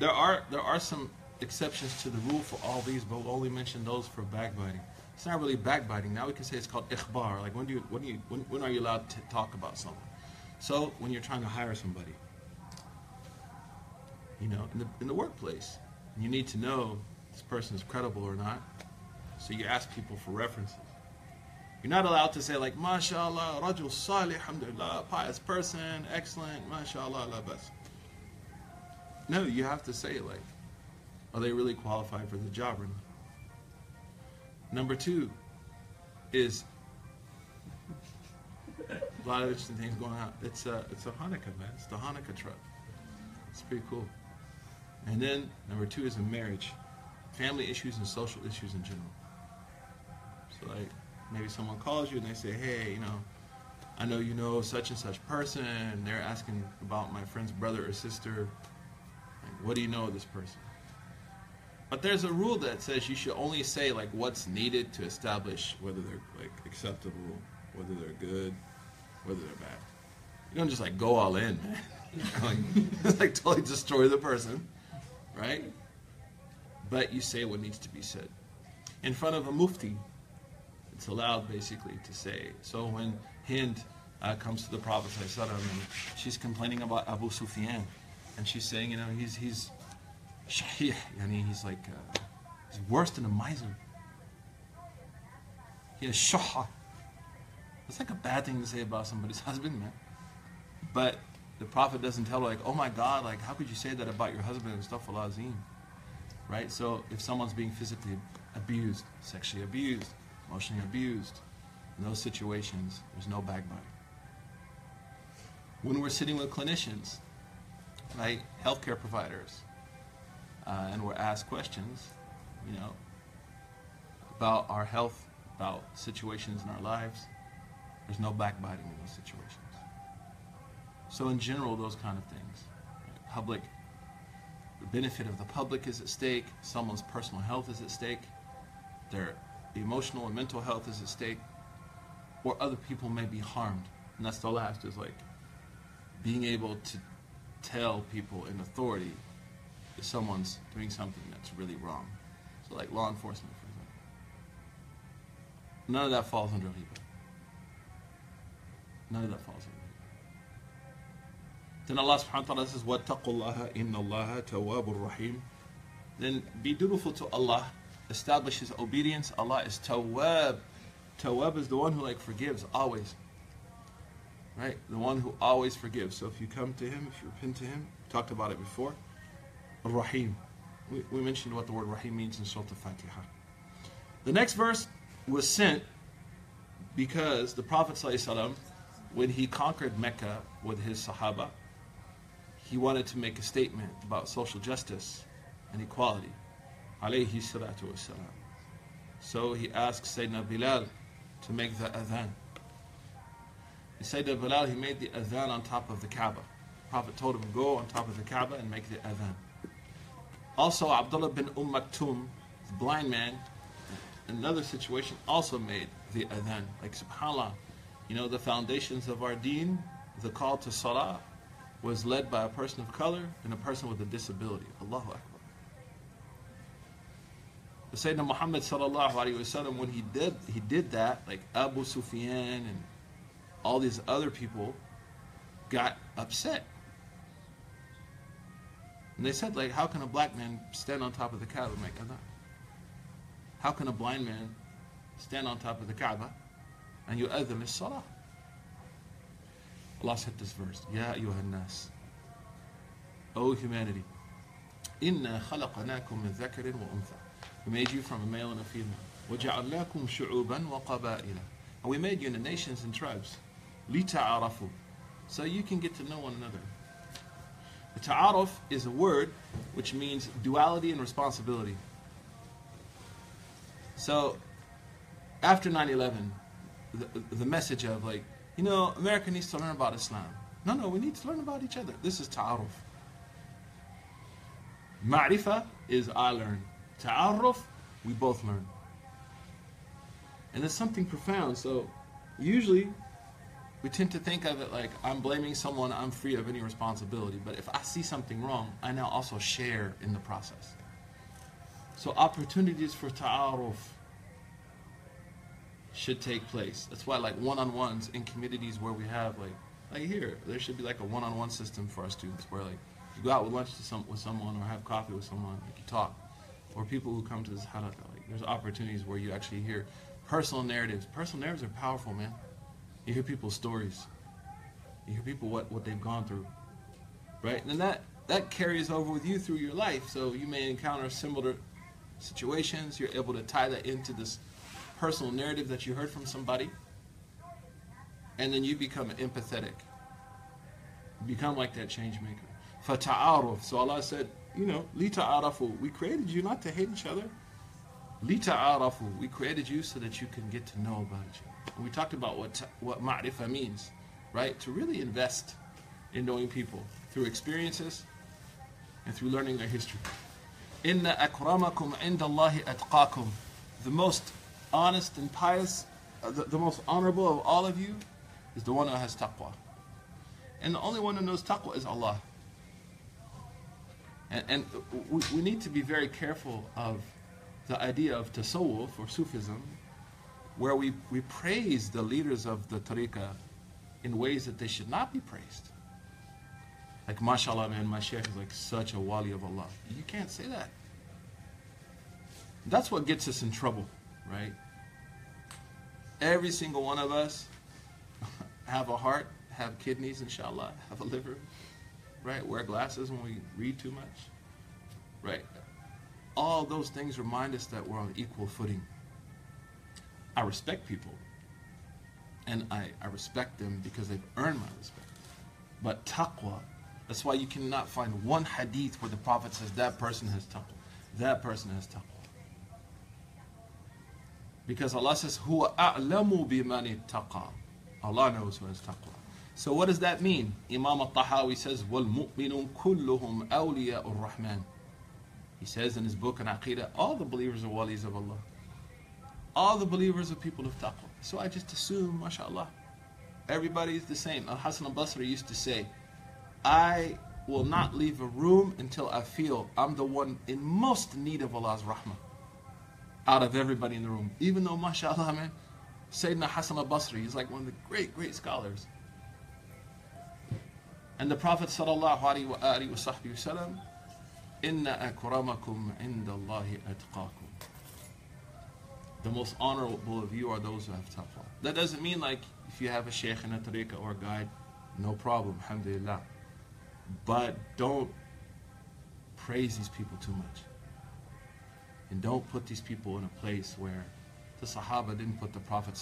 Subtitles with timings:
[0.00, 3.48] There are, there are some exceptions to the rule for all these, but we'll only
[3.48, 4.80] mention those for backbiting.
[5.19, 6.13] It's not really backbiting.
[6.13, 7.41] Now we can say it's called ikhbar.
[7.41, 9.77] Like when do you, when, do you, when, when are you allowed to talk about
[9.77, 9.99] someone?
[10.61, 12.13] So when you're trying to hire somebody,
[14.39, 15.77] you know, in the, in the workplace.
[16.17, 16.97] You need to know
[17.33, 18.61] this person is credible or not.
[19.39, 20.77] So you ask people for references.
[21.83, 27.41] You're not allowed to say like, MashaAllah, Rajul Salih, Alhamdulillah, pious person, excellent, MashaAllah, la
[27.41, 27.71] bas.
[29.27, 30.39] No, you have to say like,
[31.33, 33.08] are they really qualified for the job or not?
[34.71, 35.29] Number two
[36.31, 36.63] is
[38.89, 40.31] a lot of interesting things going on.
[40.43, 41.69] It's a, it's a Hanukkah, man.
[41.75, 42.57] It's the Hanukkah truck.
[43.49, 44.05] It's pretty cool.
[45.07, 46.71] And then number two is a marriage.
[47.31, 49.11] family issues and social issues in general.
[50.59, 50.89] So like
[51.31, 53.21] maybe someone calls you and they say, hey, you know,
[53.97, 55.65] I know you know such and such person,
[56.05, 58.47] they're asking about my friend's brother or sister.
[59.43, 60.59] Like, what do you know of this person?
[61.89, 65.75] But there's a rule that says you should only say like what's needed to establish
[65.81, 67.15] whether they're like acceptable,
[67.73, 68.53] whether they're good,
[69.25, 69.77] whether they're bad.
[70.51, 71.59] You don't just like go all in,
[72.43, 72.57] like,
[73.19, 74.67] like totally destroy the person,
[75.35, 75.63] right?
[76.89, 78.29] But you say what needs to be said.
[79.03, 79.95] In front of a mufti,
[80.93, 82.49] it's allowed basically to say.
[82.61, 83.17] So when
[83.47, 83.81] Hind
[84.21, 85.49] uh, comes to the Prophet and
[86.17, 87.85] she's complaining about Abu Sufyan,
[88.37, 89.69] and she's saying, you know, he's he's
[90.49, 90.95] shahih,
[91.25, 92.19] mean, he's like uh,
[92.71, 93.75] he's worse than a miser.
[95.99, 96.67] He has shuha.
[97.87, 99.91] That's like a bad thing to say about somebody's husband, man.
[100.93, 101.17] But
[101.59, 104.33] the Prophet doesn't tell like, oh my God, like how could you say that about
[104.33, 105.55] your husband and stuff, azim,
[106.49, 106.71] right?
[106.71, 108.17] So if someone's being physically
[108.55, 110.13] abused, sexually abused,
[110.49, 111.39] emotionally abused,
[111.97, 113.83] in those situations, there's no backbiting.
[115.81, 117.17] When we're sitting with clinicians,
[118.17, 119.61] right, healthcare providers,
[120.69, 122.09] uh, and we're asked questions,
[122.67, 122.93] you know,
[124.37, 125.25] about our health,
[125.57, 127.21] about situations in our lives,
[128.07, 129.57] there's no backbiting in those situations.
[131.09, 132.63] So in general, those kind of things,
[132.95, 133.31] right?
[133.31, 133.61] public,
[134.79, 136.45] the benefit of the public is at stake.
[136.61, 138.21] Someone's personal health is at stake.
[139.11, 139.35] Their
[139.75, 141.39] emotional and mental health is at stake,
[142.43, 143.83] or other people may be harmed.
[144.17, 145.17] And that's the last is like
[146.23, 146.97] being able to
[147.63, 149.13] tell people in authority
[149.99, 152.07] if someone's doing something that's really wrong.
[152.67, 153.93] So like law enforcement, for example.
[155.89, 156.97] None of that falls under ghiba.
[159.11, 159.99] None of that falls under ghiba.
[161.87, 165.41] Then Allah subhanahu wa ta'ala says, وَاتَّقُوا اللَّهَ إِنَّ اللَّهَ تَوَّابٌ الرَّحِيمُ."
[166.19, 167.65] Then be dutiful to Allah,
[168.09, 169.33] establish His obedience.
[169.37, 170.59] Allah is tawab.
[171.19, 173.15] Tawab is the one who like forgives always.
[174.57, 174.77] Right?
[174.89, 176.15] The one who always forgives.
[176.15, 178.93] So if you come to Him, if you repent to Him, talked about it before.
[179.83, 180.35] Rahim.
[180.91, 183.21] We, we mentioned what the word Rahim means in Surah Al-Fatiha.
[184.25, 184.87] The next verse
[185.27, 185.83] was sent
[186.95, 188.53] because the Prophet ﷺ,
[189.13, 191.47] when he conquered Mecca with his Sahaba,
[192.65, 195.23] he wanted to make a statement about social justice
[195.73, 196.31] and equality.
[197.01, 198.33] Alayhi salatu wasalam.
[199.21, 200.85] So he asked Sayyidina Bilal
[201.43, 202.29] to make the adhan.
[204.01, 206.41] Sayyidina Bilal, he made the adhan on top of the Kaaba.
[206.41, 209.33] The Prophet told him, go on top of the Kaaba and make the adhan.
[210.57, 212.27] Also, Abdullah bin Umm Maktoum,
[212.77, 213.33] blind man,
[214.27, 216.63] another situation, also made the adhan.
[216.81, 217.51] Like, subhanAllah,
[218.07, 219.79] you know, the foundations of our deen,
[220.21, 221.19] the call to salah,
[221.81, 224.65] was led by a person of color and a person with a disability.
[224.81, 225.21] Allahu Akbar.
[227.91, 232.65] The Sayyidina Muhammad sallallahu alayhi wasallam, when he did, he did that, like Abu Sufyan
[232.65, 232.83] and
[233.63, 234.75] all these other people
[235.69, 236.65] got upset.
[239.18, 241.72] And they said, like, how can a black man stand on top of the Kaaba
[241.72, 242.16] and make adhan?
[243.60, 244.54] How can a blind man
[245.18, 246.32] stand on top of the Kaaba
[247.08, 248.02] and you adhan is salah?
[250.02, 251.88] Allah said this verse, Ya ayyuhan nas,
[253.36, 254.04] O humanity,
[255.00, 257.16] inna khalaqnakum min dhakarin wa untha.
[257.66, 258.88] We made you from a male and a female.
[259.30, 261.24] وَجَعَلْنَاكُمْ شُعُوبًا وَقَبَائِلًا
[261.82, 263.38] And we made you into nations and tribes.
[263.90, 264.68] لِتَعَارَفُوا
[265.28, 266.60] So you can get to know one another.
[268.01, 269.31] Ta'aruf is a word
[269.73, 271.75] which means duality and responsibility.
[273.95, 274.37] So,
[275.43, 276.31] after 9 11,
[276.93, 278.23] the, message of like,
[278.55, 280.25] you know, America needs to learn about Islam.
[280.65, 281.93] No, no, we need to learn about each other.
[282.01, 282.67] This is ta'aruf.
[285.05, 286.61] Ma'rifa is I learn.
[287.01, 287.57] Ta'aruf,
[288.03, 288.65] we both learn.
[290.53, 291.57] And it's something profound.
[291.57, 291.89] So,
[292.37, 292.87] usually,
[293.81, 297.39] we tend to think of it like I'm blaming someone, I'm free of any responsibility.
[297.43, 300.73] But if I see something wrong, I now also share in the process.
[301.95, 303.75] So opportunities for ta'aruf
[305.93, 306.87] should take place.
[306.89, 309.51] That's why like one-on-ones in communities where we have like
[309.91, 312.77] like here, there should be like a one-on-one system for our students where like
[313.17, 315.77] you go out with lunch to some, with someone or have coffee with someone, like
[315.77, 316.17] you talk.
[316.75, 319.85] Or people who come to this halaqah, like there's opportunities where you actually hear
[320.27, 321.07] personal narratives.
[321.07, 322.31] Personal narratives are powerful, man.
[323.09, 324.05] You hear people's stories.
[325.07, 326.45] You hear people what, what they've gone through.
[327.41, 327.65] Right?
[327.65, 330.07] And that that carries over with you through your life.
[330.09, 331.55] So you may encounter similar
[332.19, 332.99] situations.
[332.99, 334.37] You're able to tie that into this
[334.99, 336.69] personal narrative that you heard from somebody.
[338.37, 339.73] And then you become empathetic.
[341.19, 342.45] You become like that change maker.
[342.85, 343.63] Fata'aruf.
[343.63, 345.79] So Allah said, you know, lita arafu.
[345.79, 347.23] We created you not to hate each other.
[348.21, 349.17] Lita arafu.
[349.17, 351.48] We created you so that you can get to know about each other.
[351.83, 353.91] We talked about what what ma'rifa means,
[354.33, 354.59] right?
[354.61, 355.55] To really invest
[356.13, 358.03] in knowing people through experiences
[359.05, 359.99] and through learning their history.
[360.83, 363.27] Inna akramakum indallahi atqakum.
[363.83, 364.23] The most
[364.73, 365.85] honest and pious,
[366.23, 367.95] uh, the, the most honorable of all of you
[368.55, 369.53] is the one who has taqwa.
[370.61, 372.21] And the only one who knows taqwa is Allah.
[374.31, 374.65] And, and
[375.09, 377.01] we, we need to be very careful of
[377.67, 379.61] the idea of tasawwuf or Sufism,
[380.59, 383.31] where we, we praise the leaders of the tariqah
[384.03, 385.69] in ways that they should not be praised.
[387.07, 389.65] Like, mashallah, man, my sheikh is like such a wali of Allah.
[389.89, 390.69] You can't say that.
[392.65, 393.87] That's what gets us in trouble,
[394.29, 394.53] right?
[396.21, 397.47] Every single one of us
[398.67, 401.37] have a heart, have kidneys, inshallah, have a liver,
[402.21, 402.45] right?
[402.45, 404.27] Wear glasses when we read too much,
[405.23, 405.45] right?
[406.35, 408.81] All those things remind us that we're on equal footing.
[410.38, 411.12] I respect people,
[412.46, 415.06] and I, I respect them because they've earned my respect.
[415.82, 416.60] But taqwa,
[417.08, 420.74] that's why you cannot find one hadith where the Prophet says that person has taqwa,
[421.18, 422.00] that person has taqwa.
[424.66, 427.48] Because Allah says, "Huwa a'lamu bimani taqa."
[428.02, 429.14] Allah knows who has taqwa.
[429.54, 430.54] So what does that mean?
[430.70, 434.60] Imam al-Tahawi says, وَالْمُؤْمِنُونَ كُلُّهُمْ أَوْلِيَاءُ الرَّحْمَنِ
[435.60, 438.36] He says in his book on Aqidah, all the believers are walis of Allah.
[439.55, 441.09] All the believers are people of taqwa.
[441.21, 442.67] So I just assume, mashallah,
[443.49, 444.47] everybody is the same.
[444.47, 445.85] Al-Hasan al-Basri used to say,
[446.63, 451.41] I will not leave a room until I feel I'm the one in most need
[451.41, 452.15] of Allah's rahmah
[453.27, 454.31] out of everybody in the room.
[454.39, 455.51] Even though, mashallah, man,
[456.11, 458.87] Sayyidina Hassan al-Basri is like one of the great, great scholars.
[461.19, 463.77] And the Prophet sallallahu alaihi wasallam,
[464.63, 467.48] "Inna akramakum indallahi atqakum."
[469.23, 471.43] The most honorable of you are those who have taqwa.
[471.61, 474.49] That doesn't mean like if you have a sheikh and a tariqah or a guide,
[474.97, 476.21] no problem, alhamdulillah.
[477.25, 478.11] But don't
[479.35, 480.63] praise these people too much.
[482.11, 484.05] And don't put these people in a place where
[484.59, 485.97] the Sahaba didn't put the Prophet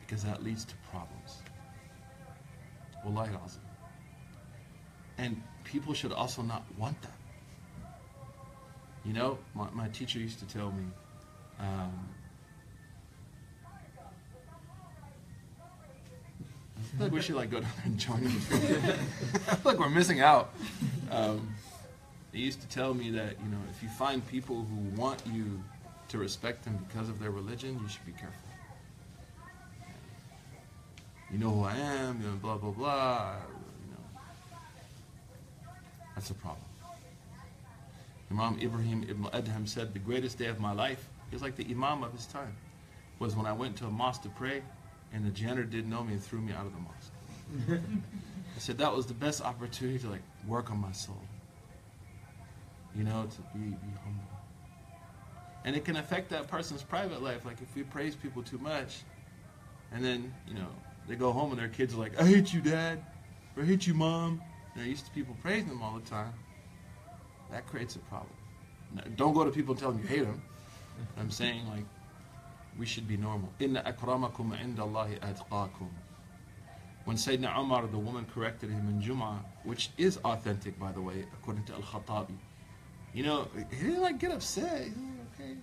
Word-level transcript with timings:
because 0.00 0.22
that 0.24 0.42
leads 0.42 0.64
to 0.64 0.74
problems. 0.90 1.42
Wallahi. 3.04 3.30
And 5.18 5.42
people 5.64 5.94
should 5.94 6.12
also 6.12 6.42
not 6.42 6.64
want 6.78 7.00
that. 7.02 7.13
You 9.04 9.12
know, 9.12 9.38
my, 9.54 9.68
my 9.72 9.88
teacher 9.88 10.18
used 10.18 10.38
to 10.38 10.46
tell 10.46 10.72
me, 10.72 10.84
um, 11.60 11.92
like 16.98 17.12
we 17.12 17.20
should 17.20 17.34
like 17.34 17.50
go 17.50 17.60
down 17.60 17.70
there 17.76 17.86
and 17.86 17.98
join 17.98 18.28
feel 18.28 19.60
like 19.64 19.78
we're 19.78 19.90
missing 19.90 20.20
out. 20.20 20.54
Um, 21.10 21.54
used 22.32 22.60
to 22.60 22.68
tell 22.68 22.94
me 22.94 23.10
that 23.10 23.36
you 23.42 23.48
know 23.50 23.58
if 23.70 23.82
you 23.82 23.88
find 23.88 24.26
people 24.28 24.64
who 24.64 25.00
want 25.00 25.22
you 25.26 25.62
to 26.08 26.18
respect 26.18 26.64
them 26.64 26.78
because 26.88 27.08
of 27.08 27.20
their 27.20 27.30
religion, 27.30 27.78
you 27.82 27.88
should 27.88 28.04
be 28.06 28.12
careful. 28.12 28.38
You 31.30 31.38
know 31.38 31.50
who 31.50 31.64
I 31.64 31.76
am, 31.76 32.20
you 32.20 32.28
know, 32.28 32.36
blah 32.36 32.56
blah 32.56 32.70
blah. 32.70 33.34
You 33.84 33.92
know, 33.92 34.20
that's 36.14 36.30
a 36.30 36.34
problem. 36.34 36.73
Imam 38.30 38.58
Ibrahim 38.60 39.04
ibn 39.08 39.24
Adham 39.24 39.68
said, 39.68 39.92
"The 39.92 39.98
greatest 39.98 40.38
day 40.38 40.46
of 40.46 40.60
my 40.60 40.72
life." 40.72 41.08
He 41.30 41.36
was 41.36 41.42
like 41.42 41.56
the 41.56 41.66
Imam 41.70 42.02
of 42.02 42.12
his 42.12 42.26
time. 42.26 42.56
Was 43.18 43.36
when 43.36 43.46
I 43.46 43.52
went 43.52 43.76
to 43.76 43.86
a 43.86 43.90
mosque 43.90 44.22
to 44.22 44.28
pray, 44.30 44.62
and 45.12 45.24
the 45.24 45.30
janitor 45.30 45.64
didn't 45.64 45.90
know 45.90 46.02
me 46.02 46.14
and 46.14 46.22
threw 46.22 46.40
me 46.40 46.52
out 46.52 46.66
of 46.66 46.72
the 46.72 46.80
mosque. 46.80 47.80
I 48.56 48.58
said 48.58 48.78
that 48.78 48.94
was 48.94 49.06
the 49.06 49.14
best 49.14 49.42
opportunity 49.42 49.98
to 50.00 50.08
like 50.08 50.22
work 50.46 50.70
on 50.70 50.78
my 50.78 50.92
soul. 50.92 51.20
You 52.96 53.04
know, 53.04 53.26
to 53.28 53.58
be, 53.58 53.70
be 53.70 53.92
humble. 54.04 54.24
And 55.64 55.74
it 55.74 55.84
can 55.84 55.96
affect 55.96 56.30
that 56.30 56.46
person's 56.46 56.82
private 56.82 57.22
life. 57.22 57.44
Like 57.44 57.60
if 57.60 57.74
we 57.74 57.82
praise 57.82 58.14
people 58.14 58.42
too 58.42 58.58
much, 58.58 59.02
and 59.92 60.04
then, 60.04 60.32
you 60.46 60.54
know, 60.54 60.68
they 61.08 61.16
go 61.16 61.32
home 61.32 61.50
and 61.50 61.58
their 61.58 61.68
kids 61.68 61.94
are 61.94 61.98
like, 61.98 62.20
I 62.20 62.26
hate 62.26 62.52
you, 62.52 62.60
dad, 62.60 63.02
or 63.56 63.62
I 63.62 63.66
hate 63.66 63.86
you, 63.86 63.94
mom. 63.94 64.42
And 64.74 64.82
they're 64.82 64.90
used 64.90 65.06
to 65.06 65.12
people 65.12 65.36
praising 65.40 65.68
them 65.68 65.82
all 65.82 65.94
the 65.94 66.08
time. 66.08 66.32
That 67.54 67.68
creates 67.68 67.94
a 67.94 68.00
problem. 68.00 68.34
Now, 68.96 69.04
don't 69.14 69.32
go 69.32 69.44
to 69.44 69.50
people 69.52 69.74
and 69.74 69.80
tell 69.80 69.92
them 69.92 70.00
you 70.02 70.08
hate 70.08 70.24
them. 70.24 70.42
I'm 71.16 71.30
saying, 71.30 71.68
like, 71.68 71.84
we 72.76 72.84
should 72.84 73.06
be 73.06 73.16
normal. 73.16 73.48
Inna 73.60 73.80
akramakum 73.82 74.58
indallahi 74.58 75.20
atqakum. 75.20 75.88
When 77.04 77.16
Sayyidina 77.16 77.56
Umar, 77.56 77.86
the 77.86 77.98
woman 77.98 78.26
corrected 78.34 78.70
him 78.70 78.88
in 78.88 79.00
Jum'ah, 79.00 79.38
which 79.62 79.90
is 79.98 80.16
authentic, 80.24 80.80
by 80.80 80.90
the 80.90 81.00
way, 81.00 81.26
according 81.32 81.62
to 81.66 81.74
Al-Khattabi. 81.74 82.36
You 83.12 83.22
know, 83.22 83.46
he 83.70 83.86
didn't 83.86 84.02
like 84.02 84.18
get 84.18 84.32
upset. 84.32 84.86
He's 84.86 84.96
like, 84.96 85.40
okay, 85.40 85.56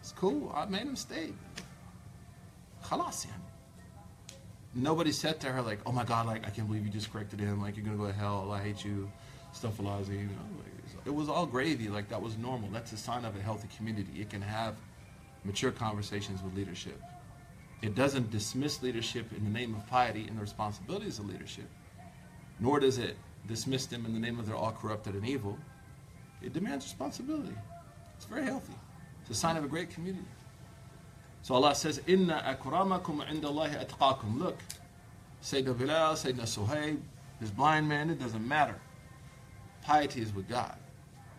it's 0.00 0.12
cool. 0.12 0.50
I 0.56 0.64
made 0.64 0.82
a 0.82 0.86
mistake. 0.86 1.34
Khalas. 2.82 3.26
Nobody 4.74 5.12
said 5.12 5.38
to 5.40 5.48
her 5.48 5.60
like, 5.60 5.80
"Oh 5.86 5.92
my 5.92 6.04
God, 6.04 6.26
like 6.26 6.46
I 6.46 6.50
can't 6.50 6.66
believe 6.66 6.84
you 6.84 6.90
just 6.90 7.12
corrected 7.12 7.38
him. 7.38 7.60
Like 7.60 7.76
you're 7.76 7.84
gonna 7.84 7.98
go 7.98 8.06
to 8.06 8.12
hell. 8.12 8.50
I 8.50 8.60
hate 8.62 8.84
you." 8.84 9.10
Stuff 9.54 9.78
You 9.78 9.84
know, 9.84 9.92
like, 9.92 10.73
it 11.04 11.14
was 11.14 11.28
all 11.28 11.46
gravy. 11.46 11.88
Like 11.88 12.08
that 12.08 12.20
was 12.20 12.36
normal. 12.36 12.68
That's 12.70 12.92
a 12.92 12.96
sign 12.96 13.24
of 13.24 13.36
a 13.36 13.40
healthy 13.40 13.68
community. 13.76 14.20
It 14.20 14.30
can 14.30 14.42
have 14.42 14.74
mature 15.44 15.70
conversations 15.70 16.42
with 16.42 16.54
leadership. 16.54 17.00
It 17.82 17.94
doesn't 17.94 18.30
dismiss 18.30 18.82
leadership 18.82 19.26
in 19.36 19.44
the 19.44 19.50
name 19.50 19.74
of 19.74 19.86
piety 19.88 20.26
and 20.26 20.38
the 20.38 20.40
responsibilities 20.40 21.18
of 21.18 21.28
leadership, 21.28 21.68
nor 22.58 22.80
does 22.80 22.96
it 22.96 23.16
dismiss 23.46 23.84
them 23.86 24.06
in 24.06 24.14
the 24.14 24.18
name 24.18 24.38
of 24.38 24.46
they're 24.46 24.56
all 24.56 24.72
corrupted 24.72 25.14
and 25.14 25.26
evil. 25.26 25.58
It 26.42 26.54
demands 26.54 26.86
responsibility. 26.86 27.54
It's 28.16 28.24
very 28.24 28.44
healthy. 28.44 28.72
It's 29.20 29.30
a 29.30 29.34
sign 29.34 29.56
of 29.56 29.64
a 29.64 29.68
great 29.68 29.90
community. 29.90 30.24
So 31.42 31.54
Allah 31.54 31.74
says, 31.74 32.00
Inna 32.06 32.56
akramakum 32.58 33.26
indallahi 33.28 33.86
atqakum. 33.86 34.38
Look, 34.38 34.58
Sayyidina 35.42 35.76
Bilal, 35.76 36.14
Sayyidina 36.14 36.66
Suhaib, 36.66 36.98
this 37.38 37.50
blind 37.50 37.86
man, 37.86 38.08
it 38.08 38.18
doesn't 38.18 38.46
matter. 38.46 38.76
Piety 39.82 40.22
is 40.22 40.34
with 40.34 40.48
God. 40.48 40.74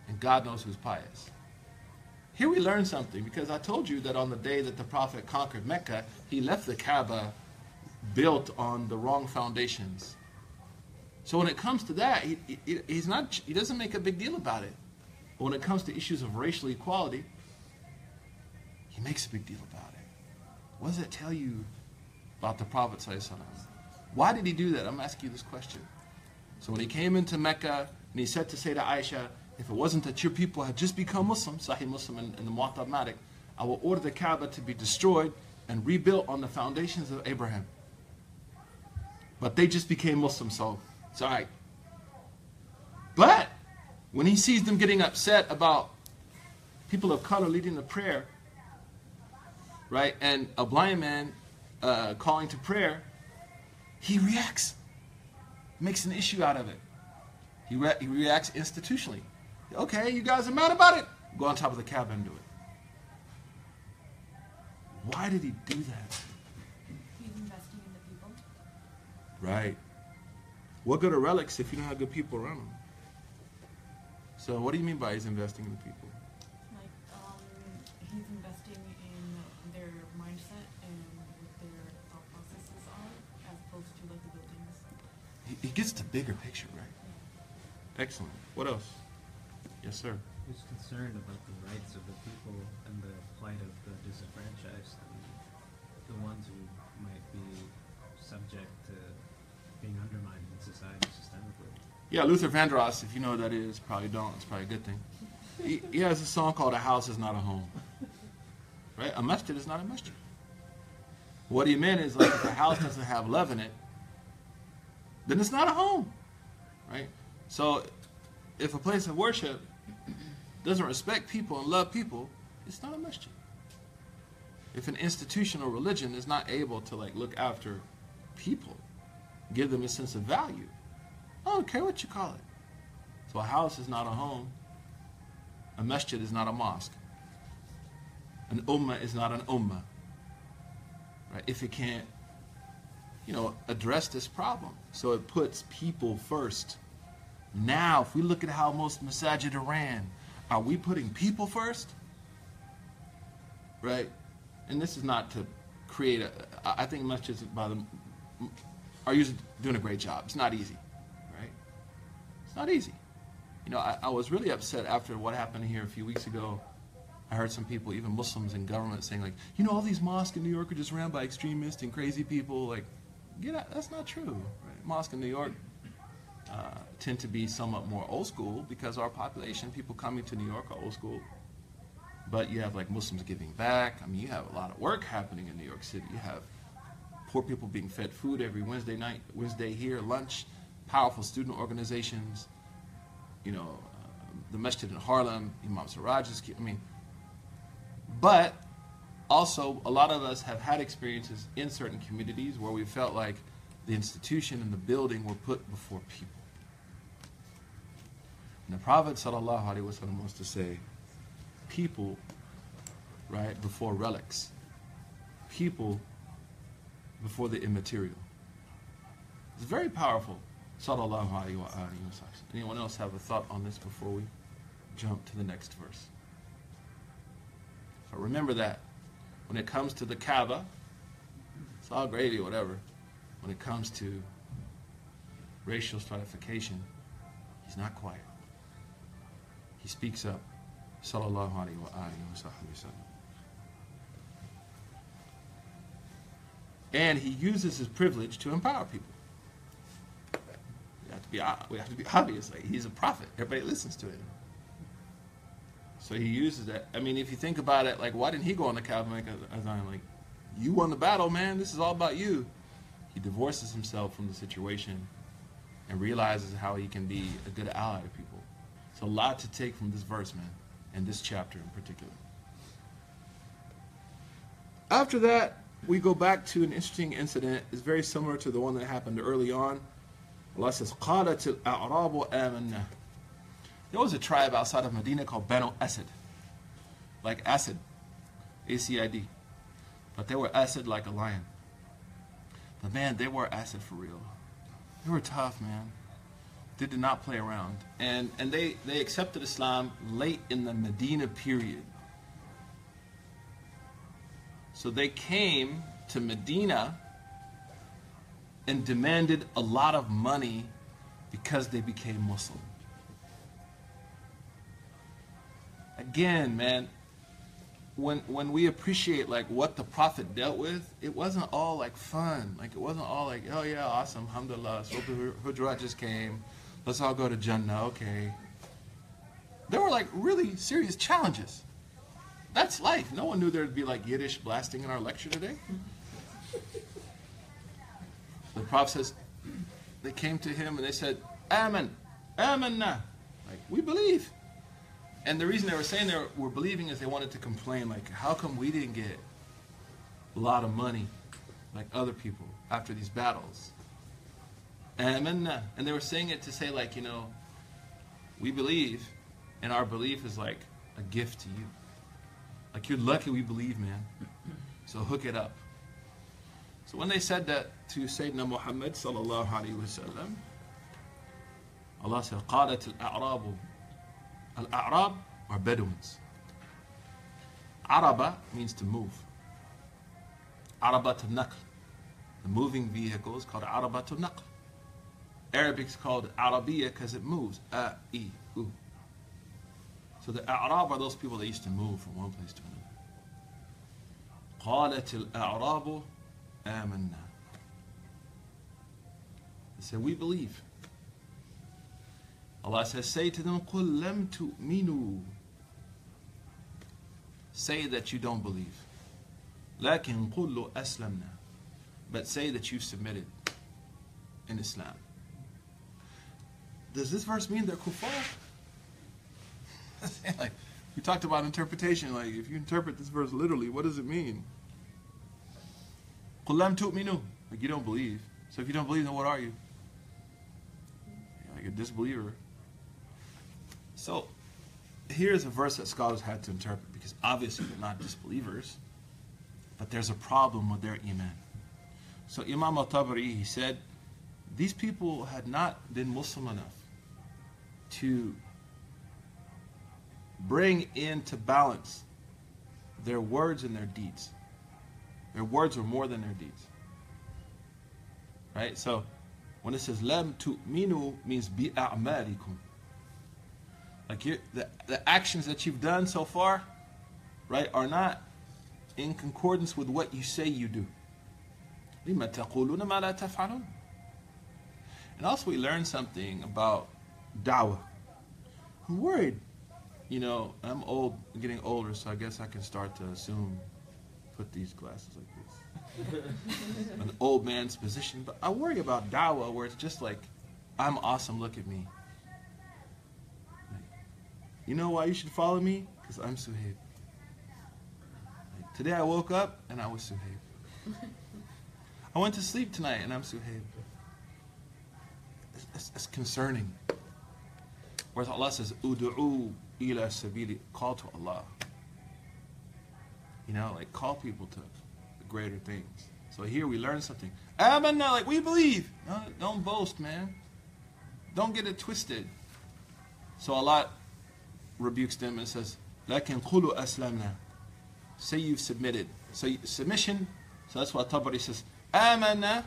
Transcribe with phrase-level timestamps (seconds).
[0.08, 1.30] And God knows who's pious.
[2.34, 5.26] Here we learn something because I told you that on the day that the Prophet
[5.26, 7.32] conquered Mecca, he left the Kaaba
[8.14, 10.16] built on the wrong foundations.
[11.24, 14.18] So when it comes to that, he, he, he's not, he doesn't make a big
[14.18, 14.72] deal about it.
[15.38, 17.24] But when it comes to issues of racial equality,
[18.90, 20.06] he makes a big deal about it.
[20.78, 21.64] What does that tell you
[22.38, 23.04] about the Prophet?
[24.14, 24.86] Why did he do that?
[24.86, 25.80] I'm asking you this question.
[26.60, 29.28] So when he came into Mecca, And he said to say to Aisha,
[29.58, 32.84] if it wasn't that your people had just become Muslim, Sahih Muslim and, in the
[32.86, 33.16] Malik,
[33.58, 35.32] I will order the Kaaba to be destroyed
[35.68, 37.66] and rebuilt on the foundations of Abraham.
[39.40, 40.78] But they just became Muslim, so
[41.10, 41.48] it's all right.
[43.14, 43.48] But
[44.12, 45.90] when he sees them getting upset about
[46.90, 48.26] people of color leading the prayer,
[49.90, 51.32] right, and a blind man
[51.82, 53.02] uh, calling to prayer,
[54.00, 54.74] he reacts,
[55.80, 56.78] makes an issue out of it.
[57.68, 59.20] He, re- he reacts institutionally.
[59.74, 61.04] Okay, you guys are mad about it.
[61.38, 62.46] Go on top of the Kaaba and do it.
[65.14, 66.20] Why did he do that?
[67.20, 68.30] He's investing in the people.
[69.40, 69.76] Right.
[70.84, 72.70] What good are relics if you don't have good people around them?
[74.38, 76.08] So, what do you mean by he's investing in the people?
[76.72, 77.34] Like, um,
[78.00, 81.26] he's investing in their mindset and what
[81.60, 84.78] their thought processes are, as opposed to like the buildings.
[85.48, 86.94] He, he gets the bigger picture, right?
[87.98, 88.32] Excellent.
[88.54, 88.86] What else?
[89.86, 90.18] Yes, sir.
[90.48, 96.16] Who's concerned about the rights of the people and the plight of the disenfranchised and
[96.16, 96.58] the ones who
[97.04, 97.38] might be
[98.20, 98.92] subject to
[99.80, 101.70] being undermined in society systemically?
[102.10, 104.34] Yeah, Luther Vandross, if you know who that is, probably don't.
[104.34, 104.98] It's probably a good thing.
[105.62, 107.70] He, he has a song called A House is Not a Home.
[108.98, 109.12] Right?
[109.14, 110.14] A masjid is not a masjid.
[111.48, 113.70] What he meant is like if a house doesn't have love in it,
[115.28, 116.12] then it's not a home.
[116.90, 117.06] Right?
[117.46, 117.84] So
[118.58, 119.60] if a place of worship
[120.64, 122.28] doesn't respect people and love people,
[122.66, 123.32] it's not a masjid.
[124.74, 127.80] If an institution or religion is not able to like look after
[128.36, 128.76] people,
[129.54, 130.68] give them a sense of value,
[131.46, 132.40] I don't care what you call it.
[133.32, 134.50] So a house is not a home.
[135.78, 136.92] A masjid is not a mosque.
[138.50, 139.82] An ummah is not an ummah.
[141.32, 141.44] Right?
[141.46, 142.06] If it can't,
[143.26, 144.74] you know, address this problem.
[144.92, 146.76] So it puts people first.
[147.56, 150.10] Now, if we look at how most masajid ran,
[150.50, 151.90] are we putting people first?
[153.80, 154.10] Right?
[154.68, 155.46] And this is not to
[155.88, 156.30] create a.
[156.64, 157.78] I think masjids by the
[159.06, 160.24] are usually doing a great job.
[160.26, 160.76] It's not easy,
[161.38, 161.50] right?
[162.46, 162.92] It's not easy.
[163.64, 166.60] You know, I, I was really upset after what happened here a few weeks ago.
[167.30, 170.36] I heard some people, even Muslims in government, saying like, you know, all these mosques
[170.36, 172.66] in New York are just ran by extremists and crazy people.
[172.66, 172.84] Like,
[173.40, 173.70] get out.
[173.72, 174.42] That's not true.
[174.64, 174.84] Right?
[174.84, 175.52] Mosques in New York
[176.50, 180.46] uh, tend to be somewhat more old school because our population, people coming to New
[180.46, 181.20] York, are old school.
[182.30, 184.00] But you have like Muslims giving back.
[184.02, 186.04] I mean, you have a lot of work happening in New York City.
[186.10, 186.42] You have
[187.28, 190.46] poor people being fed food every Wednesday night, Wednesday here, lunch,
[190.88, 192.48] powerful student organizations,
[193.44, 194.08] you know, uh,
[194.52, 196.80] the masjid in Harlem, Imam Siraj's, I mean,
[198.20, 198.54] but
[199.28, 203.36] also a lot of us have had experiences in certain communities where we felt like
[203.86, 206.35] the institution and the building were put before people.
[208.66, 210.78] And the Prophet sallallahu wasallam wants to say,
[211.68, 212.16] people,
[213.28, 214.50] right, before relics,
[215.50, 216.00] people
[217.22, 218.14] before the immaterial.
[219.56, 220.38] It's very powerful.
[220.82, 221.54] Sallallahu.
[222.52, 224.22] Anyone else have a thought on this before we
[224.96, 226.06] jump to the next verse?
[228.10, 228.80] So remember that.
[229.48, 230.66] When it comes to the Kaaba,
[231.80, 232.78] it's all gravy, whatever.
[233.40, 234.22] When it comes to
[235.64, 236.82] racial stratification,
[237.64, 238.20] he's not quiet.
[239.86, 240.40] He speaks up.
[241.04, 242.90] Sallallahu alayhi wa
[246.92, 249.06] and he uses his privilege to empower people.
[251.04, 252.50] We have to be, we have to be obvious.
[252.50, 253.28] Like he's a prophet.
[253.38, 254.18] Everybody listens to him.
[256.00, 256.88] So he uses that.
[256.92, 259.66] I mean, if you think about it, like why didn't he go on the as
[259.68, 260.00] I'm like,
[260.58, 261.60] you won the battle, man.
[261.60, 262.44] This is all about you.
[263.14, 265.06] He divorces himself from the situation
[265.88, 268.25] and realizes how he can be a good ally to people.
[268.95, 270.49] It's a lot to take from this verse, man,
[270.93, 272.11] and this chapter in particular.
[274.89, 275.57] After that,
[275.87, 277.63] we go back to an interesting incident.
[277.71, 279.79] It's very similar to the one that happened early on.
[280.57, 282.81] Allah says, قَالَتِ الْأَعْرَابُ آمَنَّا
[283.91, 286.05] There was a tribe outside of Medina called Banu Asad.
[287.23, 287.77] Like Asad.
[288.67, 289.25] A-C-I-D.
[290.15, 291.45] But they were Asad like a lion.
[292.81, 294.21] But man, they were Asad for real.
[295.05, 295.91] They were tough, man.
[296.78, 297.78] They did not play around.
[297.98, 301.82] And, and they, they accepted Islam late in the Medina period.
[304.74, 306.98] So they came to Medina
[308.66, 310.66] and demanded a lot of money
[311.30, 312.60] because they became Muslim.
[315.98, 316.88] Again, man,
[317.96, 322.56] when when we appreciate like what the Prophet dealt with, it wasn't all like fun.
[322.58, 326.44] Like it wasn't all like, oh yeah, awesome, alhamdulillah, so the Hujurat just came,
[326.86, 328.32] Let's all go to Jannah, okay.
[329.68, 331.64] There were like really serious challenges.
[332.54, 333.12] That's life.
[333.12, 335.56] No one knew there'd be like Yiddish blasting in our lecture today.
[338.54, 339.14] The Prophet says,
[340.02, 341.18] they came to him and they said,
[341.50, 341.94] Amen,
[342.38, 343.00] Amanna.
[343.48, 344.30] Like, we believe.
[345.26, 348.08] And the reason they were saying they were believing is they wanted to complain, like,
[348.10, 349.18] how come we didn't get
[350.36, 351.06] a lot of money
[351.74, 353.72] like other people after these battles?
[354.99, 355.63] Amanna.
[355.77, 357.27] And they were saying it to say, like, you know,
[358.39, 359.07] we believe,
[359.61, 360.59] and our belief is like
[360.97, 361.65] a gift to you.
[362.73, 364.05] Like, you're lucky we believe, man.
[364.85, 365.51] So hook it up.
[366.85, 370.35] So when they said that to Sayyidina Muhammad sallallahu alaihi wasallam,
[372.03, 373.55] Allah said, قالت الأعراب
[374.57, 375.15] الأعراب
[375.51, 376.17] are Bedouins.
[377.89, 379.11] Araba means to move.
[380.81, 381.53] Arabat al-Naql.
[382.43, 384.43] The moving vehicle is called Arabat al-Naql.
[385.55, 387.59] Arabic is called Arabiya because it moves.
[387.71, 388.25] A, E,
[388.55, 388.71] U.
[390.25, 392.81] So the A'rab are those people that used to move from one place to another.
[394.61, 396.01] قالت الأعراب
[396.65, 397.17] آمنا.
[399.77, 400.61] They said, we believe.
[402.63, 405.19] Allah says, say to them, قُل لَمْ تُؤْمِنُوا
[407.53, 408.85] Say that you don't believe.
[409.81, 411.29] لكن قُلُّ أَسْلَمْنَا
[412.11, 413.25] But say that you submitted
[414.47, 414.93] in Islam.
[416.96, 418.08] does this verse mean they're kufar?
[420.38, 420.52] like,
[420.96, 422.14] we talked about interpretation.
[422.14, 424.42] Like, if you interpret this verse literally, what does it mean?
[426.46, 427.20] Kulam tu'minu.
[427.50, 428.20] Like, you don't believe.
[428.50, 429.52] So if you don't believe, then what are you?
[431.06, 432.32] You're like a disbeliever.
[433.94, 434.26] So,
[435.10, 438.76] here's a verse that scholars had to interpret because obviously they're not disbelievers,
[439.78, 441.32] but there's a problem with their iman.
[442.28, 443.76] So Imam al-Tabari, he said,
[444.56, 446.75] these people had not been Muslim enough
[447.90, 448.34] to
[450.40, 452.02] bring into balance
[453.04, 454.30] their words and their deeds.
[455.34, 456.66] Their words are more than their deeds.
[458.54, 458.76] Right?
[458.76, 459.04] So
[459.62, 462.56] when it says "leb tu minu," means bi a'malikum.
[464.08, 466.62] Like you the, the actions that you've done so far,
[467.48, 468.22] right, are not
[468.96, 470.86] in concordance with what you say you do.
[472.06, 472.22] And
[475.24, 476.88] also we learn something about
[477.42, 477.78] da'wah.
[478.88, 479.38] I'm worried.
[480.08, 483.58] You know, I'm old, getting older, so I guess I can start to assume,
[484.36, 486.22] put these glasses like this.
[487.00, 488.22] An old man's position.
[488.24, 490.20] But I worry about da'wah where it's just like,
[490.78, 491.86] I'm awesome, look at me.
[494.66, 495.86] You know why you should follow me?
[496.02, 496.74] Because I'm Suhaib.
[498.60, 500.94] Like, today I woke up and I was Suhaib.
[502.14, 503.60] I went to sleep tonight and I'm Suhaib.
[505.54, 506.72] It's, it's, it's concerning.
[508.15, 509.51] Whereas Allah says, Udu'u
[509.81, 511.43] ila sabili, call to Allah.
[513.47, 516.07] You know, like call people to the greater things.
[516.35, 517.31] So here we learn something.
[517.59, 518.89] Amanna, like we believe.
[519.07, 520.35] No, don't boast, man.
[521.35, 522.27] Don't get it twisted.
[523.37, 523.89] So Allah
[524.79, 525.77] rebukes them and says,
[526.07, 527.31] لكن قولوا أسلمنا.
[528.17, 529.07] Say you've submitted.
[529.31, 530.27] So submission,
[530.67, 531.63] so that's what Tabari says,
[531.93, 532.63] آمنا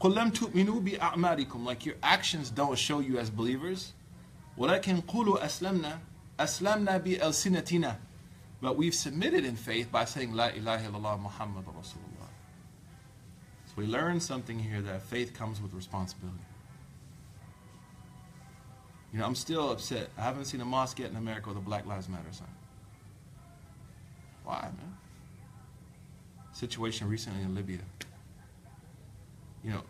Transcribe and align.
قل 0.00 0.14
لم 0.14 0.30
تؤمنوا 0.30 0.80
بأعمالكم. 0.80 1.64
Like 1.64 1.86
your 1.86 1.96
actions 2.02 2.50
don't 2.50 2.78
show 2.78 3.00
you 3.00 3.18
as 3.18 3.30
believers. 3.30 3.92
ولكن 4.56 5.00
قولوا 5.00 5.44
أسلمنا 5.44 6.00
أسلمنا 6.40 6.98
بألسنتنا. 6.98 7.98
But 8.60 8.76
we've 8.76 8.94
submitted 8.94 9.44
in 9.44 9.56
faith 9.56 9.90
by 9.90 10.04
saying 10.04 10.32
La 10.32 10.48
ilaha 10.48 10.88
illallah 10.88 11.20
Muhammad 11.20 11.64
Rasulullah. 11.66 12.30
So 13.66 13.72
we 13.76 13.86
learn 13.86 14.20
something 14.20 14.58
here 14.58 14.80
that 14.82 15.02
faith 15.02 15.34
comes 15.34 15.60
with 15.60 15.72
responsibility. 15.74 16.38
You 19.12 19.18
know, 19.18 19.26
I'm 19.26 19.34
still 19.34 19.70
upset. 19.70 20.10
I 20.16 20.22
haven't 20.22 20.44
seen 20.46 20.60
a 20.60 20.64
mosque 20.64 20.98
yet 20.98 21.10
in 21.10 21.16
America 21.16 21.48
with 21.48 21.58
a 21.58 21.60
Black 21.60 21.86
Lives 21.86 22.08
Matter 22.08 22.32
sign. 22.32 22.46
Why, 24.44 24.62
man? 24.62 24.96
Situation 26.52 27.08
recently 27.08 27.42
in 27.42 27.54
Libya. 27.54 27.80
You 29.64 29.70
know, 29.70 29.82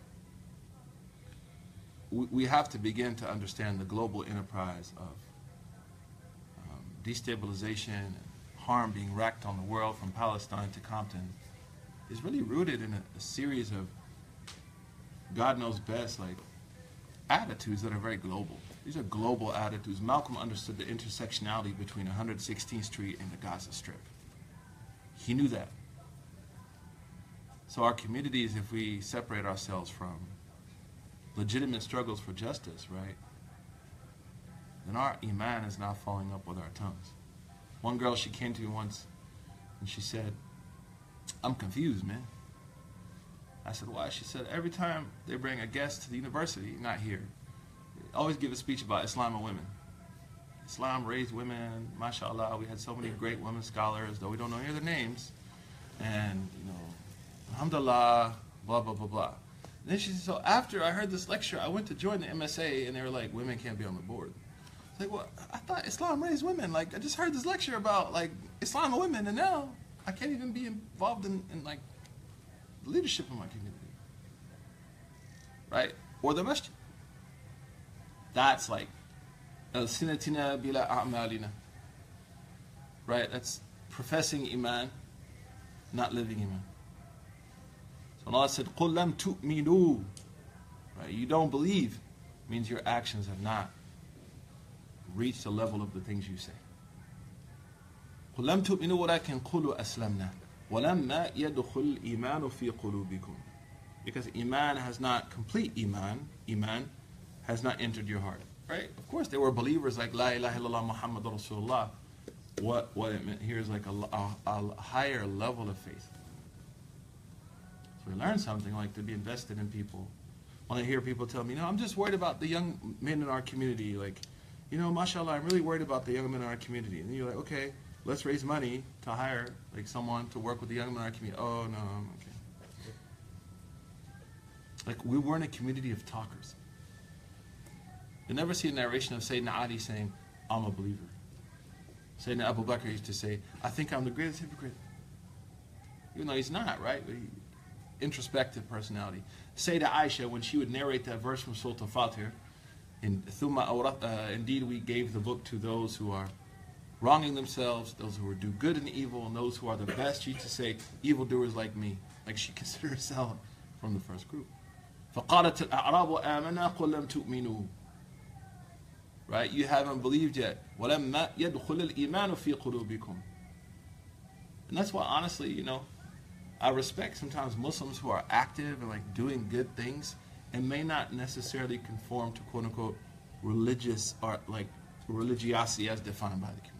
we, 2.12 2.46
have 2.46 2.70
to 2.70 2.78
begin 2.78 3.16
to 3.16 3.30
understand 3.30 3.80
the 3.80 3.86
global 3.86 4.24
enterprise 4.24 4.94
of 4.98 5.16
um, 6.70 6.80
destabilization 7.04 7.90
and 7.90 8.16
harm 8.56 8.92
being 8.92 9.14
racked 9.14 9.46
on 9.46 9.58
the 9.58 9.64
world 9.64 9.98
from 9.98 10.12
Palestine 10.12 10.70
to 10.72 10.80
Compton 10.80 11.34
is 12.10 12.24
really 12.24 12.42
rooted 12.42 12.82
in 12.82 12.94
a, 12.94 13.02
a 13.18 13.20
series 13.20 13.72
of 13.72 13.88
God 15.36 15.60
knows 15.60 15.80
best, 15.80 16.20
like 16.20 16.38
attitudes 17.30 17.82
that 17.82 17.92
are 17.92 17.98
very 17.98 18.18
global. 18.18 18.58
These 18.86 18.96
are 18.96 19.04
global 19.04 19.54
attitudes. 19.54 20.00
Malcolm 20.00 20.38
understood 20.38 20.78
the 20.78 20.86
intersectionality 20.86 21.78
between 21.78 22.08
116th 22.08 22.86
Street 22.86 23.18
and 23.20 23.30
the 23.32 23.38
Gaza 23.38 23.74
Strip. 23.74 24.00
He 25.18 25.34
knew 25.34 25.50
that. 25.50 25.68
So 27.68 27.84
our 27.84 27.94
communities, 27.94 28.56
if 28.56 28.72
we 28.72 29.02
separate 29.02 29.46
ourselves 29.46 29.90
from 29.90 30.16
legitimate 31.38 31.84
struggles 31.84 32.20
for 32.20 32.34
justice, 32.34 32.88
right, 32.90 33.16
then 34.86 34.96
our 34.96 35.18
iman 35.24 35.64
is 35.66 35.78
not 35.78 35.98
following 35.98 36.34
up 36.34 36.48
with 36.48 36.58
our 36.58 36.72
tongues. 36.74 37.12
One 37.82 37.98
girl, 37.98 38.16
she 38.16 38.30
came 38.30 38.54
to 38.54 38.62
me 38.62 38.68
once 38.68 39.06
and 39.80 39.88
she 39.88 40.02
said, 40.02 40.34
I'm 41.44 41.56
confused, 41.56 42.06
man. 42.06 42.26
I 43.66 43.74
said, 43.74 43.90
why? 43.90 44.10
She 44.10 44.24
said, 44.24 44.48
every 44.52 44.70
time 44.70 45.08
they 45.28 45.36
bring 45.36 45.60
a 45.60 45.68
guest 45.68 46.04
to 46.04 46.10
the 46.10 46.16
university, 46.16 46.76
not 46.82 47.00
here, 47.00 47.22
always 48.16 48.38
give 48.38 48.52
a 48.52 48.56
speech 48.56 48.82
about 48.82 49.04
Islam 49.04 49.36
and 49.36 49.44
women. 49.44 49.66
Islam 50.66 51.06
raised 51.06 51.34
women, 51.34 51.90
mashallah. 52.00 52.58
We 52.58 52.66
had 52.66 52.80
so 52.80 52.96
many 52.96 53.10
great 53.10 53.40
women 53.40 53.62
scholars, 53.62 54.20
though 54.20 54.30
we 54.30 54.38
don't 54.38 54.50
know 54.50 54.58
any 54.58 54.70
of 54.70 54.74
their 54.74 54.84
names. 54.84 55.32
And, 56.00 56.48
you 56.60 56.72
know, 56.72 56.80
alhamdulillah, 57.54 58.36
blah, 58.66 58.82
blah, 58.82 58.94
blah, 58.94 59.08
blah. 59.08 59.34
And 59.88 59.94
then 59.94 60.00
she 60.00 60.10
said, 60.10 60.20
so 60.20 60.42
after 60.44 60.84
I 60.84 60.92
heard 60.92 61.10
this 61.10 61.30
lecture, 61.30 61.58
I 61.64 61.70
went 61.70 61.88
to 61.88 61.94
join 61.94 62.20
the 62.20 62.28
MSA, 62.28 62.88
and 62.88 62.94
they 62.94 63.02
were 63.02 63.10
like, 63.10 63.34
women 63.34 63.58
can't 63.58 63.80
be 63.80 63.86
on 63.86 63.96
the 63.96 64.02
board. 64.02 64.34
Like, 65.00 65.10
well, 65.10 65.30
I 65.54 65.60
thought 65.60 65.88
Islam 65.88 66.22
raised 66.22 66.44
women. 66.44 66.74
Like, 66.74 66.94
I 66.94 66.98
just 66.98 67.16
heard 67.16 67.34
this 67.34 67.46
lecture 67.46 67.78
about 67.78 68.12
like 68.12 68.32
Islam 68.60 68.92
and 68.92 69.02
women, 69.02 69.28
and 69.28 69.38
now 69.38 69.70
I 70.06 70.12
can't 70.12 70.32
even 70.32 70.52
be 70.52 70.66
involved 70.66 71.26
in, 71.26 71.42
in 71.54 71.64
like 71.64 71.80
leadership 72.84 73.28
in 73.32 73.40
my 73.40 73.48
community, 73.48 73.78
right? 75.72 75.94
Or 76.22 76.34
the 76.34 76.44
masjid. 76.44 76.74
That's 78.34 78.68
like 78.68 78.90
al-sinatina 79.74 80.62
bila 80.62 80.86
a'malina, 80.90 81.48
right? 83.06 83.32
That's 83.32 83.62
professing 83.90 84.52
iman, 84.52 84.92
not 85.94 86.14
living 86.14 86.42
iman. 86.42 86.62
So 88.27 88.33
Allah 88.33 88.49
said, 88.49 88.67
قُلْ 88.77 88.93
لَمْ 88.93 89.15
تُؤْمِنُوا 89.15 90.05
Right? 91.01 91.11
You 91.11 91.27
don't 91.27 91.51
believe 91.51 91.99
means 92.49 92.69
your 92.69 92.83
actions 92.85 93.27
have 93.27 93.41
not 93.41 93.71
reached 95.15 95.45
the 95.45 95.51
level 95.51 95.83
of 95.83 95.93
the 95.95 96.01
things 96.01 96.29
you 96.29 96.37
say. 96.37 96.53
قُلْ 98.39 98.45
لَمْ 98.45 98.63
تُؤْمِنُوا 98.63 99.21
وَلَكِنْ 99.21 99.41
قُولُوا 99.43 99.81
أَسْلَمْنَا 99.81 100.29
وَلَمَّا 100.71 101.35
يَدْخُلْ 101.37 101.99
الْإِيمَانُ 101.99 102.51
فِي 102.51 102.71
قُلُوبِكُمْ 102.71 103.35
Because 104.05 104.29
iman 104.37 104.77
has 104.77 105.01
not, 105.01 105.31
complete 105.31 105.73
iman, 105.79 106.29
iman 106.51 106.89
has 107.43 107.63
not 107.63 107.81
entered 107.81 108.09
your 108.09 108.21
heart. 108.21 108.41
Right? 108.69 108.89
Of 108.97 109.09
course, 109.09 109.29
there 109.29 109.41
were 109.41 109.53
believers 109.53 109.99
like 109.99 110.15
La 110.15 110.31
ilaha 110.31 110.61
illallah 110.61 110.87
Muhammad 110.87 111.25
Rasulullah. 111.25 111.91
What, 112.61 112.91
what 112.95 113.13
it 113.13 113.27
meant 113.27 113.43
here 113.43 113.59
is 113.59 113.69
like 113.69 113.87
a, 113.87 113.91
a, 113.91 114.37
a 114.47 114.81
higher 114.81 115.27
level 115.27 115.69
of 115.69 115.77
faith. 115.77 116.09
We 118.08 118.14
learn 118.16 118.40
something 118.40 118.74
like 118.76 118.94
to 118.94 119.02
be 119.02 119.14
invested 119.14 119.58
in 119.60 119.68
people. 119.68 120.08
When 120.68 120.80
I 120.80 120.84
hear 120.84 121.02
people 121.02 121.28
tell 121.28 121.44
me, 121.44 121.56
no, 121.56 121.66
I'm 121.66 121.78
just 121.78 121.98
worried 121.98 122.14
about 122.14 122.40
the 122.40 122.48
young 122.48 122.96
men 123.02 123.22
in 123.22 123.30
our 123.30 123.42
community. 123.42 123.96
Like, 123.96 124.20
you 124.70 124.78
know, 124.78 124.92
mashallah, 124.92 125.34
I'm 125.34 125.46
really 125.46 125.62
worried 125.62 125.82
about 125.82 126.06
the 126.06 126.14
young 126.14 126.32
men 126.32 126.42
in 126.42 126.48
our 126.48 126.58
community. 126.58 127.00
And 127.02 127.14
you're 127.16 127.28
like, 127.28 127.38
okay, 127.38 127.74
let's 128.06 128.26
raise 128.26 128.44
money 128.44 128.84
to 129.04 129.12
hire 129.12 129.48
like 129.76 129.88
someone 129.88 130.28
to 130.30 130.40
work 130.40 130.60
with 130.60 130.70
the 130.70 130.76
young 130.76 130.94
men 130.94 130.98
in 130.98 131.04
our 131.04 131.12
community. 131.12 131.42
Oh, 131.42 131.68
no, 131.68 131.78
I'm 131.78 132.10
okay. 132.16 132.32
Like, 134.86 135.04
we 135.06 135.18
weren't 135.18 135.44
a 135.44 135.48
community 135.48 135.92
of 135.92 136.06
talkers. 136.06 136.56
You 138.28 138.36
never 138.36 138.54
see 138.54 138.70
a 138.70 138.72
narration 138.72 139.16
of 139.16 139.22
Sayyidina 139.22 139.54
Ali 139.54 139.78
saying, 139.78 140.12
I'm 140.50 140.66
a 140.66 140.72
believer. 140.72 140.98
Sayyidina 142.22 142.50
Abu 142.50 142.66
Bakr 142.66 142.92
used 142.92 143.06
to 143.06 143.14
say, 143.14 143.40
I 143.64 143.70
think 143.70 143.94
I'm 143.94 144.04
the 144.04 144.12
greatest 144.12 144.40
hypocrite. 144.40 144.74
Even 146.16 146.28
though 146.28 146.34
he's 146.34 146.52
not, 146.52 146.82
right? 146.82 147.04
introspective 148.02 148.70
personality. 148.70 149.24
Say 149.56 149.80
to 149.80 149.86
Aisha, 149.86 150.30
when 150.30 150.42
she 150.42 150.58
would 150.58 150.72
narrate 150.72 151.06
that 151.06 151.20
verse 151.20 151.42
from 151.42 151.56
Surat 151.56 151.82
Al-Fatir, 151.82 152.32
in 153.02 153.22
Thumma 153.24 153.68
uh, 154.04 154.32
indeed 154.32 154.64
we 154.64 154.80
gave 154.80 155.14
the 155.14 155.20
book 155.20 155.44
to 155.46 155.58
those 155.58 155.96
who 155.96 156.12
are 156.12 156.28
wronging 157.02 157.36
themselves, 157.36 157.94
those 157.94 158.18
who 158.18 158.34
do 158.36 158.48
good 158.50 158.78
and 158.78 158.90
evil, 158.90 159.28
and 159.28 159.36
those 159.36 159.58
who 159.58 159.68
are 159.68 159.78
the 159.78 159.86
best, 159.86 160.24
she 160.24 160.32
used 160.32 160.44
to 160.44 160.50
say, 160.50 160.78
evildoers 161.04 161.56
like 161.56 161.76
me. 161.76 161.98
Like 162.26 162.38
she 162.38 162.52
considered 162.56 162.92
herself 162.92 163.38
from 163.80 163.94
the 163.94 164.00
first 164.00 164.28
group. 164.28 164.48
فَقَالَتِ 165.16 165.68
الْأَعْرَابُ 165.70 166.24
آمَنَا 166.24 166.76
قُلْ 166.76 166.94
لَمْ 166.94 167.08
تُؤْمِنُوا 167.08 167.66
Right? 169.28 169.52
You 169.52 169.66
haven't 169.66 170.02
believed 170.02 170.38
yet. 170.38 170.64
وَلَمَّا 170.80 171.30
يَدْخُلِ 171.38 171.92
الْإِيمَانُ 171.92 172.36
فِي 172.36 172.54
قُلُوبِكُمْ 172.54 173.16
And 174.70 174.78
that's 174.78 174.94
why, 174.94 175.04
honestly, 175.04 175.52
you 175.52 175.64
know, 175.64 175.82
I 176.60 176.70
respect 176.70 177.18
sometimes 177.18 177.56
Muslims 177.56 177.98
who 177.98 178.10
are 178.10 178.24
active 178.30 178.82
and 178.82 178.90
like 178.90 179.14
doing 179.14 179.48
good 179.50 179.74
things 179.76 180.16
and 180.54 180.68
may 180.68 180.84
not 180.84 181.14
necessarily 181.14 181.78
conform 181.80 182.34
to 182.34 182.42
quote 182.44 182.66
unquote 182.66 182.98
religious 183.44 184.16
or 184.22 184.40
like 184.48 184.68
religiosity 185.08 185.90
as 185.90 186.00
defined 186.00 186.42
by 186.42 186.48
the 186.48 186.62
community. 186.62 186.78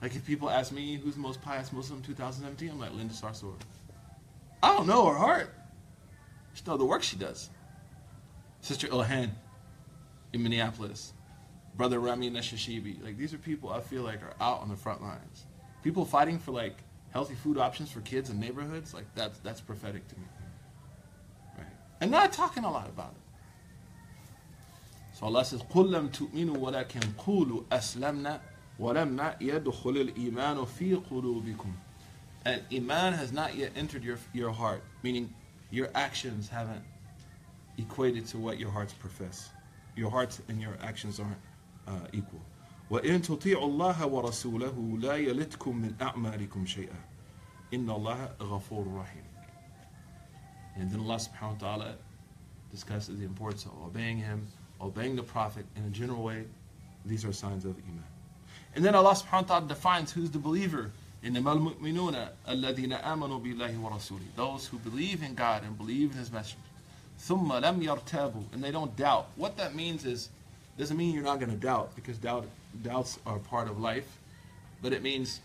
Like 0.00 0.14
if 0.14 0.24
people 0.24 0.50
ask 0.50 0.72
me 0.72 0.96
who's 0.96 1.14
the 1.14 1.20
most 1.20 1.40
pious 1.42 1.72
Muslim 1.72 2.02
2017, 2.02 2.70
I'm 2.70 2.78
like 2.78 2.92
Linda 2.92 3.14
Sarsour. 3.14 3.54
I 4.62 4.76
don't 4.76 4.86
know 4.86 5.06
her 5.06 5.16
heart. 5.16 5.52
Just 6.52 6.66
know 6.66 6.76
the 6.76 6.84
work 6.84 7.02
she 7.02 7.16
does. 7.16 7.50
Sister 8.60 8.86
Ilhan 8.86 9.30
in 10.32 10.42
Minneapolis, 10.42 11.12
Brother 11.76 11.98
Rami 11.98 12.30
Nashashibi. 12.30 13.02
Like 13.02 13.18
these 13.18 13.34
are 13.34 13.38
people 13.38 13.70
I 13.70 13.80
feel 13.80 14.02
like 14.02 14.22
are 14.22 14.34
out 14.40 14.60
on 14.60 14.68
the 14.68 14.76
front 14.76 15.02
lines. 15.02 15.46
People 15.82 16.04
fighting 16.04 16.38
for 16.38 16.52
like 16.52 16.76
healthy 17.13 17.35
food 17.35 17.57
options 17.57 17.91
for 17.91 18.01
kids 18.01 18.29
in 18.29 18.39
neighborhoods, 18.39 18.93
like 18.93 19.05
that's 19.15 19.39
that's 19.39 19.61
prophetic 19.61 20.07
to 20.07 20.15
me. 20.15 20.25
Right? 21.57 21.67
And 22.01 22.11
not 22.11 22.33
talking 22.33 22.63
a 22.63 22.71
lot 22.71 22.87
about 22.87 23.11
it. 23.11 23.29
So 25.19 25.25
Allah 25.25 25.43
says, 25.43 25.61
قُلْ 25.63 25.89
لَمْ 25.89 26.09
تُؤْمِنُوا 26.11 26.55
وَلَكِنْ 26.57 27.15
قُولُوا 27.17 27.63
أَسْلَمْنَا 27.65 28.39
وَلَمَّا 28.79 29.41
يَدْخُلِ 29.41 30.13
الْإِيمَانُ 30.13 30.65
فِي 30.65 30.95
قُلُوبِكُمْ 31.09 31.71
And 32.45 32.61
Iman 32.71 33.11
has 33.11 33.33
not 33.33 33.53
yet 33.55 33.73
entered 33.75 34.01
your, 34.01 34.17
your 34.31 34.51
heart, 34.51 34.81
meaning 35.03 35.33
your 35.71 35.89
actions 35.93 36.47
haven't 36.47 36.83
equated 37.77 38.27
to 38.27 38.37
what 38.37 38.59
your 38.59 38.71
hearts 38.71 38.93
profess. 38.93 39.49
Your 39.97 40.09
hearts 40.09 40.41
and 40.47 40.61
your 40.61 40.77
actions 40.81 41.19
aren't 41.19 41.35
uh, 41.85 42.07
equal. 42.13 42.39
وإن 42.93 43.21
تطيعوا 43.21 43.65
الله 43.65 44.05
ورسوله 44.05 44.97
لا 44.99 45.15
يلتكم 45.15 45.75
من 45.75 45.95
أعمالكم 46.01 46.65
شيئا 46.65 46.99
إن 47.73 47.89
الله 47.89 48.29
غفور 48.41 48.87
رحيم 48.95 49.23
And 50.75 50.89
then 50.89 50.99
Allah 51.01 51.15
subhanahu 51.15 51.61
wa 51.61 51.67
ta'ala 51.77 51.95
discusses 52.71 53.19
the 53.19 53.25
importance 53.25 53.65
of 53.65 53.71
obeying 53.85 54.17
Him, 54.17 54.47
obeying 54.79 55.15
the 55.15 55.23
Prophet 55.23 55.65
in 55.75 55.83
a 55.83 55.89
general 55.89 56.23
way. 56.23 56.45
These 57.05 57.25
are 57.25 57.33
signs 57.33 57.65
of 57.65 57.75
Iman. 57.85 58.03
And 58.75 58.85
then 58.85 58.95
Allah 58.95 59.11
subhanahu 59.11 59.41
wa 59.49 59.59
ta'ala 59.59 59.67
defines 59.67 60.11
who's 60.11 60.31
the 60.31 60.39
believer. 60.39 60.91
إنما 61.23 61.51
المؤمنون 61.53 62.27
الذين 62.47 62.93
آمنوا 62.93 63.39
بالله 63.39 63.77
ورسوله 63.77 64.35
Those 64.37 64.67
who 64.67 64.77
believe 64.79 65.21
in 65.21 65.35
God 65.35 65.63
and 65.63 65.77
believe 65.77 66.11
in 66.13 66.17
His 66.17 66.31
message. 66.31 66.55
ثم 67.19 67.51
لم 67.51 67.81
يرتابوا 67.83 68.53
And 68.53 68.63
they 68.63 68.71
don't 68.71 68.95
doubt. 68.95 69.27
What 69.35 69.57
that 69.57 69.75
means 69.75 70.05
is, 70.05 70.29
doesn't 70.77 70.95
mean 70.95 71.13
you're 71.13 71.23
not 71.23 71.39
going 71.39 71.51
to 71.51 71.57
doubt, 71.57 71.93
because 71.95 72.17
doubt, 72.17 72.47
doubts 72.81 73.19
are 73.25 73.39
part 73.39 73.67
of 73.67 73.79
life. 73.79 74.17
But 74.81 74.93
it 74.93 75.01
means 75.01 75.41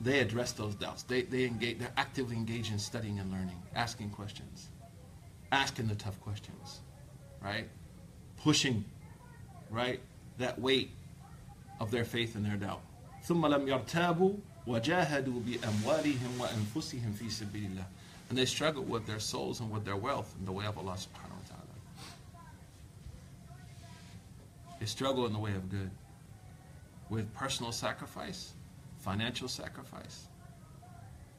they 0.00 0.20
address 0.20 0.52
those 0.52 0.74
doubts. 0.74 1.02
They, 1.02 1.22
they 1.22 1.44
engage, 1.44 1.78
they're 1.78 1.92
actively 1.96 2.36
engaged 2.36 2.72
in 2.72 2.78
studying 2.78 3.18
and 3.18 3.30
learning, 3.30 3.60
asking 3.74 4.10
questions, 4.10 4.68
asking 5.52 5.88
the 5.88 5.94
tough 5.94 6.20
questions, 6.20 6.80
right? 7.42 7.68
Pushing, 8.42 8.84
right? 9.70 10.00
That 10.38 10.58
weight 10.60 10.90
of 11.80 11.90
their 11.90 12.04
faith 12.04 12.34
and 12.34 12.44
their 12.44 12.56
doubt. 12.56 12.80
ثم 13.26 13.46
لم 13.46 13.66
يرتابوا 13.68 14.34
وجاهدوا 14.66 15.40
بأموالهم 15.40 16.38
وأنفسهم 16.40 17.12
في 17.12 17.30
سبيل 17.30 17.70
الله. 17.70 17.84
And 18.30 18.38
they 18.38 18.44
struggle 18.44 18.82
with 18.82 19.06
their 19.06 19.20
souls 19.20 19.60
and 19.60 19.70
with 19.70 19.84
their 19.84 19.96
wealth 19.96 20.34
in 20.38 20.44
the 20.46 20.52
way 20.52 20.66
of 20.66 20.76
Allah 20.78 20.92
subhanahu 20.92 21.30
wa 21.30 21.46
ta'ala. 21.48 21.62
They 24.80 24.86
struggle 24.86 25.26
in 25.26 25.32
the 25.32 25.38
way 25.38 25.54
of 25.54 25.70
good. 25.70 25.90
With 27.09 27.33
personal 27.33 27.71
sacrifice, 27.71 28.53
financial 28.97 29.47
sacrifice. 29.47 30.27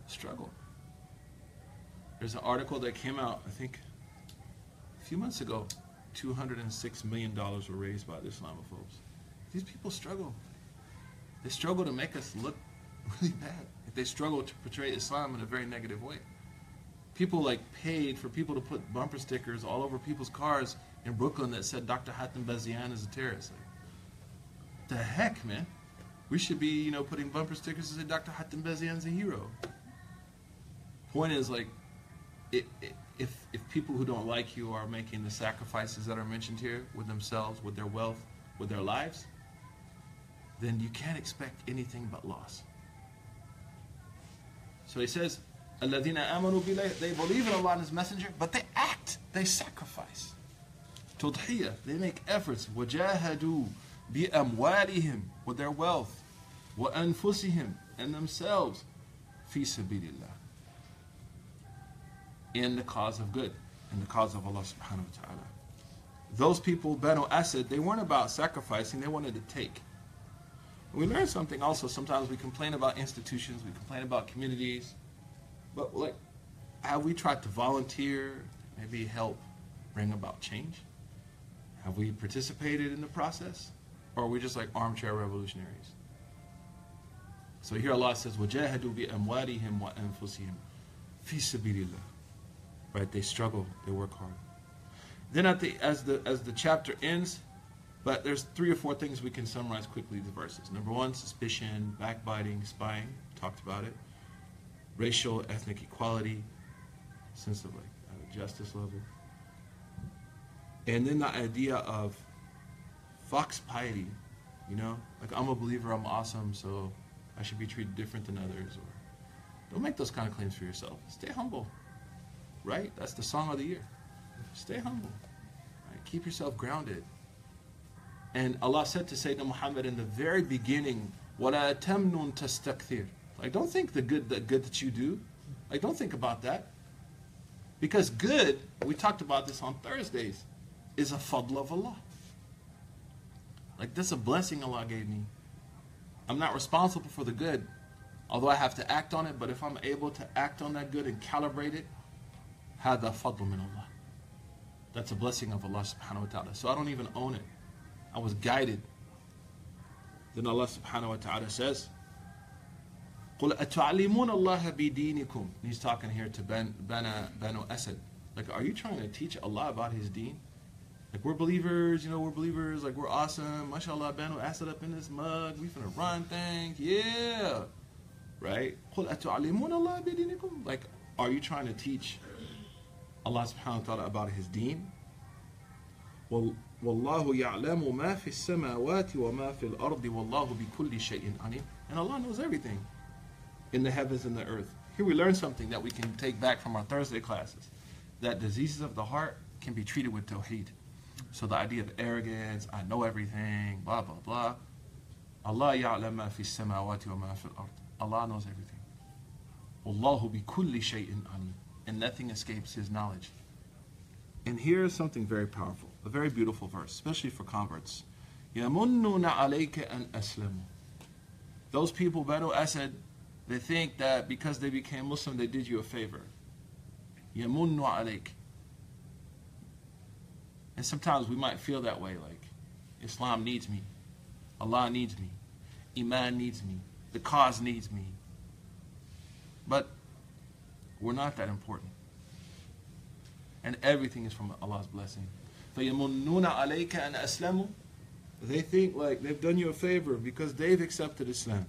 Struggle. 0.07 0.51
There's 2.19 2.35
an 2.35 2.41
article 2.41 2.79
that 2.81 2.95
came 2.95 3.19
out, 3.19 3.43
I 3.47 3.51
think, 3.51 3.79
a 5.01 5.05
few 5.05 5.17
months 5.17 5.41
ago. 5.41 5.67
$206 6.15 7.05
million 7.05 7.35
were 7.35 7.61
raised 7.69 8.07
by 8.07 8.19
the 8.21 8.29
Islamophobes. 8.29 8.99
These 9.53 9.63
people 9.63 9.91
struggle. 9.91 10.35
They 11.43 11.51
struggle 11.51 11.85
to 11.85 11.93
make 11.93 12.17
us 12.17 12.35
look 12.43 12.57
really 13.21 13.33
bad. 13.35 13.67
They 13.95 14.05
struggle 14.05 14.43
to 14.43 14.55
portray 14.57 14.91
Islam 14.91 15.35
in 15.35 15.41
a 15.41 15.47
very 15.47 15.67
negative 15.67 16.03
way. 16.03 16.17
People 17.15 17.43
like 17.43 17.61
paid 17.83 18.19
for 18.19 18.29
people 18.29 18.55
to 18.55 18.61
put 18.61 18.81
bumper 18.93 19.19
stickers 19.19 19.65
all 19.65 19.83
over 19.83 19.99
people's 19.99 20.31
cars 20.31 20.77
in 21.05 21.13
Brooklyn 21.13 21.51
that 21.53 21.65
said 21.65 21.87
Dr. 21.87 22.13
Hatem 22.13 22.45
Bazian 22.45 22.93
is 22.93 23.05
a 23.05 23.09
terrorist. 23.09 23.53
Like, 23.53 23.61
the 24.91 24.97
heck, 24.97 25.43
man? 25.45 25.67
We 26.29 26.39
should 26.39 26.61
be, 26.61 26.67
you 26.67 26.91
know, 26.91 27.03
putting 27.03 27.29
bumper 27.29 27.55
stickers 27.55 27.91
that 27.91 28.01
say 28.01 28.07
Dr. 28.07 28.31
Hatem 28.31 28.63
Bazian's 28.63 29.07
a 29.07 29.09
hero. 29.09 29.51
Point 31.13 31.33
is, 31.33 31.49
like, 31.49 31.67
it, 32.53 32.67
it, 32.83 32.93
if, 33.19 33.35
if 33.53 33.69
people 33.71 33.97
who 33.97 34.05
don't 34.05 34.27
like 34.27 34.57
you 34.57 34.73
are 34.73 34.87
making 34.87 35.25
the 35.25 35.31
sacrifices 35.31 36.07
that 36.07 36.19
are 36.19 36.25
mentioned 36.25 36.61
here 36.61 36.87
with 36.95 37.09
themselves, 37.09 37.63
with 37.65 37.75
their 37.75 37.87
wealth, 37.87 38.23
with 38.59 38.69
their 38.69 38.81
lives, 38.81 39.27
then 40.61 40.79
you 40.79 40.89
can't 40.91 41.19
expect 41.19 41.69
anything 41.69 42.09
but 42.11 42.27
loss. 42.27 42.63
So 44.87 45.01
he 45.01 45.07
says, 45.07 45.39
amanu 45.83 46.99
they 46.99 47.13
believe 47.13 47.47
in 47.47 47.55
Allah 47.55 47.73
and 47.73 47.81
His 47.81 47.93
Messenger, 47.93 48.29
but 48.39 48.53
they 48.53 48.63
act, 48.77 49.19
they 49.33 49.45
sacrifice. 49.45 50.35
Tudhiyah, 51.19 51.75
they 51.87 51.95
make 51.95 52.23
efforts. 52.27 52.67
Wajahadu, 52.77 53.67
بِأَمْوَالِهِمْ 54.14 55.22
With 55.46 55.58
their 55.58 55.72
wealth. 55.72 56.24
وَأَنفُسِهِمْ 56.78 57.74
And 57.98 58.14
themselves. 58.14 58.84
فِي 59.54 59.62
سَبِيلِ 59.62 60.02
اللَّهِ 60.02 60.36
in 62.56 62.78
the 62.78 62.84
cause 62.84 63.20
of 63.20 63.32
good, 63.32 63.52
in 63.92 64.00
the 64.00 64.06
cause 64.06 64.34
of 64.34 64.48
Allah 64.48 64.62
subhanahu 64.62 65.04
wa 65.04 65.22
ta'ala. 65.22 65.48
Those 66.38 66.60
people, 66.60 66.96
Banu 66.96 67.26
Asad, 67.30 67.70
they 67.70 67.80
weren't 67.80 68.02
about 68.02 68.32
sacrificing, 68.32 69.02
they 69.02 69.08
wanted 69.08 69.36
to 69.36 69.54
take. 69.54 69.82
We 70.94 71.06
learn 71.06 71.28
something 71.28 71.62
also. 71.62 71.88
Sometimes 71.88 72.30
we 72.30 72.38
complain 72.38 72.74
about 72.74 72.98
institutions, 72.98 73.62
we 73.64 73.72
complain 73.72 74.04
about 74.04 74.28
communities, 74.28 74.94
but 75.76 75.96
like, 75.96 76.16
have 76.82 77.04
we 77.04 77.14
tried 77.14 77.44
to 77.44 77.50
volunteer, 77.50 78.42
maybe 78.78 79.06
help 79.06 79.38
bring 79.94 80.14
about 80.14 80.40
change? 80.40 80.76
Have 81.84 81.98
we 81.98 82.12
participated 82.12 82.94
in 82.94 83.02
the 83.02 83.08
process? 83.08 83.72
Or 84.16 84.24
are 84.24 84.28
we 84.28 84.40
just 84.40 84.56
like 84.56 84.70
armchair 84.76 85.14
revolutionaries? 85.14 85.92
So 87.62 87.76
here 87.76 87.94
Allah 87.94 88.16
says, 88.16 88.38
وَجَاهَدُوا 88.38 89.10
بِأَمْوَالِهِمْ 89.10 89.80
وَأَنفُسِهِمْ 89.82 90.54
فِي 91.28 91.38
سَبِيلِ 91.38 91.86
اللَّهِ 91.86 92.00
Right, 92.94 93.12
they 93.12 93.22
struggle, 93.22 93.66
they 93.86 93.92
work 93.92 94.14
hard. 94.14 94.32
Then 95.34 95.46
at 95.46 95.60
the 95.60 95.76
as 95.82 96.04
the 96.04 96.22
as 96.26 96.44
the 96.44 96.52
chapter 96.52 96.94
ends, 97.02 97.40
but 98.06 98.24
there's 98.24 98.44
three 98.56 98.70
or 98.72 98.76
four 98.76 98.94
things 98.94 99.22
we 99.22 99.32
can 99.32 99.46
summarize 99.46 99.88
quickly 99.88 100.20
the 100.20 100.32
verses. 100.32 100.72
Number 100.72 100.92
one, 100.92 101.14
suspicion, 101.14 101.98
backbiting, 102.00 102.64
spying, 102.64 103.08
talked 103.36 103.60
about 103.62 103.84
it. 103.84 103.94
Racial, 104.96 105.44
ethnic 105.50 105.82
equality, 105.82 106.42
sense 107.34 107.66
of 107.66 107.74
like 107.74 107.84
uh, 108.10 108.34
justice 108.34 108.74
level. 108.76 109.02
And 110.88 111.06
then 111.06 111.20
the 111.20 111.28
idea 111.28 111.78
of 111.78 112.16
fox 113.30 113.60
piety, 113.60 114.08
you 114.70 114.76
know, 114.76 114.98
like 115.22 115.32
I'm 115.36 115.50
a 115.50 115.56
believer, 115.56 115.92
I'm 115.92 116.06
awesome, 116.06 116.54
so 116.54 116.92
I 117.38 117.44
should 117.44 117.60
be 117.60 117.68
treated 117.68 117.96
different 117.96 118.26
than 118.26 118.38
others. 118.38 118.78
Or 118.78 118.88
don't 119.72 119.82
make 119.82 119.98
those 119.98 120.12
kind 120.12 120.28
of 120.28 120.36
claims 120.36 120.56
for 120.56 120.64
yourself. 120.64 121.00
Stay 121.08 121.32
humble, 121.32 121.68
right? 122.64 122.92
That's 122.96 123.14
the 123.14 123.24
song 123.24 123.52
of 123.52 123.58
the 123.58 123.66
year. 123.66 123.86
Stay 124.54 124.78
humble. 124.78 125.12
Right? 125.90 126.04
Keep 126.06 126.26
yourself 126.26 126.56
grounded. 126.56 127.04
And 128.34 128.58
Allah 128.62 128.86
said 128.86 129.08
to 129.10 129.16
Sayyidina 129.16 129.46
Muhammad 129.46 129.86
in 129.86 129.96
the 129.96 130.04
very 130.04 130.42
beginning, 130.42 131.12
وَلَا 131.40 131.76
تَمْنُن 131.76 132.34
تَسْتَكْثِرْ 132.36 133.06
Like, 133.40 133.52
don't 133.52 133.70
think 133.70 133.94
the 133.94 134.02
good, 134.02 134.30
the 134.30 134.40
good 134.40 134.64
that 134.64 134.82
you 134.82 134.92
do. 134.92 135.20
Like, 135.70 135.82
don't 135.82 135.98
think 135.98 136.14
about 136.14 136.42
that. 136.44 136.68
Because 137.80 138.10
good, 138.10 138.60
we 138.86 138.94
talked 138.94 139.22
about 139.22 139.48
this 139.48 139.62
on 139.62 139.76
Thursdays, 139.76 140.44
is 140.98 141.12
a 141.12 141.18
fadl 141.18 141.58
of 141.58 141.72
Allah. 141.72 141.96
Like, 143.80 143.94
this 143.94 144.08
is 144.08 144.12
a 144.14 144.18
blessing 144.18 144.64
Allah 144.64 144.86
gave 144.88 145.08
me. 145.08 145.26
I'm 146.28 146.40
not 146.40 146.54
responsible 146.54 147.10
for 147.10 147.24
the 147.24 147.32
good, 147.32 147.68
although 148.30 148.50
I 148.50 148.56
have 148.56 148.76
to 148.76 148.92
act 148.92 149.14
on 149.14 149.28
it, 149.28 149.38
but 149.38 149.50
if 149.50 149.62
I'm 149.64 149.78
able 149.84 150.10
to 150.12 150.28
act 150.36 150.62
on 150.62 150.74
that 150.74 150.92
good 150.92 151.06
and 151.06 151.22
calibrate 151.22 151.76
it, 151.76 151.86
هذا 152.84 153.12
فضل 153.12 153.40
من 153.40 153.60
Allah. 153.60 153.88
That's 154.94 155.12
a 155.12 155.16
blessing 155.16 155.52
of 155.52 155.66
Allah 155.66 155.82
subhanahu 155.82 156.22
wa 156.22 156.28
ta'ala. 156.28 156.56
So 156.56 156.70
I 156.70 156.76
don't 156.76 156.90
even 156.90 157.08
own 157.16 157.36
it. 157.36 157.42
I 158.14 158.20
was 158.20 158.34
guided. 158.36 158.82
Then 160.36 160.48
Allah 160.48 160.68
subhanahu 160.68 161.10
wa 161.10 161.16
ta'ala 161.18 161.50
says, 161.50 161.90
قُلْ 163.40 163.58
أَتُعَلِّمُونَ 163.58 164.30
اللَّهَ 164.30 164.72
بِدِينِكُمْ 164.72 165.36
And 165.36 165.52
He's 165.64 165.80
talking 165.80 166.10
here 166.10 166.30
to 166.30 166.42
ben, 166.42 166.74
Bana, 166.80 167.30
Banu 167.40 167.66
Asad. 167.70 168.00
Like, 168.38 168.54
are 168.54 168.64
you 168.64 168.74
trying 168.74 169.00
to 169.00 169.08
teach 169.10 169.38
Allah 169.44 169.70
about 169.70 169.92
His 169.92 170.10
deen? 170.10 170.40
Like 171.13 171.25
we're 171.25 171.35
believers, 171.35 172.05
you 172.05 172.11
know, 172.11 172.21
we're 172.21 172.31
believers, 172.31 172.85
like 172.85 172.97
we're 172.97 173.09
awesome. 173.09 173.71
Mashallah, 173.71 174.13
Banu 174.13 174.39
Asad 174.39 174.69
up 174.69 174.83
in 174.83 174.93
this 174.93 175.11
mug. 175.11 175.59
We 175.59 175.67
finna 175.67 175.97
run 175.97 176.25
things. 176.25 176.79
Yeah. 176.79 177.63
Right? 178.39 178.79
Like, 180.65 180.81
are 181.19 181.31
you 181.31 181.41
trying 181.41 181.67
to 181.67 181.73
teach 181.73 182.19
Allah 183.27 183.43
subhanahu 183.47 183.87
wa 183.87 183.95
ta'ala 183.95 184.07
about 184.07 184.31
his 184.31 184.47
deen? 184.47 184.91
Well, 186.31 186.55
والله 186.83 187.35
يعلم 187.35 187.95
ما 187.95 188.15
في 188.15 188.29
السماوات 188.29 189.17
وما 189.17 189.53
في 189.53 189.67
الأرض 189.67 190.03
bi 190.03 190.09
بكل 190.09 190.99
shay'in 190.99 191.35
alim, 191.45 191.63
and 191.91 191.99
Allah 191.99 192.19
knows 192.19 192.41
everything 192.41 192.79
in 193.73 193.83
the 193.83 193.91
heavens 193.91 194.25
and 194.25 194.35
the 194.35 194.45
earth 194.47 194.75
here 194.97 195.07
we 195.07 195.15
learn 195.15 195.35
something 195.35 195.71
that 195.71 195.83
we 195.83 195.91
can 195.91 196.13
take 196.17 196.39
back 196.41 196.61
from 196.61 196.77
our 196.77 196.83
Thursday 196.85 197.21
classes 197.21 197.71
that 198.21 198.39
diseases 198.39 198.83
of 198.83 198.95
the 198.95 199.05
heart 199.05 199.39
can 199.61 199.73
be 199.73 199.83
treated 199.85 200.13
with 200.13 200.27
tawheed 200.27 200.67
so 201.32 201.48
the 201.48 201.56
idea 201.56 201.82
of 201.82 201.92
arrogance 201.98 202.68
I 202.74 202.84
know 202.84 203.04
everything 203.04 203.82
blah 203.84 204.02
blah 204.02 204.16
blah 204.24 204.56
Allah 205.46 205.76
يعلم 205.76 206.14
ما 206.14 206.30
في 206.30 206.40
السماوات 206.40 207.08
وما 207.08 207.34
في 207.36 207.46
الأرض 207.46 207.70
Allah 208.02 208.28
knows 208.28 208.46
everything 208.46 208.84
والله 209.86 210.30
بكل 210.30 210.82
شيء 210.82 211.24
عليم 211.34 211.54
and 211.88 212.00
nothing 212.00 212.30
escapes 212.30 212.74
his 212.74 212.90
knowledge 212.90 213.32
and 214.46 214.60
here's 214.60 214.94
something 214.94 215.26
very 215.26 215.48
powerful, 215.48 215.90
a 216.06 216.10
very 216.10 216.30
beautiful 216.30 216.68
verse, 216.68 216.92
especially 216.92 217.32
for 217.32 217.44
converts. 217.44 218.04
يَمُنُّونَ 218.56 219.26
عَلَيْكَ 219.26 219.90
أَنْ 219.90 220.08
أَسْلَمُوا 220.10 220.62
Those 221.72 221.92
people, 221.92 222.24
Banu 222.24 222.54
Asad, 222.54 222.94
they 223.48 223.58
think 223.58 223.98
that 223.98 224.28
because 224.28 224.60
they 224.60 224.70
became 224.70 225.08
Muslim, 225.08 225.36
they 225.38 225.48
did 225.48 225.68
you 225.68 225.80
a 225.80 225.84
favor. 225.84 226.22
يَمُنُّ 227.36 227.80
عَلَيْكَ 227.80 228.28
And 230.80 230.86
sometimes 230.86 231.28
we 231.28 231.36
might 231.36 231.60
feel 231.60 231.82
that 231.84 232.02
way, 232.02 232.18
like, 232.22 232.42
Islam 233.02 233.44
needs 233.44 233.70
me. 233.70 233.84
Allah 234.60 234.90
needs 234.90 235.18
me. 235.18 235.30
Iman 235.98 236.38
needs 236.38 236.64
me. 236.64 236.80
The 237.14 237.20
cause 237.20 237.62
needs 237.62 237.92
me. 237.92 238.06
But 239.68 239.88
we're 241.00 241.14
not 241.14 241.38
that 241.38 241.50
important 241.50 241.92
and 243.66 243.76
everything 243.82 244.26
is 244.26 244.32
from 244.32 244.54
Allah's 244.62 244.86
blessing. 244.86 245.28
فَيَمُنُّونَ 245.76 246.46
عَلَيْكَ 246.46 246.90
أَنْ 246.90 247.16
أَسْلَمُوا 247.16 247.68
They 248.44 248.62
think 248.62 248.96
like 248.96 249.22
they've 249.22 249.42
done 249.42 249.58
you 249.58 249.70
a 249.70 249.74
favor 249.74 250.14
because 250.14 250.54
they've 250.54 250.80
accepted 250.80 251.28
Islam. 251.28 251.66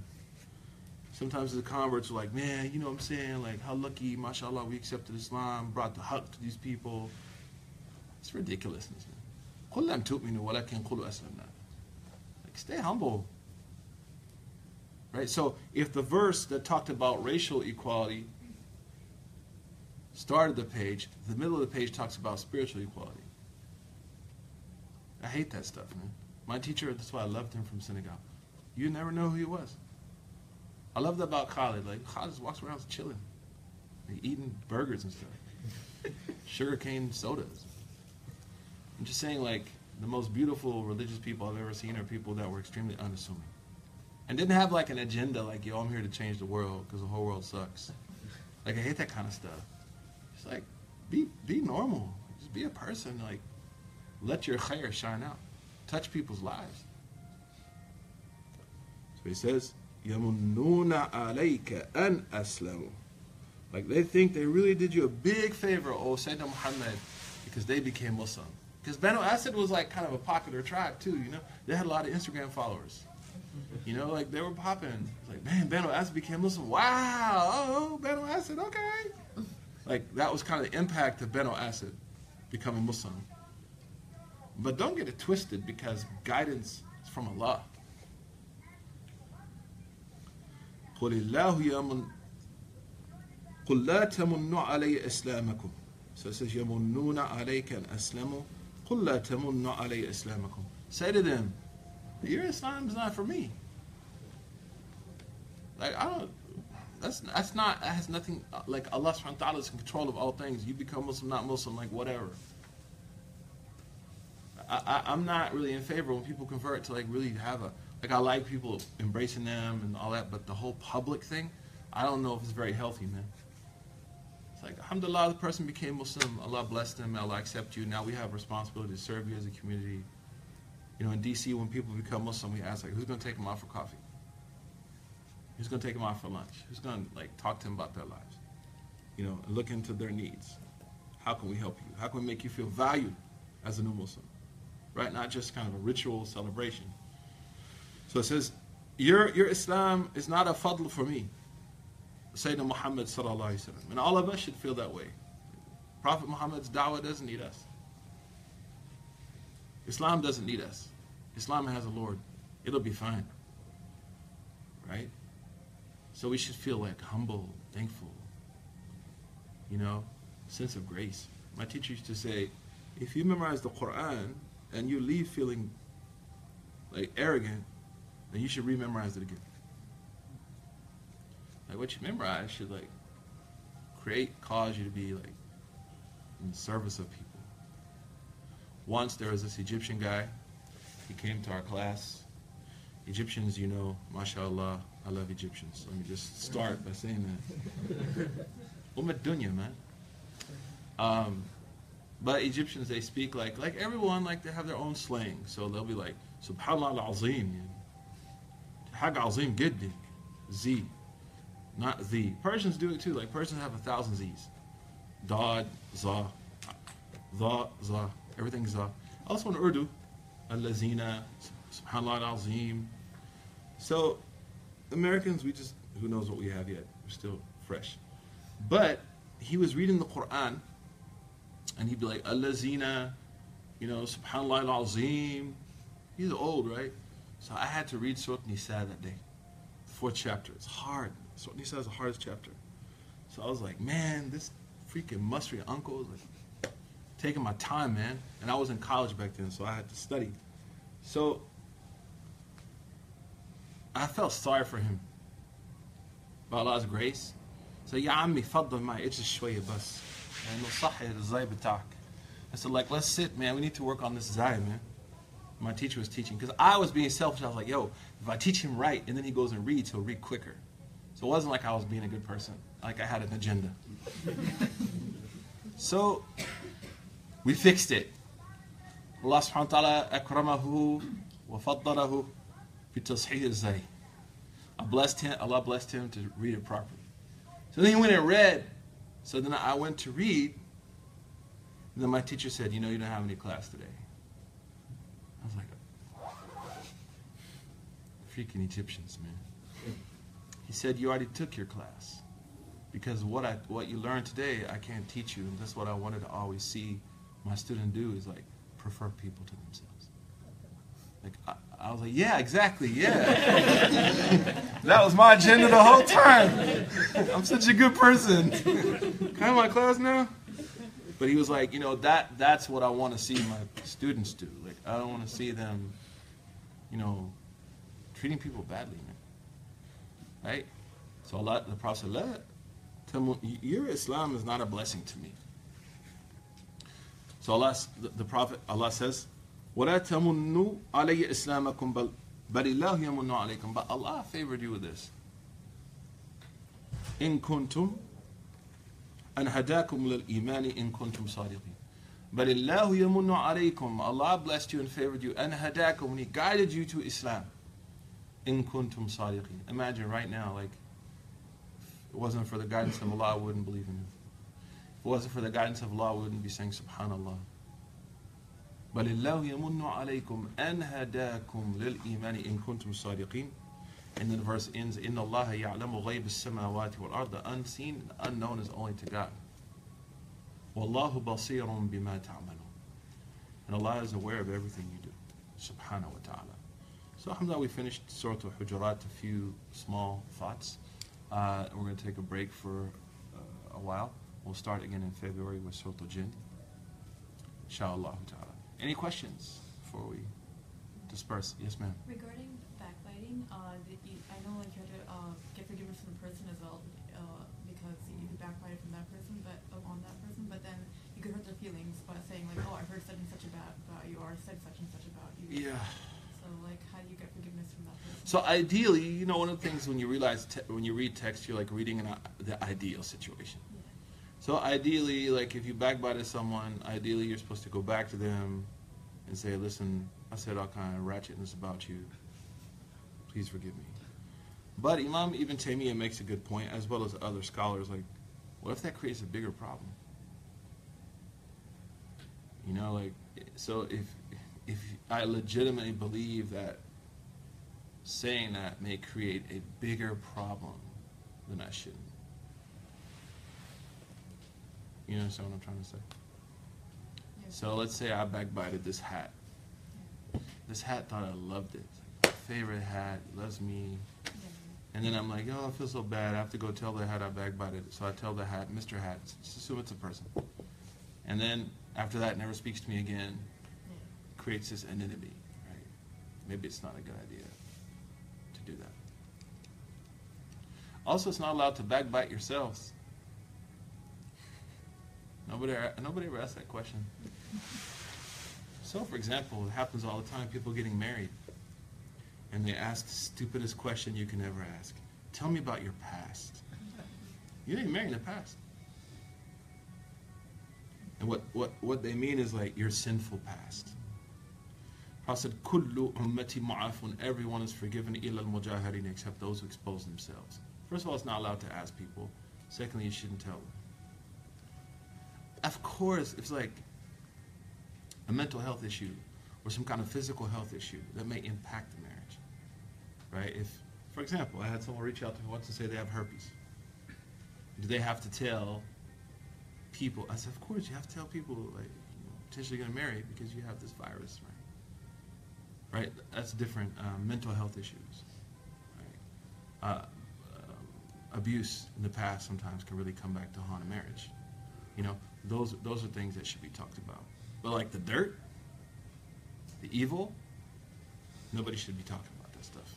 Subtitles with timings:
[1.12, 3.42] Sometimes the converts are like, man, you know what I'm saying?
[3.42, 7.08] Like, how lucky, mashallah, we accepted Islam, brought the haqq to these people.
[8.20, 9.84] It's ridiculousness, man.
[9.84, 11.46] قُلْ لَمْ تُؤْمِنُوا وَلَكِنْ قُلُوا أَسْلَمْنَا
[12.44, 13.26] Like, stay humble.
[15.12, 15.28] Right?
[15.28, 18.26] So, if the verse that talked about racial equality
[20.12, 23.20] started the page, the middle of the page talks about spiritual equality.
[25.22, 26.10] I hate that stuff, man.
[26.46, 28.18] My teacher, that's why I loved him from Senegal.
[28.76, 29.76] You never know who he was.
[30.94, 31.86] I love that about Khalid.
[31.86, 33.18] Like, Khalid just walks around chilling,
[34.08, 36.12] like, eating burgers and stuff,
[36.46, 37.64] sugarcane sodas.
[39.00, 39.66] I'm just saying, like,
[40.00, 43.42] the most beautiful religious people I've ever seen are people that were extremely unassuming.
[44.28, 47.00] And didn't have, like, an agenda, like, yo, I'm here to change the world because
[47.00, 47.92] the whole world sucks.
[48.64, 49.64] Like, I hate that kind of stuff.
[50.34, 50.62] It's like,
[51.10, 52.12] be be normal.
[52.40, 53.20] Just be a person.
[53.22, 53.40] Like,
[54.22, 55.38] let your khair shine out.
[55.86, 56.84] Touch people's lives.
[59.16, 59.72] So he says,
[60.04, 62.90] يَمُنُّونَ عَلَيْكَ أَنْ أَسْلَمُوا
[63.72, 66.94] Like, they think they really did you a big favor, oh Sayyidina Muhammad,
[67.44, 68.46] because they became Muslim.
[68.81, 71.39] Because Beno Asad was like kind of a popular track too, you know?
[71.67, 73.03] They had a lot of Instagram followers.
[73.85, 75.09] You know, like they were popping.
[75.21, 76.69] It's like, man, Beno Asad became Muslim.
[76.69, 79.47] Wow, oh, Beno Asad, okay.
[79.85, 81.91] Like that was kind of the impact of Beno Asad
[82.49, 83.13] becoming Muslim.
[84.59, 87.61] But don't get it twisted because guidance is from Allah.
[91.01, 92.05] قل الله يمن
[93.65, 95.69] قل لا تمنوا علي إسلامكم.
[96.15, 98.41] So it says, يمنون عليك أن أسلموا
[98.90, 101.52] قل لا تمنوا علي إسلامكم Say to them,
[102.22, 103.50] your Islam is not for me.
[105.78, 106.30] Like I don't
[107.00, 110.08] that's that's not that has nothing uh, like Allah subhanahu wa ta'ala is in control
[110.08, 110.64] of all things.
[110.64, 112.30] You become Muslim, not Muslim, like whatever.
[114.68, 117.72] I, I, I'm not really in favor when people convert to like really have a
[118.02, 121.50] like I like people embracing them and all that, but the whole public thing,
[121.92, 123.24] I don't know if it's very healthy, man.
[124.61, 126.39] It's like Alhamdulillah, the person became Muslim.
[126.39, 127.17] Allah blessed them.
[127.17, 127.85] Allah accept you.
[127.85, 130.03] Now we have a responsibility to serve you as a community.
[130.99, 133.37] You know, in DC, when people become Muslim, we ask like, who's going to take
[133.37, 133.97] them out for coffee?
[135.57, 136.53] Who's going to take them out for lunch?
[136.69, 138.35] Who's going to like talk to them about their lives?
[139.17, 140.57] You know, look into their needs.
[141.23, 141.95] How can we help you?
[141.99, 143.15] How can we make you feel valued
[143.65, 144.25] as a new Muslim?
[144.93, 145.11] Right?
[145.11, 146.85] Not just kind of a ritual celebration.
[148.07, 148.51] So it says,
[148.97, 151.29] your, your Islam is not a fadl for me.
[152.35, 153.89] Sayyidina Muhammad sallallahu alaihi wasallam.
[153.89, 155.05] And all of us should feel that way.
[156.01, 157.57] Prophet Muhammad's da'wah doesn't need us.
[159.87, 160.87] Islam doesn't need us.
[161.35, 162.17] Islam has a Lord.
[162.65, 163.25] It'll be fine.
[164.89, 165.09] Right?
[166.13, 168.11] So we should feel like humble, thankful,
[169.69, 170.03] you know,
[170.47, 171.27] sense of grace.
[171.57, 172.49] My teacher used to say,
[172.99, 174.33] if you memorize the Quran
[174.73, 175.69] and you leave feeling
[176.91, 177.63] like arrogant,
[178.31, 179.41] then you should rememorize it again.
[181.71, 182.89] Like what you memorize should like
[184.03, 185.33] create, cause you to be like
[186.43, 187.25] in service of people.
[188.87, 190.27] Once there was this Egyptian guy,
[191.07, 192.23] he came to our class.
[193.07, 195.85] Egyptians, you know, mashallah, I love Egyptians.
[195.87, 197.25] Let me just start by saying
[197.87, 198.27] that.
[198.97, 199.73] Umm dunya, man.
[200.99, 201.43] Um,
[202.21, 205.39] but Egyptians, they speak like like everyone, like they have their own slang.
[205.45, 206.15] So they'll be like,
[206.45, 207.61] Subhanallah al-Azim.
[208.91, 209.89] Hag Azim Giddi.
[210.51, 210.85] Z.
[211.77, 212.31] Not the.
[212.43, 213.13] Persians do it too.
[213.13, 214.47] Like Persians have a thousand Z's.
[215.27, 215.65] Dad,
[215.95, 216.25] Za,
[217.37, 218.09] Za, Za.
[218.37, 218.89] Everything's Za.
[219.27, 219.87] Also in Urdu,
[220.49, 221.23] Al-Lazina,
[221.71, 222.87] Subhanallah al-Azim.
[223.77, 224.17] So
[224.91, 226.85] Americans, we just, who knows what we have yet?
[227.03, 227.97] We're still fresh.
[228.69, 228.99] But
[229.39, 230.59] he was reading the Quran,
[231.79, 233.13] and he'd be like, Allazina,
[233.79, 235.55] you know, Subhanallah al-Azim.
[236.17, 236.91] He's old, right?
[237.39, 239.15] So I had to read Surah Nisa that day.
[239.85, 240.51] Fourth chapter.
[240.53, 241.11] It's hard.
[241.40, 242.50] Surah Nisa is the hardest chapter.
[243.28, 244.50] So I was like, man, this
[244.92, 246.72] freaking Musri uncle is like
[247.18, 248.18] taking my time, man.
[248.42, 250.32] And I was in college back then, so I had to study.
[251.02, 251.42] So
[253.94, 255.00] I felt sorry for him.
[256.50, 257.32] By Allah's grace.
[257.86, 260.00] So يا عمي فضل معي اجلس شوية بس
[260.46, 261.86] يعني صحي الزي بتاعك.
[262.52, 264.80] I said like let's sit man we need to work on this zay man.
[265.60, 267.42] My teacher was teaching because I was being selfish.
[267.42, 267.90] I was like yo
[268.22, 270.54] if I teach him right and then he goes and reads he'll read quicker.
[271.21, 273.69] So it wasn't like I was being a good person, like I had an agenda.
[275.77, 276.25] so
[277.43, 278.11] we fixed it.
[279.23, 281.03] Allah subhanahu wa ta'ala akramahu
[281.47, 281.59] wa
[284.79, 286.97] I blessed him, Allah blessed him to read it properly.
[287.75, 288.63] So then he went and read.
[289.21, 290.55] So then I went to read.
[291.93, 293.85] And then my teacher said, you know, you don't have any class today.
[295.43, 295.67] I was like,
[298.35, 299.40] freaking Egyptians, man.
[300.71, 302.21] He said, You already took your class.
[302.93, 305.43] Because what I what you learned today, I can't teach you.
[305.43, 307.01] And that's what I wanted to always see
[307.43, 308.45] my student do is like
[308.77, 310.07] prefer people to themselves.
[311.25, 313.11] Like I, I was like, yeah, exactly, yeah.
[314.85, 316.87] that was my agenda the whole time.
[317.33, 318.51] I'm such a good person.
[318.61, 320.29] Can I have my class now?
[321.19, 324.33] But he was like, you know, that that's what I want to see my students
[324.33, 324.47] do.
[324.63, 325.91] Like I don't want to see them,
[326.89, 327.29] you know,
[328.13, 329.10] treating people badly, man.
[330.44, 330.66] Right?
[331.24, 332.22] So Allah, the Prophet said, "La
[333.12, 335.32] tamu- your Islam is not a blessing to me.
[337.40, 339.26] So Allah, the, the Prophet, Allah says,
[339.76, 342.10] وَلَا تَمُنُّوا عَلَيَّ إِسْلَامَكُمْ بَلْ
[342.52, 345.10] بَلِ اللَّهُ يَمُنُّ عَلَيْكُمْ But Allah favored you with this.
[347.20, 347.96] إِن كُنتُمْ
[349.36, 351.74] أَنْ هَدَاكُمْ لِلْإِيمَانِ إِن كُنتُمْ صَادِقِينَ
[352.34, 356.72] بَلِ اللَّهُ يَمُنُّ عَلَيْكُمْ Allah blessed you and favored you and هَدَاكُمْ and He guided
[356.72, 357.44] you to Islam.
[358.46, 360.70] إِن كُنتُمْ صَادِقِينَ Imagine right now, like,
[361.80, 364.06] if it wasn't for the guidance of Allah, I wouldn't believe in Him.
[365.00, 367.36] If it wasn't for the guidance of Allah, I wouldn't be saying Subhanallah.
[368.94, 373.50] بل الله يمن عليكم أن هداكم للإيمان إن كنتم صادقين
[374.18, 378.58] And then the verse ends, إن الله يعلم غيب السماوات والأرض The unseen, the unknown
[378.58, 379.30] is only to God.
[380.74, 382.56] والله بصير بما تعملون
[383.68, 385.12] And Allah is aware of everything you do.
[385.58, 386.49] Subhanahu wa ta'ala.
[387.21, 390.79] So alhamdulillah, we finished Surah Al-Hujurat, a few small thoughts.
[391.31, 392.89] Uh, we're going to take a break for
[393.37, 394.09] uh, a while.
[394.43, 396.33] We'll start again in February with Surah Al-Jinn.
[397.69, 398.57] Inshallah ta'ala.
[398.81, 400.25] Any questions before we
[401.13, 401.53] disperse?
[401.61, 401.93] Yes, ma'am.
[402.09, 403.93] Regarding backbiting, uh, the,
[404.33, 406.81] I know like you had to uh, get forgiveness from the person as well
[407.13, 410.81] uh, because you could backbite from that person, but uh, on that person, but then
[411.13, 413.77] you could hurt their feelings by saying like, oh, I heard such and such about,
[413.85, 415.69] about you, or said such and such about you.
[415.69, 415.77] Yeah.
[418.31, 421.49] So ideally, you know, one of the things when you realize when you read text,
[421.49, 423.59] you're like reading an, i- the ideal situation.
[424.39, 428.65] So ideally, like if you backbited someone, ideally you're supposed to go back to them
[429.27, 432.05] and say, "Listen, I said all kind of ratchetness about you.
[433.33, 433.83] Please forgive me."
[434.77, 437.89] But Imam Ibn Taymiyyah makes a good point, as well as other scholars.
[437.89, 438.05] Like,
[438.61, 439.89] what if that creates a bigger problem?
[442.65, 443.13] You know, like,
[443.57, 444.05] so if
[444.67, 446.79] if I legitimately believe that
[448.03, 450.73] saying that may create a bigger problem,
[451.51, 451.99] than I shouldn't.
[455.07, 455.97] You understand what I'm trying to say?
[457.49, 459.31] So let's say I backbited this hat.
[460.69, 462.31] This hat thought I loved it.
[462.47, 463.97] Favorite hat, loves me.
[464.23, 464.31] Yeah.
[464.93, 466.33] And then I'm like, oh, I feel so bad.
[466.33, 467.91] I have to go tell the hat I backbited.
[467.91, 468.99] So I tell the hat, Mr.
[468.99, 470.25] Hat, just assume it's a person.
[471.27, 473.37] And then after that, never speaks to me again,
[473.89, 473.95] Yeah.
[474.37, 475.33] creates this enmity,
[475.69, 475.87] right?
[476.47, 477.43] Maybe it's not a good idea
[478.53, 478.91] to do that.
[481.05, 482.93] Also, it's not allowed to backbite yourselves.
[485.47, 487.05] Nobody, nobody ever asked that question.
[488.83, 490.47] So, for example, it happens all the time.
[490.47, 491.29] People getting married,
[492.53, 494.95] and they ask the stupidest question you can ever ask.
[495.33, 496.57] Tell me about your past.
[497.65, 498.55] You didn't marry in the past.
[501.19, 503.89] And what, what, what they mean is like your sinful past.
[505.31, 510.59] Prophet said, Kullu ummati mu'afun, everyone is forgiven illa al-mujahirin, except those who expose themselves.
[510.89, 512.29] First of all, it's not allowed to ask people.
[512.67, 513.71] Secondly, you shouldn't tell them.
[515.63, 516.73] Of course, it's like
[518.27, 519.11] a mental health issue
[519.63, 522.37] or some kind of physical health issue that may impact the marriage.
[523.31, 523.55] Right?
[523.55, 523.71] If,
[524.11, 526.51] for example, I had someone reach out to me once and say they have herpes.
[527.79, 528.83] Do they have to tell
[529.93, 530.25] people?
[530.29, 531.89] I said, of course, you have to tell people, like,
[532.49, 534.60] potentially going to marry because you have this virus, right?
[535.91, 536.11] Right?
[536.33, 536.93] That's different.
[536.99, 538.23] Um, mental health issues.
[538.97, 539.89] Right?
[539.89, 540.05] Uh,
[540.55, 540.87] um,
[541.33, 544.29] abuse in the past sometimes can really come back to haunt a marriage.
[544.95, 547.23] You know, those those are things that should be talked about.
[547.63, 548.37] But like the dirt,
[549.81, 550.33] the evil,
[551.53, 552.95] nobody should be talking about that stuff.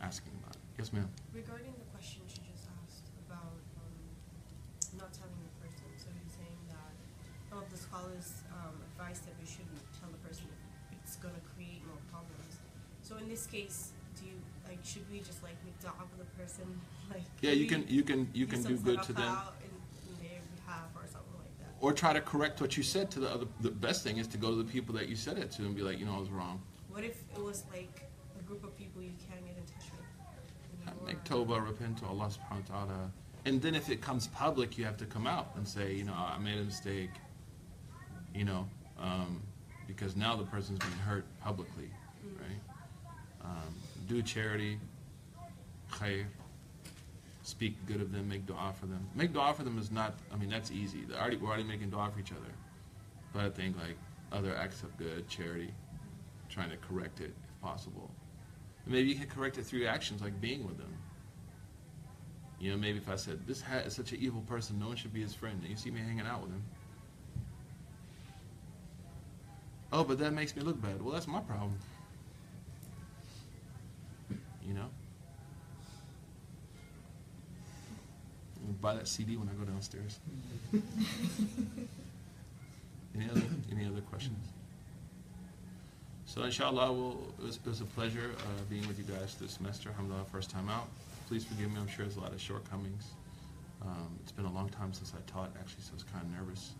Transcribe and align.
Asking 0.00 0.32
about 0.42 0.56
it. 0.56 0.62
Yes, 0.78 0.92
ma'am. 0.92 1.08
Regarding 1.34 1.72
the 1.78 1.88
question 1.94 2.22
she 2.26 2.40
just 2.50 2.66
asked 2.82 3.06
about 3.28 3.54
um, 3.78 4.98
not 4.98 5.12
telling 5.12 5.38
the 5.38 5.54
person, 5.62 5.86
so 5.96 6.08
you're 6.10 6.34
saying 6.34 6.58
that 6.68 6.92
some 7.48 7.58
of 7.58 7.70
the 7.70 7.78
scholars 7.78 8.42
um, 8.50 8.74
advise 8.92 9.20
that 9.20 9.34
we 9.38 9.46
shouldn't 9.46 9.71
in 13.22 13.28
this 13.28 13.46
case, 13.46 13.92
do 14.18 14.26
you 14.26 14.34
like 14.66 14.78
should 14.84 15.10
we 15.10 15.18
just 15.18 15.42
like 15.42 15.54
make 15.64 15.78
dua 15.80 15.92
for 16.10 16.18
the 16.18 16.42
person, 16.42 16.64
like 17.10 17.22
Yeah, 17.40 17.52
you 17.52 17.66
can 17.66 17.86
you 17.88 18.02
can 18.02 18.28
you 18.32 18.46
do 18.46 18.52
can 18.52 18.62
do 18.62 18.76
good 18.76 19.02
to 19.04 19.12
them, 19.12 19.38
in, 19.60 19.70
in 20.10 20.28
their 20.28 20.40
behalf 20.56 20.88
or 20.94 21.02
something 21.06 21.38
like 21.38 21.58
that? 21.60 21.72
or 21.80 21.92
try 21.92 22.12
to 22.12 22.20
correct 22.20 22.60
what 22.60 22.76
you 22.76 22.82
said 22.82 23.10
to 23.12 23.20
the 23.20 23.30
other. 23.30 23.46
The 23.60 23.70
best 23.70 24.02
thing 24.02 24.18
is 24.18 24.26
to 24.28 24.38
go 24.38 24.50
to 24.50 24.56
the 24.56 24.70
people 24.70 24.94
that 24.96 25.08
you 25.08 25.16
said 25.16 25.38
it 25.38 25.50
to 25.52 25.62
and 25.62 25.74
be 25.74 25.82
like, 25.82 25.98
you 25.98 26.06
know, 26.06 26.16
I 26.16 26.20
was 26.20 26.30
wrong. 26.30 26.60
What 26.90 27.04
if 27.04 27.22
it 27.34 27.42
was 27.42 27.64
like 27.72 28.08
a 28.38 28.42
group 28.42 28.64
of 28.64 28.76
people 28.76 29.02
you 29.02 29.12
can't 29.28 29.44
get 29.46 29.56
in 29.56 29.64
touch 29.64 29.90
with? 29.92 31.06
Make 31.06 31.22
tawbah, 31.24 31.64
repent 31.64 31.98
to 31.98 32.06
Allah 32.06 32.28
subhanahu 32.28 32.70
wa 32.70 32.84
ta'ala. 32.84 33.12
And 33.44 33.60
then 33.60 33.74
if 33.74 33.88
it 33.90 34.00
comes 34.00 34.28
public, 34.28 34.78
you 34.78 34.84
have 34.84 34.96
to 34.98 35.04
come 35.06 35.26
out 35.26 35.50
and 35.56 35.66
say, 35.66 35.94
you 35.94 36.04
know, 36.04 36.14
I 36.14 36.38
made 36.38 36.58
a 36.58 36.64
mistake, 36.64 37.10
you 38.34 38.44
know, 38.44 38.68
um, 39.00 39.42
because 39.86 40.16
now 40.16 40.36
the 40.36 40.44
person's 40.44 40.78
been 40.78 40.90
hurt 41.04 41.24
publicly? 41.40 41.90
Um, 43.44 43.74
do 44.08 44.22
charity, 44.22 44.78
khair, 45.90 46.24
speak 47.42 47.74
good 47.86 48.00
of 48.00 48.12
them, 48.12 48.28
make 48.28 48.46
dua 48.46 48.72
for 48.78 48.86
them. 48.86 49.06
Make 49.14 49.32
dua 49.32 49.52
for 49.54 49.64
them 49.64 49.78
is 49.78 49.90
not, 49.90 50.14
I 50.32 50.36
mean, 50.36 50.48
that's 50.48 50.70
easy. 50.70 51.04
They're 51.08 51.20
already, 51.20 51.36
we're 51.36 51.48
already 51.48 51.64
making 51.64 51.90
dua 51.90 52.10
for 52.12 52.20
each 52.20 52.32
other. 52.32 52.52
But 53.32 53.44
I 53.44 53.50
think 53.50 53.76
like 53.76 53.96
other 54.30 54.56
acts 54.56 54.82
of 54.82 54.96
good, 54.96 55.28
charity, 55.28 55.72
trying 56.48 56.70
to 56.70 56.76
correct 56.76 57.20
it 57.20 57.34
if 57.44 57.60
possible. 57.60 58.10
And 58.84 58.94
maybe 58.94 59.08
you 59.08 59.14
can 59.14 59.28
correct 59.28 59.58
it 59.58 59.64
through 59.64 59.86
actions, 59.86 60.22
like 60.22 60.40
being 60.40 60.66
with 60.66 60.78
them. 60.78 60.94
You 62.60 62.70
know, 62.70 62.76
maybe 62.76 62.98
if 62.98 63.08
I 63.08 63.16
said, 63.16 63.40
this 63.46 63.60
hat 63.60 63.86
is 63.86 63.94
such 63.94 64.12
an 64.12 64.18
evil 64.20 64.42
person, 64.42 64.78
no 64.78 64.88
one 64.88 64.96
should 64.96 65.12
be 65.12 65.20
his 65.20 65.34
friend, 65.34 65.58
and 65.60 65.68
you 65.68 65.76
see 65.76 65.90
me 65.90 66.00
hanging 66.00 66.26
out 66.26 66.42
with 66.42 66.50
him. 66.50 66.62
Oh, 69.92 70.04
but 70.04 70.18
that 70.18 70.32
makes 70.32 70.54
me 70.54 70.62
look 70.62 70.80
bad. 70.80 71.02
Well, 71.02 71.12
that's 71.12 71.26
my 71.26 71.40
problem. 71.40 71.76
You 74.66 74.74
know? 74.74 74.88
Buy 78.80 78.94
that 78.94 79.08
CD 79.08 79.36
when 79.36 79.48
I 79.48 79.52
go 79.52 79.64
downstairs. 79.64 80.20
any 83.14 83.28
other 83.28 83.42
any 83.70 83.86
other 83.86 84.00
questions? 84.02 84.38
So 86.32 86.42
inshallah, 86.44 86.92
we'll, 86.92 87.18
it, 87.40 87.44
was, 87.44 87.56
it 87.56 87.68
was 87.68 87.80
a 87.82 87.84
pleasure 87.84 88.30
uh, 88.38 88.62
being 88.70 88.88
with 88.88 88.98
you 88.98 89.04
guys 89.04 89.34
this 89.34 89.52
semester. 89.52 89.90
Alhamdulillah, 89.90 90.24
first 90.32 90.48
time 90.48 90.70
out. 90.70 90.88
Please 91.28 91.44
forgive 91.44 91.70
me. 91.70 91.78
I'm 91.78 91.86
sure 91.88 92.06
there's 92.06 92.16
a 92.16 92.20
lot 92.20 92.32
of 92.32 92.40
shortcomings. 92.40 93.08
Um, 93.82 94.18
it's 94.22 94.32
been 94.32 94.46
a 94.46 94.52
long 94.52 94.70
time 94.70 94.94
since 94.94 95.12
I 95.14 95.30
taught, 95.30 95.50
actually, 95.60 95.82
so 95.82 95.90
I 95.92 95.94
was 95.94 96.04
kind 96.04 96.24
of 96.24 96.30
nervous. 96.40 96.72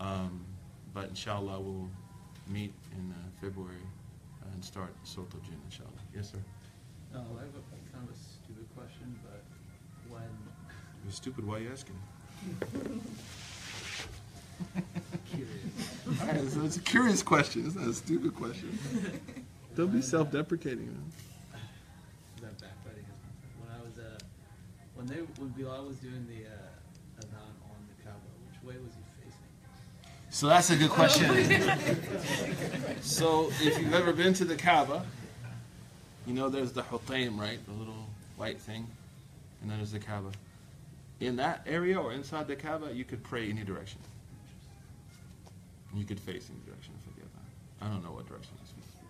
Um, 0.00 0.44
but 0.92 1.08
inshallah, 1.08 1.60
we'll 1.60 1.88
meet 2.48 2.72
in 2.98 3.12
uh, 3.12 3.14
February 3.40 3.76
uh, 4.42 4.52
and 4.54 4.64
start 4.64 4.92
Surat 5.04 5.30
Jinn, 5.44 5.60
inshallah. 5.66 5.90
Yes, 6.14 6.32
sir. 6.32 6.38
No, 7.12 7.20
I 7.20 7.42
have 7.42 7.54
a 7.54 7.92
kind 7.92 8.08
of 8.08 8.14
a 8.14 8.18
stupid 8.18 8.66
question, 8.76 9.18
but 9.24 9.42
when 10.08 10.22
You're 11.04 11.12
stupid. 11.12 11.46
Why 11.46 11.56
are 11.56 11.60
you 11.60 11.70
asking? 11.72 11.98
curious, 15.30 16.20
All 16.20 16.26
right, 16.26 16.50
so 16.50 16.64
it's 16.64 16.76
a 16.76 16.80
curious 16.80 17.22
question. 17.22 17.66
It's 17.66 17.74
not 17.74 17.88
a 17.88 17.94
stupid 17.94 18.34
question. 18.34 18.78
Don't 19.74 19.92
be 19.92 20.02
self-deprecating, 20.02 20.86
man. 20.86 21.12
that 22.42 22.58
backbiting 22.60 23.04
is. 23.04 23.60
When 23.60 23.70
I 23.74 23.82
was 23.82 23.98
uh, 23.98 24.18
when 24.94 25.06
they 25.06 25.16
when 25.40 25.48
Bilal 25.50 25.86
was 25.86 25.96
doing 25.96 26.26
the 26.28 26.46
uh, 26.46 27.20
adhan 27.20 27.54
on 27.70 27.78
the 27.88 28.04
Kaaba, 28.04 28.18
which 28.50 28.62
way 28.62 28.80
was 28.82 28.92
he 28.94 29.02
facing? 29.24 29.48
So 30.30 30.48
that's 30.48 30.70
a 30.70 30.76
good 30.76 30.90
question. 30.90 31.28
so 33.00 33.50
if 33.62 33.78
you've 33.80 33.94
ever 33.94 34.12
been 34.12 34.34
to 34.34 34.44
the 34.44 34.56
Kaaba, 34.56 35.04
you 36.26 36.34
know 36.34 36.48
there's 36.48 36.72
the 36.72 36.82
Hutaim, 36.82 37.38
right? 37.38 37.58
The 37.66 37.72
little 37.72 38.06
white 38.36 38.58
thing. 38.60 38.86
And 39.62 39.70
then 39.70 39.78
there's 39.78 39.92
the 39.92 39.98
Kaaba. 39.98 40.30
In 41.20 41.36
that 41.36 41.62
area 41.66 41.98
or 41.98 42.12
inside 42.12 42.48
the 42.48 42.56
Kaaba, 42.56 42.92
you 42.92 43.04
could 43.04 43.22
pray 43.22 43.48
any 43.50 43.62
direction. 43.62 44.00
You 45.94 46.04
could 46.04 46.20
face 46.20 46.48
any 46.50 46.60
direction. 46.64 46.94
I 46.96 47.00
forget 47.10 47.28
that. 47.34 47.84
I 47.84 47.88
don't 47.88 48.02
know 48.02 48.12
what 48.12 48.26
direction 48.28 48.52
it's 48.62 48.70
supposed 48.70 48.92
to 48.92 48.98
be. 48.98 49.06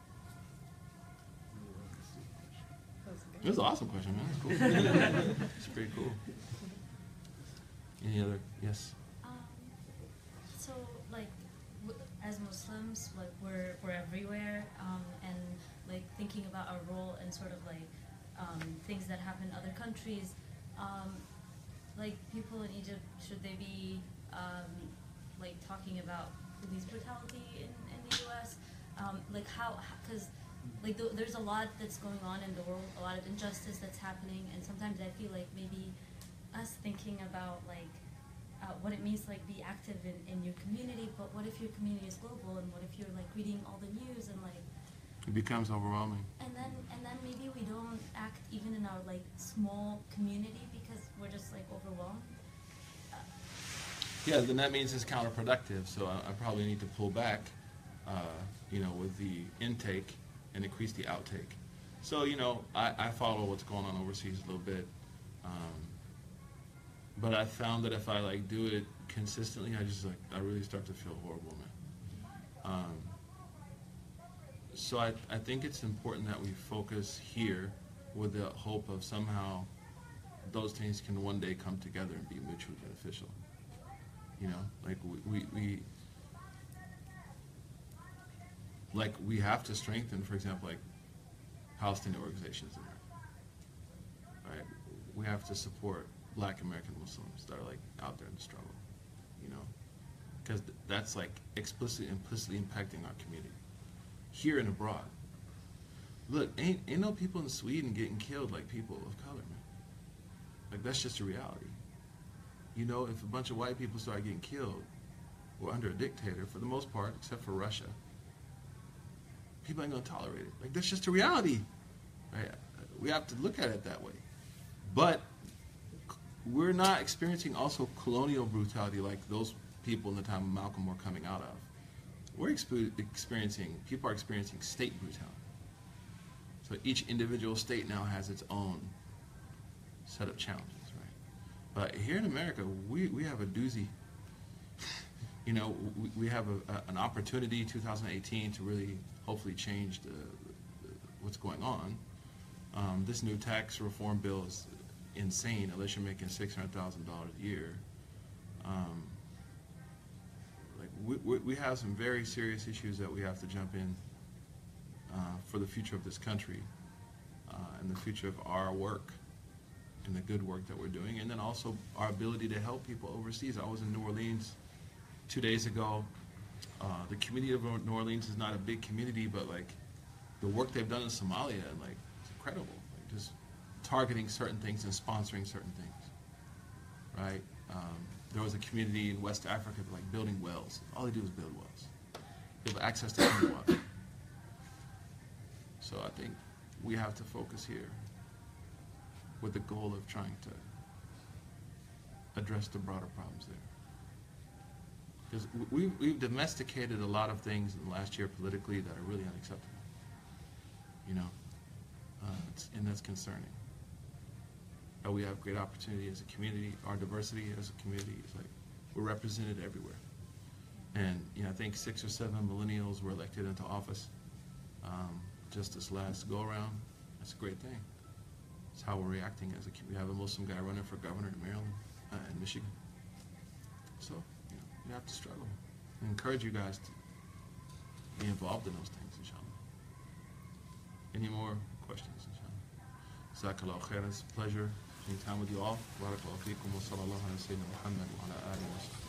It 3.07 3.13
was 3.13 3.21
It 3.45 3.49
was 3.49 3.59
an 3.59 3.65
awesome 3.65 3.89
question, 3.89 4.17
man. 4.17 4.27
That's 4.27 5.37
cool. 5.37 5.47
it's 5.59 5.67
pretty 5.69 5.91
cool. 5.95 6.13
Any 8.05 8.23
other? 8.23 8.41
Yes. 8.63 8.95
Um, 9.25 9.31
so 10.59 10.73
like, 11.13 11.27
as 12.25 12.41
Muslims, 12.41 13.11
like 13.19 13.31
we're 13.43 13.77
we're 13.85 13.93
everywhere, 13.93 14.65
um, 14.81 15.03
and 15.23 15.37
like 15.91 16.03
thinking 16.17 16.45
about 16.49 16.69
our 16.69 16.81
role 16.89 17.17
and 17.21 17.33
sort 17.35 17.51
of 17.51 17.59
like 17.67 17.87
um, 18.39 18.61
things 18.87 19.07
that 19.07 19.19
happen 19.19 19.51
in 19.51 19.55
other 19.55 19.75
countries. 19.77 20.33
Um, 20.79 21.17
like 21.99 22.17
people 22.33 22.63
in 22.63 22.71
Egypt, 22.73 23.03
should 23.21 23.43
they 23.43 23.57
be 23.59 24.01
um, 24.33 24.71
like 25.41 25.57
talking 25.67 25.99
about 25.99 26.31
police 26.65 26.85
brutality 26.85 27.67
in, 27.67 27.71
in 27.93 28.01
the 28.09 28.17
U.S.? 28.31 28.57
Um, 28.99 29.19
like 29.35 29.49
how? 29.49 29.77
Because 30.03 30.29
like 30.83 30.97
th- 30.97 31.13
there's 31.15 31.35
a 31.35 31.41
lot 31.41 31.69
that's 31.81 31.99
going 31.99 32.21
on 32.25 32.41
in 32.43 32.55
the 32.55 32.63
world, 32.63 32.85
a 32.99 33.03
lot 33.03 33.19
of 33.19 33.27
injustice 33.27 33.79
that's 33.79 33.99
happening, 33.99 34.49
and 34.55 34.65
sometimes 34.65 35.01
I 35.01 35.11
feel 35.21 35.33
like 35.33 35.49
maybe 35.55 35.93
us 36.55 36.77
thinking 36.83 37.19
about 37.29 37.61
like 37.69 37.91
uh, 38.63 38.73
what 38.81 38.93
it 38.93 39.03
means 39.03 39.25
like 39.29 39.41
be 39.49 39.65
active 39.65 39.97
in, 40.05 40.17
in 40.31 40.45
your 40.45 40.55
community, 40.61 41.09
but 41.17 41.33
what 41.35 41.47
if 41.47 41.61
your 41.61 41.71
community 41.77 42.07
is 42.09 42.17
global, 42.17 42.57
and 42.57 42.71
what 42.73 42.83
if 42.85 42.99
you're 42.99 43.13
like 43.17 43.29
reading 43.37 43.61
all 43.67 43.81
the 43.81 43.93
news 44.01 44.29
and 44.29 44.41
like 44.43 44.65
It 45.31 45.35
becomes 45.35 45.71
overwhelming. 45.71 46.25
and 46.41 46.51
then 46.57 46.73
and 46.93 47.05
then 47.07 47.17
maybe 47.23 47.53
we 47.55 47.61
don't 47.61 48.01
act 48.17 48.41
even 48.51 48.75
in 48.75 48.85
our 48.85 48.99
like 49.07 49.23
small 49.37 50.03
community 50.13 50.67
because 50.73 51.01
we're 51.21 51.29
just 51.29 51.53
like 51.53 51.65
overwhelmed. 51.73 52.21
Uh, 53.13 53.17
Yeah, 54.27 54.41
then 54.41 54.57
that 54.57 54.73
means 54.73 54.93
it's 54.93 55.05
counterproductive, 55.05 55.87
so 55.87 56.07
I, 56.07 56.31
I 56.31 56.33
probably 56.33 56.65
need 56.65 56.81
to 56.81 56.87
pull 56.87 57.11
back, 57.11 57.43
uh, 58.09 58.41
you 58.73 58.81
know, 58.81 58.91
with 58.99 59.17
the 59.19 59.43
intake 59.65 60.17
and 60.57 60.65
increase 60.65 60.91
the 60.91 61.05
outtake. 61.05 61.53
So, 62.03 62.25
you 62.25 62.35
know, 62.35 62.65
I, 62.75 62.93
I 62.99 63.11
follow 63.11 63.45
what's 63.45 63.63
going 63.63 63.85
on 63.85 63.97
overseas 64.03 64.39
a 64.43 64.47
little 64.47 64.63
bit. 64.67 64.85
Um, 65.45 65.79
but 67.19 67.35
I 67.35 67.45
found 67.45 67.85
that 67.85 67.93
if 67.93 68.09
I 68.09 68.19
like 68.19 68.49
do 68.49 68.67
it 68.67 68.83
consistently, 69.07 69.77
I 69.79 69.85
just 69.85 70.05
like, 70.05 70.19
I 70.35 70.41
really 70.41 70.63
start 70.65 70.87
to 70.87 70.93
feel 70.93 71.17
horrible, 71.23 71.55
man. 71.61 71.69
Um, 72.65 72.97
so 74.81 74.99
I, 74.99 75.13
I 75.29 75.37
think 75.37 75.65
it's 75.65 75.83
important 75.83 76.27
that 76.27 76.41
we 76.41 76.49
focus 76.49 77.21
here 77.23 77.71
with 78.15 78.33
the 78.33 78.47
hope 78.47 78.89
of 78.89 79.05
somehow 79.05 79.67
those 80.53 80.73
things 80.73 81.01
can 81.01 81.23
one 81.23 81.39
day 81.39 81.55
come 81.55 81.79
together 81.79 82.15
and 82.15 82.29
be 82.29 82.37
mutually 82.47 82.77
beneficial. 82.83 83.29
You 84.41 84.49
know, 84.49 84.59
like 84.85 84.97
we, 85.05 85.19
we, 85.31 85.47
we 85.55 85.81
like 88.95 89.13
we 89.27 89.39
have 89.39 89.63
to 89.65 89.75
strengthen, 89.75 90.23
for 90.23 90.35
example, 90.35 90.69
like 90.69 90.79
Palestinian 91.79 92.23
organizations 92.23 92.75
in 92.77 92.83
there. 92.83 94.57
Right? 94.57 94.67
We 95.15 95.27
have 95.27 95.45
to 95.49 95.55
support 95.55 96.09
black 96.37 96.63
American 96.63 96.95
Muslims 96.99 97.45
that 97.47 97.59
are 97.59 97.65
like 97.65 97.81
out 98.03 98.19
there 98.19 98.29
in 98.29 98.35
the 98.35 98.41
struggle, 98.41 98.75
you 99.43 99.51
know? 99.51 99.63
Because 100.43 100.63
that's 100.89 101.17
like 101.17 101.31
explicitly, 101.57 102.11
implicitly 102.11 102.59
impacting 102.59 103.05
our 103.05 103.15
community. 103.23 103.51
Here 104.33 104.59
and 104.59 104.69
abroad. 104.69 105.05
Look, 106.29 106.51
ain't, 106.59 106.81
ain't 106.87 107.01
no 107.01 107.13
people 107.13 107.41
in 107.41 107.49
Sweden 107.49 107.93
getting 107.93 108.17
killed 108.17 108.53
like 108.53 108.69
people 108.69 108.97
of 108.97 109.25
color, 109.25 109.37
man. 109.37 109.59
Like 110.71 110.83
that's 110.83 111.03
just 111.03 111.21
a 111.21 111.25
reality. 111.25 111.67
You 112.77 112.85
know, 112.85 113.07
if 113.07 113.23
a 113.23 113.27
bunch 113.27 113.51
of 113.51 113.57
white 113.57 113.79
people 113.79 113.99
start 113.99 114.23
getting 114.23 114.41
killed, 114.41 114.83
we're 115.61 115.73
under 115.73 115.89
a 115.89 115.93
dictator 115.93 116.47
for 116.47 116.59
the 116.59 116.67
most 116.67 116.93
part, 116.93 117.15
except 117.17 117.45
for 117.45 117.53
Russia. 117.53 117.85
People 119.65 119.83
ain't 119.83 119.93
gonna 119.93 120.05
tolerate 120.05 120.43
it. 120.43 120.53
Like 120.63 120.73
that's 120.73 120.89
just 120.89 121.07
a 121.07 121.11
reality. 121.11 121.59
Right? 122.33 122.51
We 123.01 123.11
have 123.11 123.27
to 123.29 123.35
look 123.37 123.59
at 123.59 123.67
it 123.67 123.85
that 123.85 124.03
way. 124.03 124.13
But 124.95 125.21
we're 126.47 126.73
not 126.73 127.01
experiencing 127.01 127.55
also 127.55 127.89
colonial 128.03 128.47
brutality 128.47 129.01
like 129.01 129.29
those 129.29 129.55
people 129.85 130.11
in 130.11 130.17
the 130.17 130.23
time 130.23 130.43
of 130.43 130.53
Malcolm 130.53 130.87
were 130.87 130.95
coming 130.95 131.27
out 131.27 131.43
of. 131.43 131.70
We're 132.41 132.53
expe- 132.53 132.99
experiencing, 132.99 133.79
people 133.87 134.09
are 134.09 134.15
experiencing 134.15 134.63
state 134.63 134.99
brutality. 134.99 135.29
So 136.67 136.77
each 136.85 137.05
individual 137.07 137.55
state 137.55 137.87
now 137.87 138.03
has 138.03 138.31
its 138.31 138.43
own 138.49 138.81
set 140.07 140.27
of 140.27 140.39
challenges, 140.39 140.73
right? 140.97 141.13
But 141.75 141.95
here 141.95 142.17
in 142.17 142.25
America, 142.25 142.65
we, 142.89 143.09
we 143.09 143.25
have 143.25 143.43
a 143.43 143.45
doozy. 143.45 143.89
you 145.47 145.53
know, 145.53 145.77
we, 146.01 146.11
we 146.17 146.29
have 146.29 146.47
a, 146.49 146.73
a, 146.73 146.83
an 146.89 146.97
opportunity, 146.97 147.63
2018, 147.63 148.53
to 148.53 148.63
really 148.63 148.97
hopefully 149.27 149.53
change 149.53 150.01
the, 150.01 150.09
the, 150.09 150.95
what's 151.21 151.37
going 151.37 151.63
on. 151.63 151.99
Um, 152.75 153.05
this 153.07 153.23
new 153.23 153.37
tax 153.37 153.83
reform 153.83 154.17
bill 154.17 154.45
is 154.47 154.67
insane 155.15 155.71
unless 155.75 155.95
you're 155.95 156.07
making 156.07 156.29
$600,000 156.29 156.71
a 156.73 157.45
year. 157.45 157.75
Um, 158.65 159.10
we, 161.07 161.39
we, 161.39 161.55
have 161.55 161.79
some 161.79 161.95
very 161.95 162.25
serious 162.25 162.67
issues 162.69 162.99
that 162.99 163.11
we 163.11 163.21
have 163.23 163.41
to 163.41 163.47
jump 163.47 163.75
in 163.75 163.95
uh, 165.15 165.19
for 165.47 165.59
the 165.59 165.67
future 165.67 165.97
of 165.97 166.05
this 166.05 166.19
country 166.19 166.63
uh, 167.51 167.57
and 167.81 167.91
the 167.91 167.99
future 168.01 168.29
of 168.29 168.35
our 168.47 168.73
work 168.73 169.13
and 170.07 170.15
the 170.15 170.21
good 170.21 170.47
work 170.47 170.67
that 170.67 170.79
we're 170.79 170.89
doing, 170.89 171.19
and 171.19 171.31
then 171.31 171.39
also 171.39 171.77
our 171.97 172.09
ability 172.09 172.49
to 172.49 172.59
help 172.59 172.87
people 172.87 173.15
overseas. 173.19 173.59
I 173.59 173.67
was 173.67 173.81
in 173.83 173.93
New 173.93 174.03
Orleans 174.03 174.53
two 175.29 175.41
days 175.41 175.67
ago. 175.67 176.05
Uh, 176.81 176.87
the 177.09 177.17
community 177.17 177.53
of 177.53 177.63
New 177.63 177.93
Orleans 177.93 178.29
is 178.29 178.37
not 178.37 178.55
a 178.55 178.59
big 178.59 178.83
community, 178.83 179.27
but 179.27 179.49
like 179.49 179.69
the 180.41 180.49
work 180.49 180.73
they've 180.73 180.89
done 180.89 181.03
in 181.03 181.09
Somalia, 181.09 181.63
like 181.81 181.97
it's 182.21 182.31
incredible. 182.31 182.67
Like 182.67 183.13
just 183.13 183.31
targeting 183.83 184.29
certain 184.29 184.57
things 184.59 184.85
and 184.85 184.93
sponsoring 184.93 185.47
certain 185.47 185.73
things, 185.73 186.11
right? 187.19 187.43
Um, 187.71 187.97
there 188.33 188.43
was 188.43 188.55
a 188.55 188.59
community 188.59 189.11
in 189.11 189.21
West 189.21 189.47
Africa 189.47 189.81
like 189.93 190.11
building 190.13 190.41
wells. 190.41 190.81
All 190.97 191.05
they 191.05 191.11
do 191.11 191.23
is 191.23 191.31
build 191.31 191.55
wells. 191.57 191.89
They 192.65 192.73
have 192.73 192.81
access 192.83 193.13
to 193.13 193.27
clean 193.27 193.53
water. 193.53 193.81
So 195.81 195.97
I 196.05 196.11
think 196.21 196.31
we 196.85 196.95
have 196.95 197.15
to 197.17 197.25
focus 197.25 197.65
here 197.65 197.91
with 199.43 199.53
the 199.53 199.59
goal 199.61 199.93
of 199.93 200.07
trying 200.07 200.37
to 200.43 200.51
address 202.41 202.69
the 202.69 202.79
broader 202.79 203.07
problems 203.17 203.47
there. 203.47 203.57
Because 205.31 205.47
we've, 205.71 205.93
we've 205.99 206.19
domesticated 206.19 207.01
a 207.01 207.07
lot 207.07 207.31
of 207.31 207.41
things 207.41 207.75
in 207.75 207.85
the 207.85 207.91
last 207.91 208.19
year 208.19 208.29
politically 208.29 208.81
that 208.81 208.91
are 208.91 209.03
really 209.07 209.23
unacceptable. 209.23 209.67
You 211.09 211.15
know, 211.15 211.31
uh, 212.25 212.77
and 212.77 212.87
that's 212.87 213.01
concerning. 213.01 213.47
But 215.03 215.13
we 215.13 215.23
have 215.25 215.41
great 215.41 215.57
opportunity 215.57 216.09
as 216.09 216.21
a 216.21 216.25
community. 216.25 216.75
Our 216.87 216.97
diversity 216.97 217.47
as 217.59 217.71
a 217.71 217.83
community 217.83 218.17
is 218.25 218.35
like 218.35 218.45
we're 218.95 219.03
represented 219.03 219.63
everywhere. 219.65 219.97
And 220.95 221.25
you 221.35 221.45
know, 221.45 221.51
I 221.51 221.53
think 221.53 221.77
six 221.77 222.05
or 222.05 222.09
seven 222.09 222.49
millennials 222.49 223.03
were 223.03 223.11
elected 223.11 223.47
into 223.47 223.63
office 223.63 224.09
um, 224.85 225.21
just 225.51 225.75
this 225.75 225.91
last 225.91 226.29
go 226.29 226.43
around. 226.43 226.79
That's 227.19 227.33
a 227.33 227.37
great 227.37 227.59
thing. 227.59 227.77
It's 228.73 228.83
how 228.83 228.97
we're 228.97 229.09
reacting 229.09 229.55
as 229.59 229.67
a 229.67 229.71
community. 229.71 229.95
We 229.95 229.97
have 229.97 230.11
a 230.11 230.21
Muslim 230.21 230.47
guy 230.47 230.59
running 230.61 230.85
for 230.85 230.97
governor 230.97 231.29
in 231.29 231.43
Maryland 231.43 231.73
uh, 232.13 232.17
and 232.29 232.41
Michigan. 232.41 232.69
So 234.01 234.15
you 234.51 234.57
know, 234.57 234.63
we 234.87 234.93
have 234.93 235.07
to 235.07 235.13
struggle. 235.13 235.47
I 236.03 236.09
encourage 236.09 236.45
you 236.45 236.51
guys 236.51 236.79
to 236.79 236.91
be 238.25 238.27
involved 238.27 238.67
in 238.67 238.73
those 238.75 238.89
things, 238.89 239.15
inshallah. 239.19 239.41
Any 241.15 241.29
more 241.29 241.57
questions, 241.87 242.27
inshallah? 242.33 244.07
It's 244.07 244.23
a 244.23 244.35
pleasure 244.35 244.71
spending 245.11 245.27
time 245.27 245.41
with 245.41 245.51
you 245.51 245.61
all. 245.61 245.79
Barakallahu 245.99 246.39
feekum 246.47 246.71
wa 246.71 246.79
sallallahu 246.79 247.19
ala 247.27 247.39
sayyidina 247.39 247.67
Muhammad 247.75 248.09
wa 248.15 248.31
ala 248.31 248.55
alihi 248.55 248.71
wa 248.71 248.79
sahbihi. 248.79 249.00